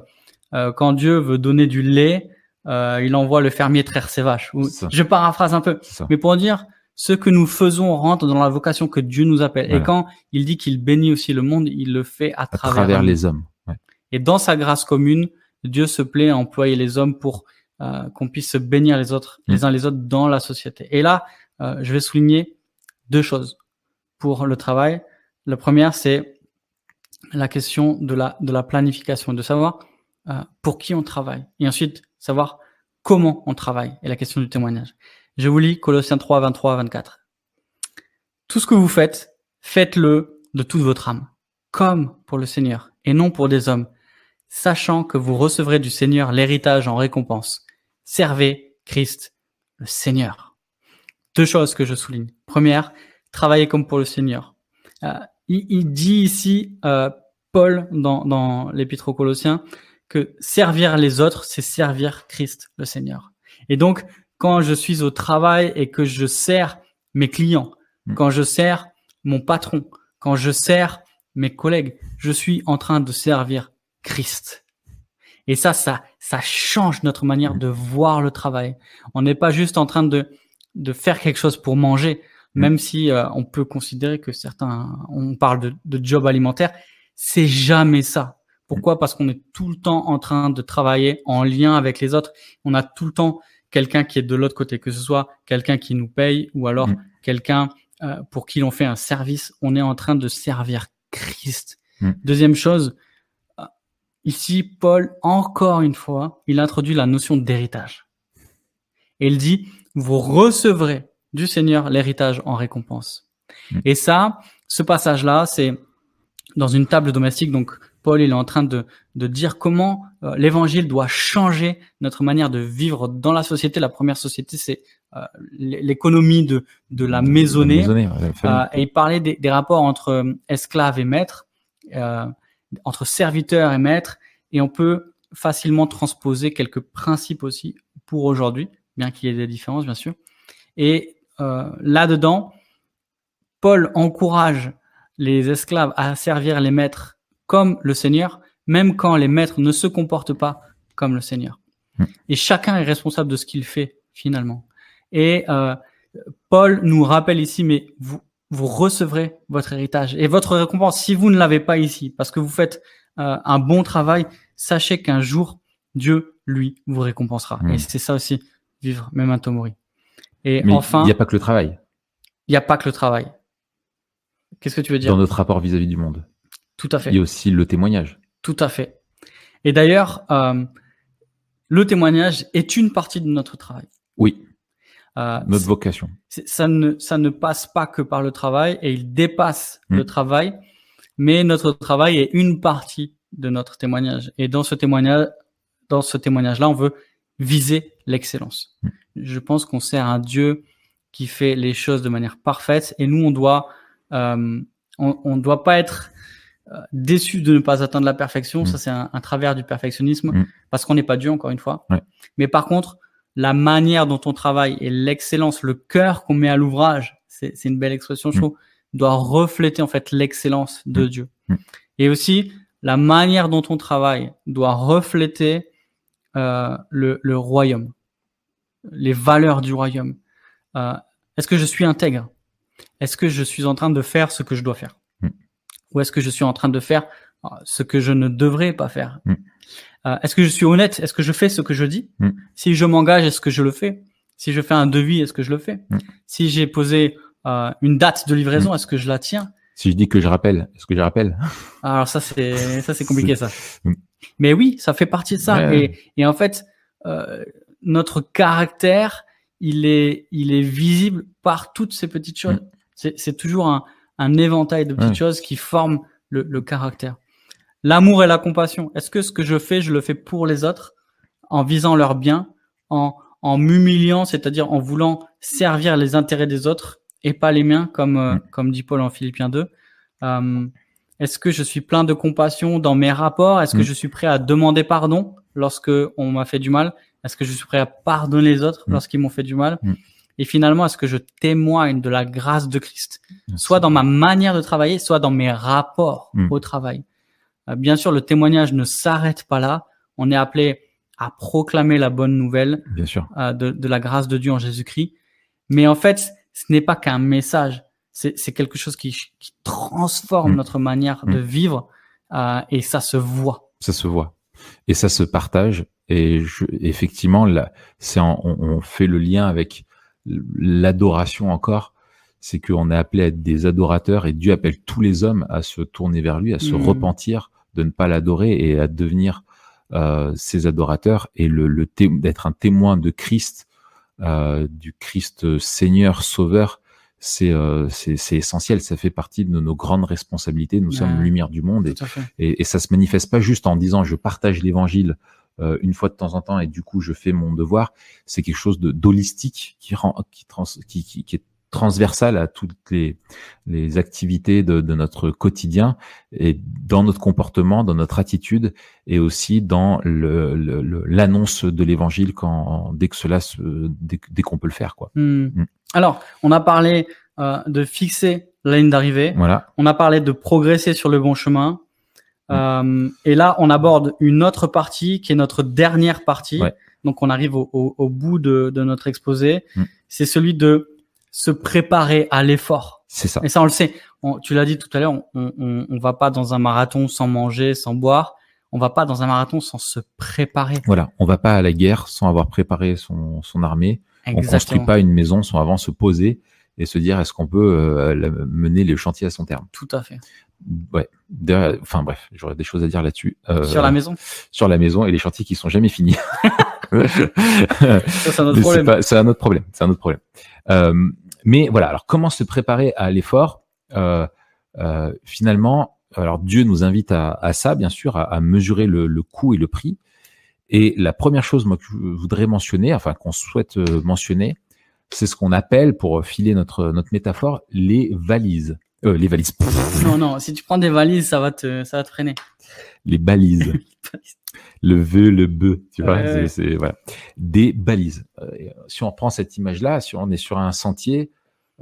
[0.55, 2.31] euh, quand Dieu veut donner du lait,
[2.67, 4.51] euh, il envoie le fermier traire ses vaches.
[4.55, 8.49] Ou- je paraphrase un peu, mais pour dire ce que nous faisons rentre dans la
[8.49, 9.67] vocation que Dieu nous appelle.
[9.67, 9.83] Voilà.
[9.83, 13.03] Et quand il dit qu'il bénit aussi le monde, il le fait à, À travers,
[13.03, 13.45] les hommes.
[13.67, 13.75] Ouais.
[14.13, 15.29] Et dans sa grâce commune,
[15.63, 17.45] Dieu se plaît à employer les hommes pour
[17.83, 19.53] euh, qu'on puisse se bénir les autres, Mm.
[19.53, 20.89] les uns les autres dans la société.
[20.91, 21.27] Et là,
[21.61, 22.57] euh, je vais souligner
[23.11, 23.59] deux choses
[24.19, 25.03] pour le travail.
[25.45, 26.39] La première, c'est
[27.35, 29.81] la question de la, de la planification, de savoir
[30.31, 31.45] euh, pour qui on travaille.
[31.61, 32.59] Et ensuite, savoir
[33.03, 34.97] comment on travaille et la question du témoignage.
[35.37, 37.21] Je vous lis Colossiens 3, 23 à 24.
[38.49, 41.29] Tout ce que vous faites, faites-le de toute votre âme,
[41.71, 43.87] comme pour le Seigneur, et non pour des hommes,
[44.49, 47.65] sachant que vous recevrez du Seigneur l'héritage en récompense.
[48.05, 49.35] Servez Christ,
[49.77, 50.57] le Seigneur.
[51.37, 52.31] Deux choses que je souligne.
[52.47, 52.93] Première,
[53.31, 54.57] travaillez comme pour le Seigneur.
[55.05, 57.11] Euh, il, il dit ici, euh,
[57.53, 59.63] Paul, dans, dans l'Épître aux Colossiens,
[60.09, 63.33] que servir les autres, c'est servir Christ, le Seigneur.
[63.69, 64.05] Et donc,
[64.39, 66.79] quand je suis au travail et que je sers
[67.15, 67.73] mes clients,
[68.07, 68.15] Mm.
[68.15, 68.87] quand je sers
[69.25, 69.85] mon patron,
[70.21, 71.01] quand je sers
[71.35, 73.73] mes collègues, je suis en train de servir
[74.05, 74.65] Christ.
[75.49, 77.59] Et ça, ça, ça change notre manière Mm.
[77.59, 78.77] de voir le travail.
[79.15, 80.29] On n'est pas juste en train de,
[80.77, 82.21] de faire quelque chose pour manger,
[82.55, 82.61] Mm.
[82.61, 86.73] même si euh, on peut considérer que certains, on parle de, de job alimentaire,
[87.17, 88.39] c'est jamais ça.
[88.67, 88.99] Pourquoi?
[88.99, 92.33] Parce qu'on est tout le temps en train de travailler en lien avec les autres.
[92.65, 93.41] On a tout le temps
[93.71, 96.89] quelqu'un qui est de l'autre côté, que ce soit quelqu'un qui nous paye ou alors
[96.89, 96.97] Mm.
[97.23, 97.69] quelqu'un
[98.03, 99.55] euh, pour qui l'on fait un service.
[99.63, 101.79] On est en train de servir Christ.
[102.01, 102.11] Mm.
[102.25, 102.97] Deuxième chose,
[103.59, 103.65] euh,
[104.25, 108.07] ici, Paul, encore une fois, il introduit la notion d'héritage.
[109.21, 113.29] Et il dit, vous recevrez du Seigneur l'héritage en récompense.
[113.71, 113.81] Mm.
[113.85, 115.79] Et ça, ce passage-là, c'est
[116.57, 117.51] dans une table domestique.
[117.51, 118.87] Donc, Paul, il est en train de,
[119.17, 123.81] de dire comment euh, l'évangile doit changer notre manière de vivre dans la société.
[123.81, 124.85] La première société, c'est
[125.17, 125.23] euh,
[125.59, 127.83] l'économie de, de la maisonnée.
[127.85, 128.63] la.
[128.63, 131.49] Euh, et il parlait des, des rapports entre esclaves et maîtres,
[131.97, 132.27] euh,
[132.85, 134.19] entre serviteurs et maîtres,
[134.53, 137.75] et on peut facilement transposer quelques principes aussi
[138.07, 140.15] pour aujourd'hui, bien qu'il y ait des différences, bien sûr.
[140.77, 142.53] Et euh, là-dedans,
[143.61, 144.71] Paul encourage
[145.19, 147.16] les esclaves à servir les maîtres
[147.47, 150.63] comme le Seigneur, même quand les maîtres ne se comportent pas
[150.95, 151.61] comme le Seigneur.
[151.99, 152.05] Hmm.
[152.29, 154.67] Et chacun est responsable de ce qu'il fait finalement.
[155.13, 155.75] Et euh,
[156.49, 158.21] Paul nous rappelle ici, mais vous,
[158.51, 161.01] vous recevrez votre héritage et votre récompense.
[161.01, 162.83] Si vous ne l'avez pas ici, parce que vous faites
[163.19, 164.27] euh, un bon travail,
[164.57, 165.61] sachez qu'un jour,
[165.95, 167.59] Dieu, lui, vous récompensera.
[167.63, 167.71] Mm.
[167.71, 168.43] Et c'est ça aussi,
[168.83, 169.73] vivre memento mori.
[170.45, 171.79] Et Mais enfin, il n'y a pas que le travail
[172.49, 173.27] il n'y a pas que le travail.
[174.61, 175.11] Qu'est-ce que tu veux dire?
[175.11, 176.25] Dans notre rapport vis-à-vis du monde.
[176.77, 177.11] Tout à fait.
[177.11, 178.19] Il y a aussi le témoignage.
[178.43, 179.01] Tout à fait.
[179.65, 180.65] Et d'ailleurs, euh,
[181.69, 183.89] le témoignage est une partie de notre travail.
[184.17, 184.43] Oui.
[185.19, 186.11] Euh, notre vocation.
[186.29, 190.07] Ça ne, ça ne passe pas que par le travail et il dépasse le mm.
[190.07, 190.59] travail,
[191.17, 194.33] mais notre travail est une partie de notre témoignage.
[194.37, 195.29] Et dans ce témoignage,
[195.89, 196.95] dans ce témoignage-là, on veut
[197.39, 198.77] viser l'excellence.
[198.83, 198.89] Mm.
[199.17, 200.65] Je pense qu'on sert un Dieu
[201.13, 203.69] qui fait les choses de manière parfaite et nous, on doit,
[204.13, 204.61] euh,
[204.99, 206.11] on, ne doit pas être
[206.93, 208.63] déçu de ne pas atteindre la perfection.
[208.63, 208.67] Mm.
[208.67, 211.87] Ça, c'est un, travers du perfectionnisme parce qu'on n'est pas Dieu, encore une fois.
[212.39, 212.99] Mais par contre,
[213.37, 217.79] la manière dont on travaille et l'excellence, le cœur qu'on met à l'ouvrage, c'est une
[217.79, 218.41] belle expression, je mm.
[218.41, 218.57] trouve,
[218.95, 221.09] doit refléter en fait l'excellence de mm.
[221.09, 221.29] Dieu.
[221.49, 221.55] Mm.
[221.99, 222.53] Et aussi,
[222.83, 225.69] la manière dont on travaille doit refléter
[226.37, 227.93] euh, le, le, royaume,
[228.91, 230.17] les valeurs du royaume.
[230.77, 230.95] Euh,
[231.37, 232.29] est-ce que je suis intègre?
[233.01, 234.97] Est-ce que je suis en train de faire ce que je dois faire?
[235.93, 237.07] Ou est-ce que je suis en train de faire
[237.45, 239.21] euh, ce que je ne devrais pas faire
[240.07, 242.31] euh, est-ce que je suis honnête Est-ce que je fais ce que je dis mm.
[242.55, 244.05] Si je m'engage, est-ce que je le fais
[244.37, 245.99] Si je fais un devis, est-ce que je le fais mm.
[246.27, 247.17] Si j'ai posé
[247.47, 248.75] euh, une date de livraison, mm.
[248.77, 251.37] est-ce que je la tiens Si je dis que je rappelle, est-ce que je rappelle
[251.83, 253.49] Alors ça c'est ça c'est compliqué ça.
[254.39, 255.75] Mais oui, ça fait partie de ça.
[255.75, 256.65] Et, et, en fait,
[257.05, 257.45] euh,
[257.83, 259.25] notre caractère,
[259.61, 262.61] il est il est visible par toutes ces petites choses.
[262.95, 263.85] C'est toujours un,
[264.19, 266.01] un éventail de petites choses qui forment
[266.31, 267.17] le, le caractère.
[267.83, 268.91] L'amour et la compassion.
[268.95, 270.95] Est-ce que ce que je fais, je le fais pour les autres,
[271.51, 272.49] en visant leur bien,
[272.91, 277.89] en, en m'humiliant, c'est-à-dire en voulant servir les intérêts des autres et pas les miens,
[277.93, 278.41] comme, euh, mm.
[278.51, 279.67] comme dit Paul en Philippiens 2.
[280.23, 280.67] Euh,
[281.21, 283.61] est-ce que je suis plein de compassion dans mes rapports?
[283.61, 283.85] Est-ce que mm.
[283.85, 286.93] je suis prêt à demander pardon lorsque on m'a fait du mal?
[287.25, 288.93] Est-ce que je suis prêt à pardonner les autres mm.
[288.93, 289.79] lorsqu'ils m'ont fait du mal?
[290.39, 293.21] Et finalement, est-ce que je témoigne de la grâce de Christ,
[293.57, 297.05] soit dans ma manière de travailler, soit dans mes rapports au travail
[297.69, 299.87] euh, bien sûr, le témoignage ne s'arrête pas là.
[300.17, 300.81] On est appelé
[301.19, 303.29] à proclamer la bonne nouvelle bien sûr.
[303.37, 305.15] Euh, de, de, la grâce de Dieu en Jésus-Christ.
[305.69, 307.83] Mais en fait, ce n'est pas qu'un message,
[308.13, 310.57] c'est quelque chose qui, qui transforme mm.
[310.57, 311.45] notre manière de mm.
[311.45, 311.89] vivre
[312.33, 313.73] euh, et ça se voit.
[313.81, 314.35] Ça se voit
[314.89, 315.85] et ça se partage.
[316.09, 319.86] Et je, effectivement, là, c'est on, on, fait le lien avec
[320.55, 321.93] l'adoration encore.
[322.41, 325.63] C'est qu'on est appelé à être des adorateurs et Dieu appelle tous les hommes à
[325.63, 326.87] se tourner vers lui, à se mm.
[326.87, 329.43] repentir de ne pas l'adorer et à devenir
[329.93, 333.69] euh, ses adorateurs et le, le d'être un témoin de Christ,
[334.21, 336.81] euh, du Christ Seigneur Sauveur,
[337.19, 338.81] c'est euh, c'est essentiel.
[338.81, 340.81] Ça fait partie de nos, grandes responsabilités.
[340.81, 341.95] Nous sommes lumière du monde et,
[342.39, 345.17] et, et, ça se manifeste pas juste en disant je partage l'Évangile
[345.61, 347.93] euh, une fois de temps en temps et du coup je fais mon devoir.
[348.27, 352.47] C'est quelque chose de d'holistique qui rend qui, trans, qui, qui, qui est transversale à
[352.47, 353.19] toutes les,
[353.67, 355.97] les activités de, de, notre quotidien
[356.33, 358.73] et dans notre comportement, dans notre attitude
[359.07, 363.61] et aussi dans l'annonce le, de l'évangile quand dès que cela se,
[364.01, 365.11] dès, dès qu'on peut le faire quoi.
[365.17, 365.47] Hmm.
[365.47, 365.67] Hmm.
[365.93, 369.35] Alors, on a parlé euh, de fixer la ligne d'arrivée.
[369.37, 369.69] Voilà.
[369.77, 371.81] On a parlé de progresser sur le bon chemin.
[372.51, 376.63] Euh, et là, on aborde une autre partie qui est notre dernière partie.
[377.05, 379.65] Donc, on arrive au, au, au bout de, de, notre exposé.
[380.09, 380.97] C'est celui de
[381.31, 383.05] se préparer à l'effort.
[383.09, 383.41] C'est ça.
[383.45, 383.95] Et ça, on le sait.
[384.43, 387.29] tu l'as dit tout à l'heure, on, on, on, va pas dans un marathon sans
[387.29, 388.37] manger, sans boire.
[388.73, 390.77] On va pas dans un marathon sans se préparer.
[390.87, 394.01] Voilà, on va pas à la guerre sans avoir préparé son, son armée.
[394.25, 394.49] Exactement.
[394.49, 396.41] On construit pas une maison sans avant se poser
[396.79, 399.67] et se dire est-ce qu'on peut euh, mener le chantier à son terme?
[399.73, 400.19] Tout à fait.
[400.93, 401.09] Ouais.
[401.83, 403.37] Enfin bref, j'aurais des choses à dire là-dessus.
[403.49, 404.15] Euh, sur la maison?
[404.51, 406.17] Sur la maison et les chantiers qui sont jamais finis.
[406.93, 409.03] c'est un autre problème.
[409.03, 409.65] C'est un autre problème.
[409.73, 410.21] C'est un autre problème.
[410.71, 411.11] Euh,
[411.45, 413.63] mais voilà, alors comment se préparer à l'effort?
[413.95, 414.27] Euh,
[414.79, 419.07] euh, Finalement, alors Dieu nous invite à, à ça, bien sûr, à, à mesurer le,
[419.07, 419.99] le, coût et le prix.
[420.69, 424.57] Et la première chose moi, que je voudrais mentionner, enfin qu'on souhaite euh, mentionner,
[425.11, 428.77] c'est ce qu'on appelle, pour filer notre, notre métaphore, les valises.
[429.07, 429.53] Euh, les valises.
[430.05, 432.35] Non, non, si tu prends des valises, ça va te, ça va te freiner.
[433.05, 433.73] Les balises.
[434.83, 436.97] le vœu, le bœuf, tu vois, c'est voilà.
[437.37, 438.25] Des balises.
[438.41, 438.51] Euh,
[438.89, 441.31] si on prend cette image-là, si on est sur un sentier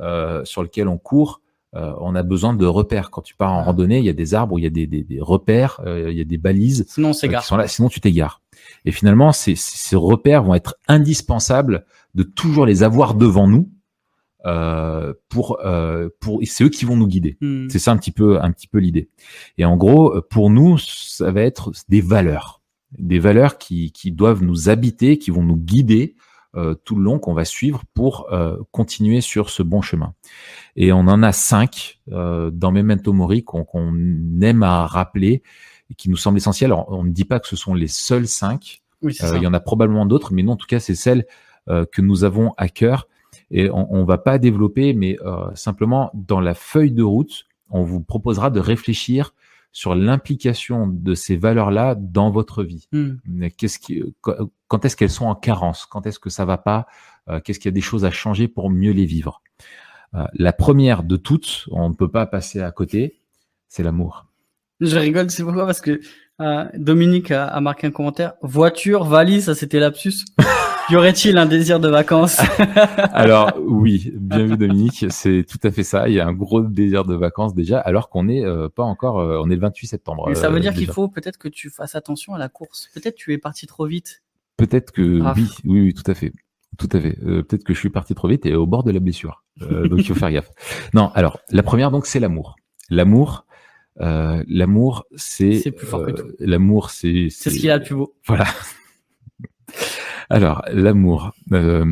[0.01, 1.41] euh, sur lequel on court,
[1.77, 3.11] euh, on a besoin de repères.
[3.11, 5.03] Quand tu pars en randonnée, il y a des arbres, il y a des, des,
[5.03, 7.67] des repères, euh, il y a des balises sinon, sont là.
[7.67, 8.43] Sinon, tu t'égares.
[8.85, 11.85] Et finalement, ces, ces repères vont être indispensables
[12.15, 13.74] de toujours les avoir devant nous euh,
[15.29, 17.37] pour euh, pour c'est eux qui vont nous guider.
[17.41, 17.69] Hmm.
[17.69, 19.09] C'est ça un petit peu un petit peu l'idée.
[19.59, 22.63] Et en gros, pour nous, ça va être des valeurs,
[22.99, 26.17] des valeurs qui qui doivent nous habiter, qui vont nous guider
[26.57, 30.15] euh, tout le long, qu'on va suivre pour euh, continuer sur ce bon chemin.
[30.77, 33.93] Et on en a cinq euh, dans Memento Mori qu'on qu'on
[34.41, 35.43] aime à rappeler
[35.91, 36.71] et qui nous semblent essentiels.
[36.71, 38.83] Alors, on ne dit pas que ce sont les seuls cinq.
[39.03, 41.27] Oui, il y en a probablement d'autres, mais non, en tout cas, c'est celles
[41.67, 43.07] que nous avons à cœur
[43.51, 47.83] Et on, on va pas développer, mais euh, simplement dans la feuille de route, on
[47.83, 49.35] vous proposera de réfléchir
[49.75, 52.87] sur l'implication de ces valeurs-là dans votre vie.
[52.93, 53.17] Hmm.
[53.59, 54.03] Qu'est-ce qui,
[54.69, 55.85] quand est-ce qu'elles sont en carence?
[55.85, 56.87] Quand est-ce que ça va pas?
[57.29, 59.43] Euh, Qu'est-ce qu'il y a des choses à changer pour mieux les vivre?
[60.15, 63.21] Euh, La première de toutes, on ne peut pas passer à côté,
[63.67, 64.27] c'est l'amour.
[64.81, 65.67] Je rigole, c'est pourquoi?
[65.67, 66.01] Parce que
[66.41, 68.35] euh, Dominique a, a, marqué un commentaire.
[68.43, 70.25] Voiture, valise, ça c'était lapsus.
[70.91, 72.41] y aurait-il un désir de vacances?
[73.13, 76.09] Alors oui, bien vu Dominique, c'est tout à fait ça.
[76.09, 79.21] Il y a un gros désir de vacances déjà, alors qu'on n'est euh, pas encore,
[79.21, 80.27] euh, on est le 28 septembre.
[80.29, 82.91] Mais ça veut euh, dire qu'il faut peut-être que tu fasses attention à la course.
[82.95, 84.23] Peut-être tu es parti trop vite.
[84.57, 85.37] Peut-être que Raph.
[85.37, 86.33] oui, oui, oui, tout à fait.
[86.79, 87.19] Tout à fait.
[87.25, 89.45] Euh, Peut-être que je suis parti trop vite et au bord de la blessure.
[89.63, 90.51] Euh, donc il faut faire gaffe.
[90.95, 92.57] Non, alors la première donc c'est l'amour.
[92.91, 93.47] L'amour,
[94.01, 96.29] euh, l'amour c'est C'est plus fort que tout.
[96.41, 98.15] L'amour c'est C'est ce qu'il y a de plus beau.
[98.27, 98.47] Voilà.
[100.31, 101.85] Alors l'amour, euh,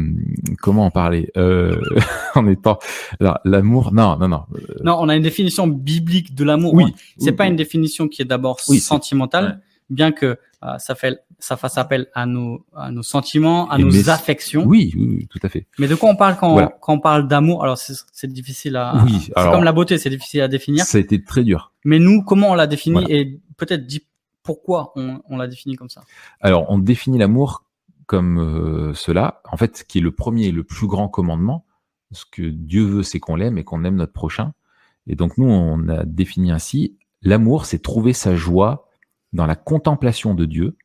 [0.60, 1.30] comment en parler?
[1.36, 1.80] Euh,
[2.34, 2.78] en étant
[3.20, 6.74] alors l'amour non non non euh, Non, on a une définition biblique de l'amour.
[6.74, 6.92] oui hein.
[7.18, 9.60] C'est pas une définition qui est d'abord Oui, sentimentale,
[9.90, 13.82] bien que euh, ça fait ça fasse appel à nos à nos sentiments, à Et
[13.82, 14.64] nos mais- affections.
[14.64, 16.72] oui, oui tout à fait Mais de quoi on parle quand Voilà.
[16.80, 17.62] quand on parle d'amour?
[17.64, 19.02] Alors c'est difficile à.
[19.04, 20.84] Oui, c'est alors- comme la beauté, c'est difficile à définir.
[20.84, 22.94] ça a été très dur Mais nous, comment on l'a défini?
[23.00, 23.08] Voilà.
[23.14, 24.06] et peut-être dit
[24.44, 26.02] pourquoi on, on l'a défini comme ça.
[26.40, 27.64] Alors, on définit l'amour
[28.06, 31.66] comme euh, cela, en fait, qui est le premier et le plus grand commandement.
[32.10, 34.52] Ce que Dieu veut, c'est qu'on l'aime et qu'on aime notre prochain.
[35.06, 38.88] Et donc, nous, on a défini ainsi, l'amour, c'est trouver sa joie
[39.32, 40.76] dans la contemplation de Dieu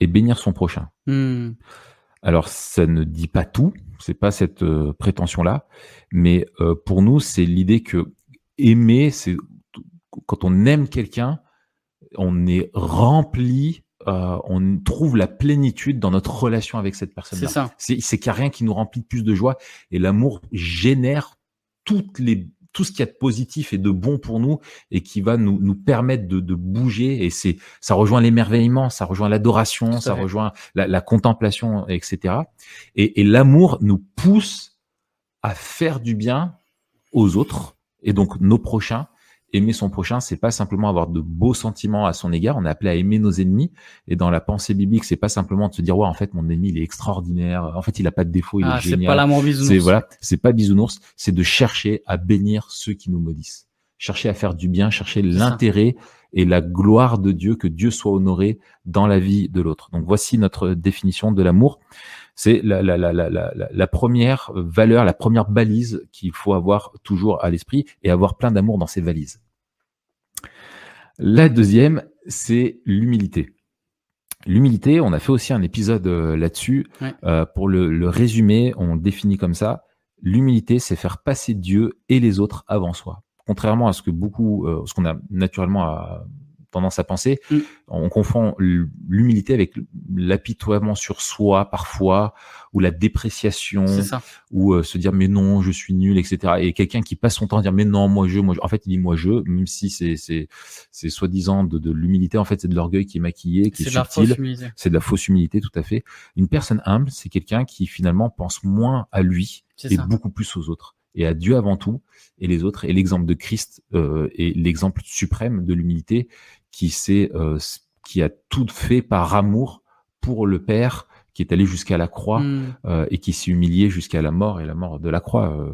[0.00, 0.90] et bénir son prochain.
[1.06, 1.52] Hmm.
[2.22, 5.66] Alors, ça ne dit pas tout, c'est pas cette euh, prétention-là,
[6.12, 8.12] mais euh, pour nous, c'est l'idée que
[8.58, 9.36] aimer, c'est
[10.26, 11.40] quand on aime quelqu'un,
[12.16, 17.48] on est rempli, euh, on trouve la plénitude dans notre relation avec cette C'est personne-là.
[17.48, 17.74] ça.
[17.78, 19.56] C'est c'est qu'il n'y a rien qui nous remplit de plus de joie,
[19.90, 21.36] et l'amour génère
[21.84, 24.60] toutes les tout ce qu'il y a de positif et de bon pour nous
[24.90, 29.04] et qui va nous, nous permettre de, de bouger et c'est ça rejoint l'émerveillement, ça
[29.04, 32.34] rejoint l'adoration, ça rejoint la, la contemplation, etc.
[32.94, 34.78] Et, et l'amour nous pousse
[35.42, 36.54] à faire du bien
[37.12, 39.08] aux autres et donc nos prochains.
[39.54, 42.58] Aimer son prochain, c'est pas simplement avoir de beaux sentiments à son égard.
[42.58, 43.70] On est appelé à aimer nos ennemis.
[44.06, 46.48] Et dans la pensée biblique, c'est pas simplement de se dire ouais en fait mon
[46.50, 47.72] ennemi il est extraordinaire.
[47.74, 49.06] En fait il a pas de défaut, il Ah, est c'est génial.
[49.06, 49.68] pas l'amour bisounours.
[49.68, 53.66] C'est voilà, c'est pas bisounours, c'est de chercher à bénir ceux qui nous maudissent.
[53.96, 55.96] Chercher à faire du bien, chercher l'intérêt
[56.34, 59.88] et la gloire de Dieu, que Dieu soit honoré dans la vie de l'autre.
[59.92, 61.80] Donc voici notre définition de l'amour.
[62.40, 66.92] C'est la, la, la, la, la, la première valeur, la première balise qu'il faut avoir
[67.02, 69.40] toujours à l'esprit et avoir plein d'amour dans ses valises.
[71.18, 73.56] La deuxième, c'est l'humilité.
[74.46, 76.86] L'humilité, on a fait aussi un épisode euh, là-dessus.
[77.00, 77.12] Ouais.
[77.24, 79.82] Euh, pour le, le résumer, on le définit comme ça.
[80.22, 83.24] L'humilité, c'est faire passer Dieu et les autres avant soi.
[83.48, 86.24] Contrairement à ce que beaucoup, euh, ce qu'on a naturellement à-
[86.70, 87.58] tendance à penser, Mm.
[87.88, 89.74] on confond l'humilité avec
[90.14, 92.34] l'apitoiement sur soi parfois,
[92.72, 93.86] ou la dépréciation,
[94.50, 96.54] ou euh, se dire mais non, je suis nul, etc.
[96.60, 98.60] Et quelqu'un qui passe son temps à dire mais non, moi je, moi je.
[98.62, 100.48] En fait, il dit moi je, même si c'est c'est
[100.90, 103.94] c'est soi-disant de, de l'humilité, en fait c'est de l'orgueil qui est maquillé, qui est,
[103.94, 104.72] la subtil.
[104.76, 106.04] C'est de la fausse humilité, tout à fait.
[106.36, 110.06] Une personne humble, c'est quelqu'un qui finalement pense moins à lui et ça.
[110.06, 110.96] beaucoup plus aux autres.
[111.14, 112.00] Et à Dieu avant tout,
[112.38, 112.84] et les autres.
[112.84, 116.28] Et l'exemple de Christ euh, est l'exemple suprême de l'humilité
[116.70, 117.58] qui s'est, euh,
[118.06, 119.82] qui a tout fait par amour
[120.20, 122.74] pour le Père, qui est allé jusqu'à la croix Hmm.
[122.86, 125.56] euh, et qui s'est humilié jusqu'à la mort et la mort de la croix.
[125.56, 125.72] euh,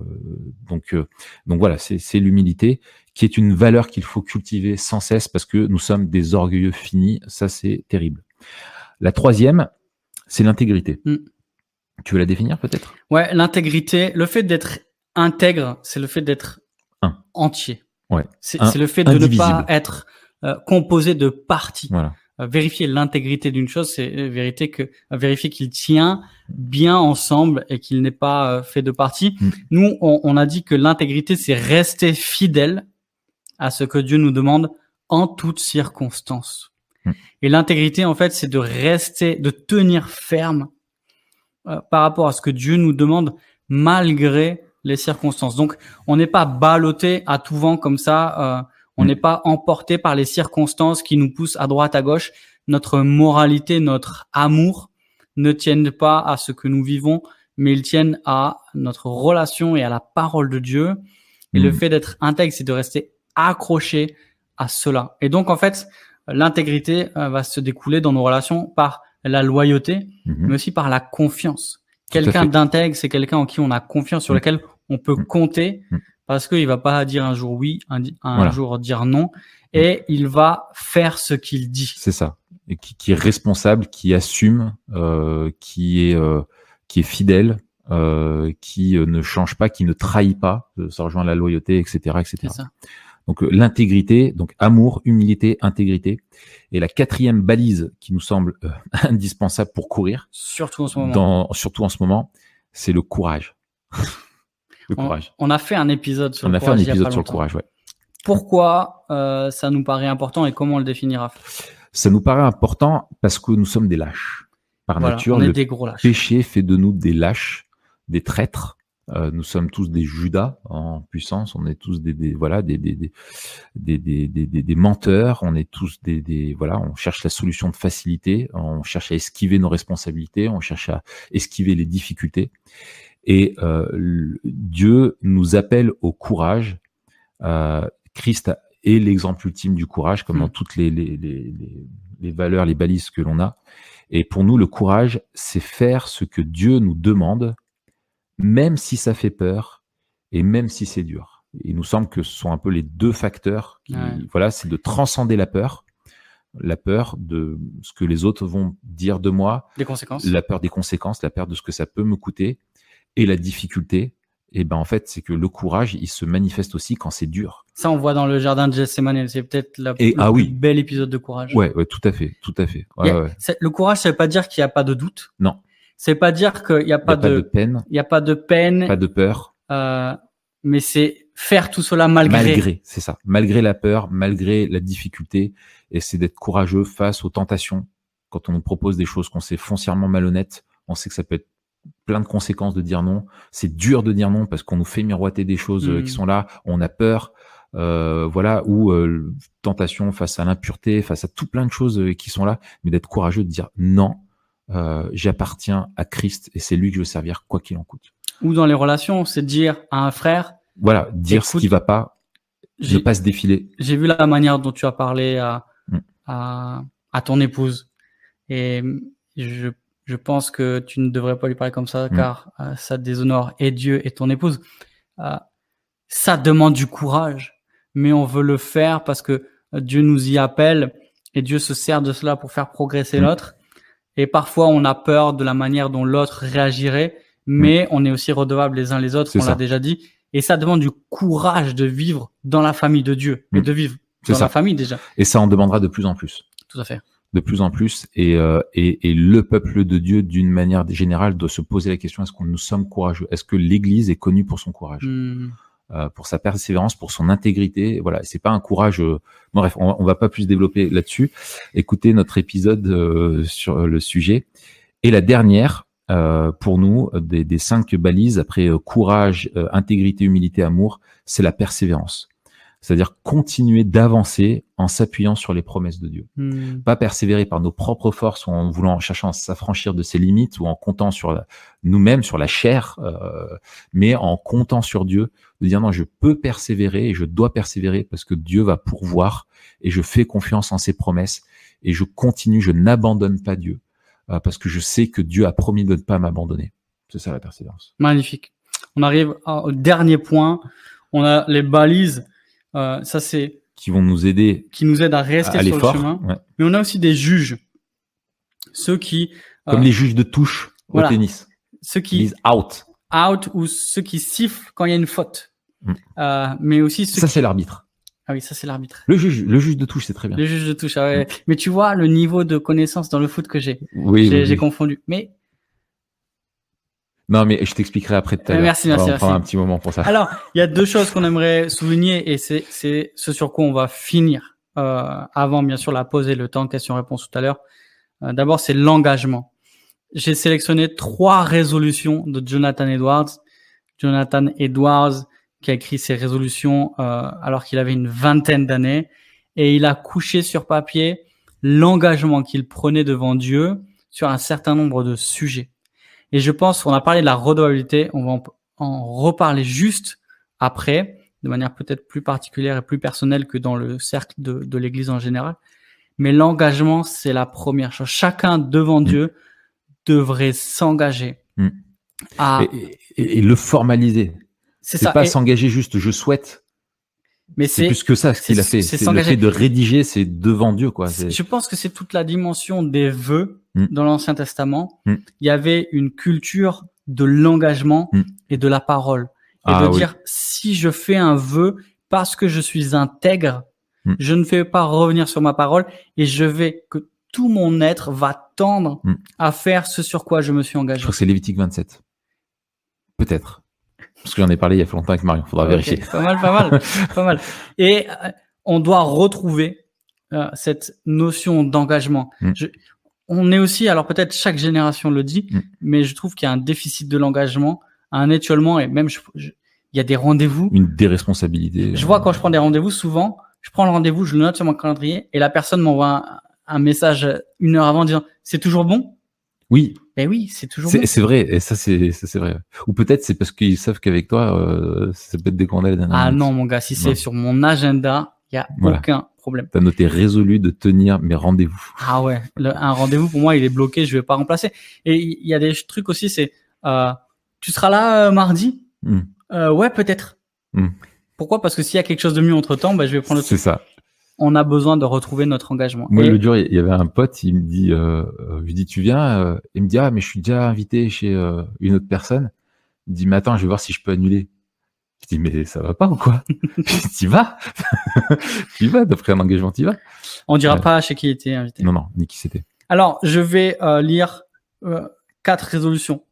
[0.68, 1.08] donc, euh,
[1.46, 2.80] donc voilà, c'est l'humilité
[3.14, 6.72] qui est une valeur qu'il faut cultiver sans cesse parce que nous sommes des orgueilleux
[6.72, 7.20] finis.
[7.28, 8.22] Ça, c'est terrible.
[9.00, 9.68] La troisième,
[10.26, 11.00] c'est l'intégrité.
[11.04, 11.16] Mm.
[12.04, 12.94] Tu veux la définir peut-être?
[13.10, 14.80] Ouais, l'intégrité, le fait d'être
[15.14, 16.60] intègre, c'est le fait d'être
[17.32, 17.82] entier.
[18.10, 18.24] Ouais.
[18.40, 20.06] C'est le fait de ne pas être
[20.44, 21.88] euh, composé de parties.
[21.90, 22.14] Voilà.
[22.40, 27.64] Euh, vérifier l'intégrité d'une chose, c'est euh, vérifier que euh, vérifier qu'il tient bien ensemble
[27.68, 29.36] et qu'il n'est pas fait de parties.
[29.40, 29.50] Mm.
[29.70, 32.86] Nous, on, on a dit que l'intégrité, c'est rester fidèle
[33.58, 34.70] à ce que Dieu nous demande
[35.08, 36.72] en toutes circonstances.
[37.04, 37.10] Mm.
[37.42, 40.66] Et l'intégrité, en fait, c'est de rester, de tenir ferme
[41.68, 43.36] euh, par rapport à ce que Dieu nous demande
[43.68, 45.54] malgré les circonstances.
[45.54, 45.76] Donc,
[46.08, 48.68] on n'est pas ballotté à tout vent comme ça.
[48.96, 49.06] On Mm.
[49.08, 52.32] n'est pas emporté par les circonstances qui nous poussent à droite, à gauche.
[52.68, 54.90] Notre moralité, notre amour
[55.36, 57.22] ne tiennent pas à ce que nous vivons,
[57.56, 60.94] mais ils tiennent à notre relation et à la parole de Dieu.
[61.54, 61.74] Et le Mm.
[61.74, 64.16] fait d'être intègre, c'est de rester accroché
[64.56, 65.16] à cela.
[65.20, 65.86] Et donc, en fait,
[66.28, 70.36] l'intégrité euh, va se découler dans nos relations par la loyauté, Mhm.
[70.48, 71.80] mais aussi par la confiance.
[72.10, 75.82] Quelqu'un d'intègre, c'est quelqu'un en qui on a confiance, sur lequel on peut compter,
[76.26, 79.30] parce qu'il va pas dire un jour oui, un, jour dire non,
[79.72, 81.92] et il va faire ce qu'il dit.
[81.96, 82.36] C'est ça.
[82.68, 86.42] Et qui, qui, est responsable, qui assume, euh, qui est euh,
[86.88, 87.58] qui est fidèle,
[87.90, 91.78] euh, qui euh, ne change pas, qui ne trahit pas, euh, ça rejoint la loyauté,
[91.78, 92.48] etc., etc.
[92.48, 92.70] Ça.
[93.26, 96.20] Donc euh, l'intégrité, donc amour, humilité, intégrité.
[96.72, 98.54] Et la quatrième balise qui nous semble
[98.92, 102.30] indispensable pour courir, surtout en ce moment, dans, surtout en ce moment,
[102.72, 103.54] c'est le courage.
[104.88, 105.32] le courage.
[105.38, 106.70] On a fait un épisode sur on le courage.
[106.70, 107.64] On a fait un épisode sur le courage, ouais.
[108.24, 111.32] Pourquoi euh, ça nous paraît important et comment on le définira?
[111.92, 114.46] Ça nous paraît important parce que nous sommes des lâches.
[114.86, 115.52] Par nature, le
[116.02, 117.68] péché fait de nous des lâches,
[118.08, 118.76] des traîtres.
[119.10, 121.54] Euh, nous sommes tous des Judas en puissance.
[121.54, 123.12] On est tous des, des voilà des des, des
[123.76, 125.40] des, des, des, des, menteurs.
[125.42, 126.78] On est tous des, des voilà.
[126.78, 128.48] On cherche la solution de facilité.
[128.54, 130.48] On cherche à esquiver nos responsabilités.
[130.48, 131.02] On cherche à
[131.32, 132.50] esquiver les difficultés.
[133.26, 136.78] Et euh, Dieu nous appelle au courage.
[137.42, 138.52] Euh, Christ
[138.84, 140.50] est l'exemple ultime du courage, comme dans hmm.
[140.50, 141.54] toutes les, les, les,
[142.20, 143.56] les valeurs, les balises que l'on a.
[144.10, 147.54] Et pour nous, le courage, c'est faire ce que Dieu nous demande,
[148.38, 149.82] même si ça fait peur
[150.32, 151.44] et même si c'est dur.
[151.62, 153.80] Il nous semble que ce sont un peu les deux facteurs.
[153.84, 153.94] Qui,
[154.32, 155.84] Voilà, c'est de transcender la peur,
[156.58, 160.60] la peur de ce que les autres vont dire de moi, des conséquences, la peur
[160.60, 162.58] des conséquences, la peur de ce que ça peut me coûter,
[163.16, 164.14] et la difficulté
[164.56, 167.66] et ben en fait, c'est que le courage, il se manifeste aussi quand c'est dur.
[167.74, 169.26] Ça, on voit dans le jardin de Gethsemane.
[169.26, 170.48] C'est peut-être la et, le ah, oui.
[170.48, 171.54] bel épisode de courage.
[171.56, 172.86] Ouais, ouais, tout à fait, tout à fait.
[173.60, 175.32] Le courage, ça veut pas dire qu'il n'y a pas de doute.
[175.40, 175.56] Non.
[175.96, 177.84] C'est pas dire qu'il n'y a, pas, de, peine.
[177.88, 178.86] Il n'y a pas de peine.
[178.86, 179.56] Pas de peur.
[179.72, 180.14] Euh,
[180.62, 182.44] mais c'est faire tout cela malgré.
[182.44, 183.18] Malgré, c'est ça.
[183.24, 185.52] Malgré la peur, malgré la difficulté,
[185.90, 187.86] et c'est d'être courageux face aux tentations.
[188.28, 191.36] Quand on nous propose des choses qu'on sait foncièrement malhonnêtes, on sait que ça peut
[191.36, 191.48] être
[192.06, 193.26] plein de conséquences de dire non.
[193.50, 196.14] C'est dur de dire non parce qu'on nous fait miroiter des choses euh, qui mm.
[196.14, 197.32] sont là, on a peur,
[197.74, 202.30] euh, voilà, ou euh, tentation face à l'impureté, face à tout plein de choses qui
[202.30, 204.16] sont là, mais d'être courageux de dire non,
[205.12, 208.12] j'appartiens à Christ et c'est lui que je veux servir quoi qu'il en coûte.
[208.42, 210.54] Ou dans les relations, c'est dire à un frère.
[210.80, 212.20] Voilà, dire ce qui va pas,
[212.80, 213.70] ne pas se défiler.
[213.78, 215.98] J'ai vu la manière dont tu as parlé à, mm.
[216.26, 217.90] à, à ton épouse
[218.48, 218.82] et
[219.36, 219.70] je
[220.04, 222.16] je pense que tu ne devrais pas lui parler comme ça, mm.
[222.16, 224.60] car euh, ça déshonore et Dieu et ton épouse.
[225.18, 225.36] Euh,
[226.08, 227.54] ça demande du courage,
[227.94, 230.94] mais on veut le faire parce que Dieu nous y appelle
[231.32, 233.24] et Dieu se sert de cela pour faire progresser mm.
[233.24, 233.54] l'autre.
[234.16, 237.16] Et parfois, on a peur de la manière dont l'autre réagirait,
[237.46, 237.88] mais mm.
[237.90, 240.06] on est aussi redevables les uns les autres, on l'a déjà dit.
[240.32, 243.96] Et ça demande du courage de vivre dans la famille de Dieu, mais de vivre
[244.28, 244.98] dans la famille déjà.
[245.16, 246.42] Et ça en demandera de plus en plus.
[246.68, 247.00] Tout à fait
[247.34, 251.36] de plus en plus et, euh, et, et, le peuple de Dieu d'une manière générale
[251.36, 253.26] doit se poser la question est-ce qu'on nous sommes courageux?
[253.32, 255.02] Est-ce que l'Église est connue pour son courage?
[255.04, 255.50] Hmm.
[255.90, 258.00] euh, pour sa persévérance, pour son intégrité.
[258.00, 259.00] Voilà, c'est pas un courage.
[259.00, 259.18] Euh,
[259.52, 261.32] bref, on, on, va pas plus développer là-dessus.
[261.74, 264.46] Écoutez notre épisode euh, sur le sujet.
[265.02, 271.00] Et la dernière, euh, pour nous, des, des, cinq balises après courage, intégrité, humilité, amour,
[271.26, 272.28] c'est la persévérance
[272.84, 276.26] c'est-à-dire continuer d'avancer en s'appuyant sur les promesses de Dieu.
[276.36, 276.82] Hmm.
[276.82, 280.60] Pas persévérer par nos propres forces ou en voulant, cherchant à s'affranchir de ses limites
[280.60, 281.42] ou en comptant sur
[281.82, 283.56] nous-mêmes, sur la chair, euh,
[283.94, 285.32] mais en comptant sur Dieu,
[285.62, 289.46] de dire non, je peux persévérer et je dois persévérer parce que Dieu va pourvoir
[289.80, 291.40] et je fais confiance en ses promesses
[291.84, 293.80] et je continue, je n'abandonne pas Dieu
[294.28, 296.74] euh, parce que je sais que Dieu a promis de ne pas m'abandonner.
[297.08, 297.94] C'est ça la persévérance.
[297.98, 298.52] Magnifique.
[298.94, 300.60] On arrive au dernier point.
[301.14, 302.26] On a les balises
[302.74, 306.20] ça, c'est qui vont nous aider, qui nous aident à rester sur le chemin.
[306.58, 307.58] Mais on a aussi des juges,
[308.72, 309.30] ceux qui
[309.68, 311.48] euh, comme les juges de touche au tennis,
[311.82, 312.84] ceux qui disent out,
[313.14, 315.52] out ou ceux qui sifflent quand il y a une faute.
[315.82, 315.92] Mm.
[316.18, 317.86] Euh, mais aussi ceux ça c'est l'arbitre.
[318.26, 319.04] Ah oui, ça c'est l'arbitre.
[319.06, 320.36] Le juge, le juge de touche, c'est très bien.
[320.38, 321.24] Le juge de touche, ah ouais.
[321.24, 321.28] Mm.
[321.46, 323.80] Mais tu vois le niveau de connaissance dans le foot que j'ai.
[323.94, 325.02] Oui, j'ai confondu.
[325.08, 325.32] Mais
[327.28, 328.62] non, mais je t'expliquerai après tout à l'heure.
[328.62, 329.10] Merci, merci.
[329.10, 330.02] On prend un petit moment pour ça.
[330.02, 333.64] Alors, il y a deux choses qu'on aimerait souligner et c'est c'est ce sur quoi
[333.64, 337.40] on va finir euh, avant bien sûr la pause et le temps question-réponse tout à
[337.40, 337.60] l'heure.
[338.22, 339.52] Euh, D'abord, c'est l'engagement.
[340.14, 343.30] J'ai sélectionné trois résolutions de Jonathan Edwards.
[343.96, 345.24] Jonathan Edwards
[345.62, 349.08] qui a écrit ses résolutions euh, alors qu'il avait une vingtaine d'années
[349.56, 351.20] et il a couché sur papier
[351.62, 353.80] l'engagement qu'il prenait devant Dieu
[354.10, 355.70] sur un certain nombre de sujets.
[356.34, 358.42] Et je pense qu'on a parlé de la redevabilité, on va
[358.78, 360.18] en, reparler juste
[360.58, 364.78] après, de manière peut-être plus particulière et plus personnelle que dans le cercle de, de
[364.78, 365.54] l'Église en général.
[366.18, 368.08] Mais l'engagement, c'est la première chose.
[368.08, 369.04] Chacun devant mm.
[369.04, 369.34] Dieu
[370.06, 371.38] devrait s'engager.
[371.56, 371.68] Mm.
[372.38, 372.62] Ah.
[373.16, 374.32] Et, le formaliser.
[374.80, 375.12] C'est ça.
[375.12, 376.63] pas s'engager juste, je souhaite.
[377.56, 378.82] Mais c'est plus que ça ce qu'il a fait.
[378.82, 381.08] C'est le fait de rédiger, c'est devant Dieu, quoi.
[381.08, 383.86] Je pense que c'est toute la dimension des vœux mm.
[383.90, 385.00] dans l'Ancien Testament.
[385.06, 385.14] Mm.
[385.40, 388.22] Il y avait une culture de l'engagement mm.
[388.50, 389.28] et de la parole.
[389.66, 391.76] Et ah de dire, si je fais un vœu
[392.08, 393.62] parce que je suis intègre,
[394.18, 395.86] je ne fais pas revenir sur ma parole
[396.18, 399.00] et je vais que tout mon être va tendre
[399.38, 401.00] à faire ce sur quoi je me suis engagé.
[401.00, 402.02] Je crois que c'est Lévitique 27.
[403.16, 403.63] Peut-être.
[404.24, 405.98] Parce que j'en ai parlé il y a longtemps avec Marion, faudra vérifier.
[406.10, 406.80] Pas mal, pas mal,
[407.14, 407.40] pas mal.
[407.78, 408.30] Et euh,
[408.64, 409.84] on doit retrouver
[410.32, 412.30] euh, cette notion d'engagement.
[412.40, 412.52] Mm.
[413.28, 415.60] On est aussi, alors peut-être chaque génération le dit, mm.
[415.82, 417.80] mais je trouve qu'il y a un déficit de l'engagement,
[418.12, 419.52] un étiolement et même il
[419.92, 420.70] y a des rendez-vous.
[420.72, 421.94] Une déresponsabilité.
[421.94, 424.56] Je vois quand je prends des rendez-vous, souvent, je prends le rendez-vous, je le note
[424.56, 427.28] sur mon calendrier et la personne m'envoie un, un message
[427.60, 429.13] une heure avant en disant c'est toujours bon?
[429.74, 429.94] Oui.
[430.16, 430.92] Ben oui, c'est toujours.
[430.92, 432.56] C'est vrai, et ça c'est c'est vrai.
[432.86, 436.30] Ou peut-être c'est parce qu'ils savent qu'avec toi, euh, ça peut être décommandé la Ah
[436.30, 439.66] non, mon gars, si c'est sur mon agenda, il y a aucun problème.
[439.72, 441.92] T'as noté résolu de tenir mes rendez-vous.
[441.98, 444.70] Ah ouais, un rendez-vous pour moi, il est bloqué, je vais pas remplacer.
[445.04, 446.52] Et il y a des trucs aussi, c'est
[446.86, 447.12] euh,
[447.60, 448.84] tu seras là euh, mardi?
[449.02, 449.22] Hmm.
[449.52, 450.38] Euh, ouais, peut-être.
[450.72, 450.90] Hmm.
[451.36, 451.60] Pourquoi?
[451.60, 453.40] Parce que s'il y a quelque chose de mieux entre temps, bah, je vais prendre
[453.40, 453.44] le.
[453.44, 453.80] C'est ça
[454.38, 456.06] on a besoin de retrouver notre engagement.
[456.10, 458.74] Moi, le dur, il y avait un pote, il me dit, euh, euh je lui
[458.74, 461.62] dis, tu viens euh, Il me dit, ah, mais je suis déjà invité chez euh,
[461.80, 462.50] une autre personne.
[463.06, 464.48] Il me dit, mais attends, je vais voir si je peux annuler.
[465.22, 466.42] Je dis, mais ça va pas ou quoi?
[467.18, 467.56] Tu vas?
[468.76, 469.96] Tu vas, d'après un engagement, tu vas?
[470.48, 471.82] On dira pas chez qui il était invité.
[471.82, 472.64] Non, non, ni qui c'était.
[472.88, 474.42] Alors, je vais lire
[475.42, 476.24] quatre résolutions.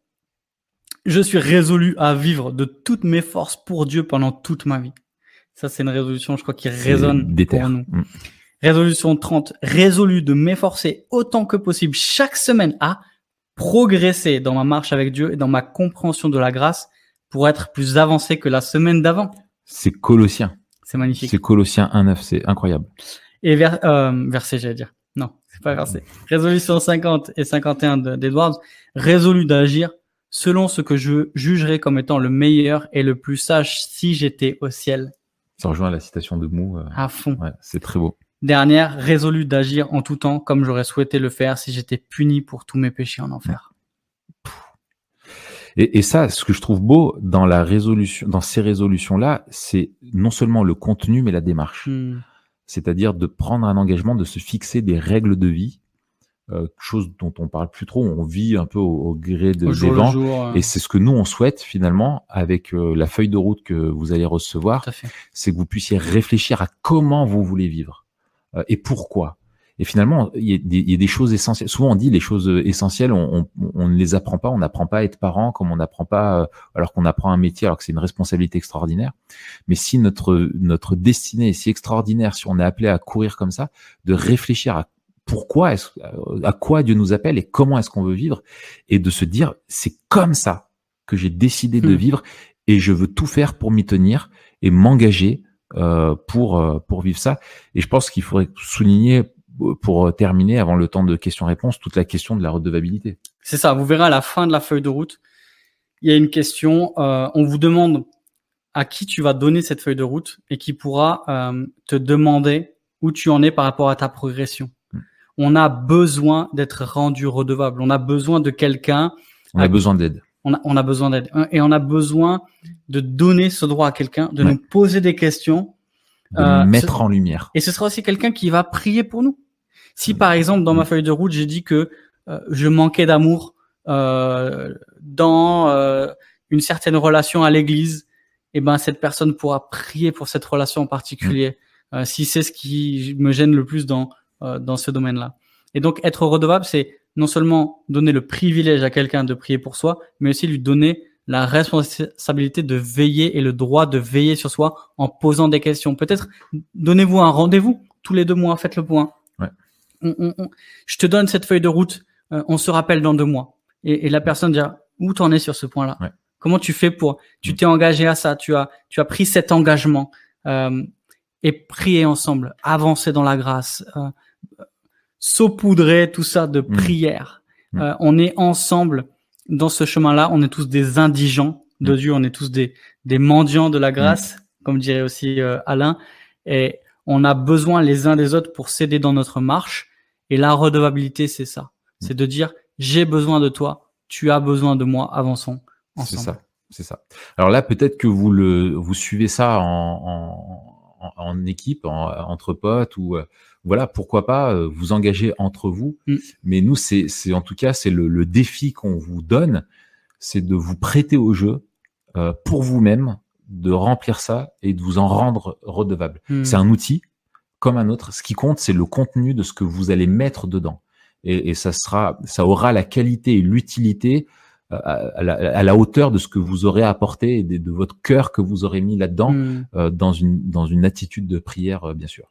[1.06, 4.92] Je suis résolu à vivre de toutes mes forces pour Dieu pendant toute ma vie.
[5.54, 7.84] Ça, c'est une résolution, je crois, qui résonne pour nous.
[7.88, 8.04] Mm.
[8.62, 13.00] Résolution 30, résolu de m'efforcer autant que possible chaque semaine à
[13.56, 16.88] progresser dans ma marche avec Dieu et dans ma compréhension de la grâce
[17.28, 19.30] pour être plus avancé que la semaine d'avant.
[19.64, 20.56] C'est Colossien.
[20.84, 21.30] C'est magnifique.
[21.30, 22.84] C'est Colossien 1.9, c'est incroyable.
[23.42, 24.94] Et vers, euh, verset, j'allais dire.
[25.16, 26.04] Non, c'est pas verset.
[26.28, 28.60] Résolution 50 et 51 d'Edwards,
[28.94, 29.90] résolu d'agir
[30.30, 34.58] selon ce que je jugerais comme étant le meilleur et le plus sage si j'étais
[34.60, 35.12] au ciel.
[35.62, 36.76] Ça rejoint la citation de Mou.
[36.76, 37.38] Euh, à fond.
[37.60, 38.18] c'est très beau.
[38.42, 42.64] Dernière, résolu d'agir en tout temps comme j'aurais souhaité le faire si j'étais puni pour
[42.64, 43.72] tous mes péchés en enfer.
[45.76, 50.32] Et, ça, ce que je trouve beau dans la résolution, dans ces résolutions-là, c'est non
[50.32, 51.86] seulement le contenu, mais la démarche.
[51.86, 52.22] Hmm.
[52.66, 55.78] C'est-à-dire de prendre un engagement, de se fixer des règles de vie
[56.52, 58.04] euh, chose dont on parle plus trop.
[58.04, 60.54] On vit un peu au, gré de, des vents.
[60.54, 63.74] Et c'est ce que nous, on souhaite finalement avec euh, la feuille de route que
[63.74, 64.86] vous allez recevoir.
[65.32, 68.06] C'est que vous puissiez réfléchir à comment vous voulez vivre
[68.54, 69.38] euh, et pourquoi.
[69.78, 71.68] Et finalement, il y, a des, il y, a des, choses essentielles.
[71.68, 74.50] Souvent, on dit les choses essentielles, on, on, on ne les apprend pas.
[74.50, 77.66] On n'apprend pas à être parent comme on n'apprend pas, alors qu'on apprend un métier,
[77.66, 79.12] alors que c'est une responsabilité extraordinaire.
[79.68, 83.50] Mais si notre notre destinée est si extraordinaire, si on est appelé à courir comme
[83.50, 83.70] ça,
[84.04, 84.88] de réfléchir à
[85.24, 88.42] pourquoi est-ce, euh, à quoi Dieu nous appelle et comment est-ce qu'on veut vivre
[88.88, 90.68] et de se dire c'est comme ça
[91.06, 91.96] que j'ai décidé de hmm.
[91.96, 92.22] vivre
[92.66, 94.30] et je veux tout faire pour m'y tenir
[94.62, 95.42] et m'engager
[95.74, 97.38] euh, pour euh, pour vivre ça.
[97.74, 99.22] Et je pense qu'il faudrait souligner
[99.80, 103.18] pour terminer avant le temps de questions-réponses toute la question de la redevabilité.
[103.42, 103.74] C'est ça.
[103.74, 105.20] Vous verrez à la fin de la feuille de route,
[106.00, 106.92] il y a une question.
[106.96, 108.04] on vous demande
[108.72, 111.22] à qui tu vas donner cette feuille de route et qui pourra
[111.86, 112.72] te demander
[113.02, 114.70] où tu en es par rapport à ta progression
[115.38, 117.82] on a besoin d'être rendu redevable.
[117.82, 119.12] On a besoin de quelqu'un.
[119.54, 120.22] On a besoin d'aide.
[120.44, 121.30] On a, on a besoin d'aide.
[121.50, 122.42] Et on a besoin
[122.88, 125.74] de donner ce droit à quelqu'un, de nous poser des questions.
[126.32, 127.50] De euh, mettre en lumière.
[127.54, 129.38] Et ce sera aussi quelqu'un qui va prier pour nous.
[129.94, 131.90] Si par exemple dans ma feuille de route j'ai dit que
[132.28, 133.54] euh, je manquais d'amour
[133.88, 136.08] euh, dans euh,
[136.50, 138.06] une certaine relation à l'église,
[138.54, 141.58] et eh ben cette personne pourra prier pour cette relation en particulier.
[142.04, 144.08] Si c'est ce qui me gêne le plus dans
[144.42, 145.36] euh, dans ce domaine-là.
[145.74, 149.76] Et donc être redevable, c'est non seulement donner le privilège à quelqu'un de prier pour
[149.76, 154.50] soi, mais aussi lui donner la responsabilité de veiller et le droit de veiller sur
[154.50, 155.94] soi en posant des questions.
[155.94, 156.28] Peut-être
[156.74, 159.12] donnez-vous un rendez-vous tous les deux mois, faites le point.
[159.38, 159.48] Ouais.
[160.86, 163.56] je te donne cette feuille de route, euh, on se rappelle dans deux mois.
[163.84, 165.96] Et, la personne dira où t'en es sur ce point-là?
[166.00, 166.10] Ouais.
[166.38, 167.56] Comment tu fais pour Tu mm.
[167.56, 170.10] t'es engagé à ça, tu as tu as pris cet engagement
[170.46, 170.82] euh,
[171.42, 174.08] et prier ensemble, avancer dans la grâce, euh,
[175.18, 176.76] saupoudrer tout ça de mmh.
[176.76, 177.42] prière.
[177.72, 177.80] Mmh.
[177.80, 179.06] Euh, on est ensemble
[179.48, 180.28] dans ce chemin-là.
[180.32, 181.96] On est tous des indigents de mmh.
[181.96, 182.12] Dieu.
[182.12, 182.74] On est tous des,
[183.04, 185.96] des mendiants de la grâce, comme dirait aussi euh, Alain.
[186.44, 189.90] Et on a besoin les uns des autres pour s'aider dans notre marche.
[190.28, 191.70] Et la redevabilité, c'est ça.
[192.00, 193.92] C'est de dire, j'ai besoin de toi.
[194.08, 195.14] Tu as besoin de moi.
[195.14, 195.60] Avançons
[196.04, 197.04] C'est ça, c'est ça.
[197.36, 202.96] Alors là, peut-être que vous le, vous suivez ça en, en, en équipe, entre potes
[202.96, 203.24] ou euh,
[203.64, 205.98] voilà, pourquoi pas euh, vous engager entre vous.
[206.06, 206.16] Mm.
[206.44, 209.64] Mais nous, c'est, en tout cas, c'est le, le défi qu'on vous donne,
[210.18, 211.64] c'est de vous prêter au jeu
[212.16, 213.18] euh, pour vous-même,
[213.48, 216.20] de remplir ça et de vous en rendre redevable.
[216.28, 216.44] Mm.
[216.44, 217.02] C'est un outil
[217.58, 218.12] comme un autre.
[218.12, 220.82] Ce qui compte, c'est le contenu de ce que vous allez mettre dedans.
[221.24, 224.26] Et, et ça sera, ça aura la qualité et l'utilité
[224.72, 228.64] à la, hauteur de ce que vous aurez apporté et de, votre cœur que vous
[228.64, 229.34] aurez mis là-dedans,
[229.74, 232.30] euh, dans, une, dans une attitude de prière, euh, bien sûr.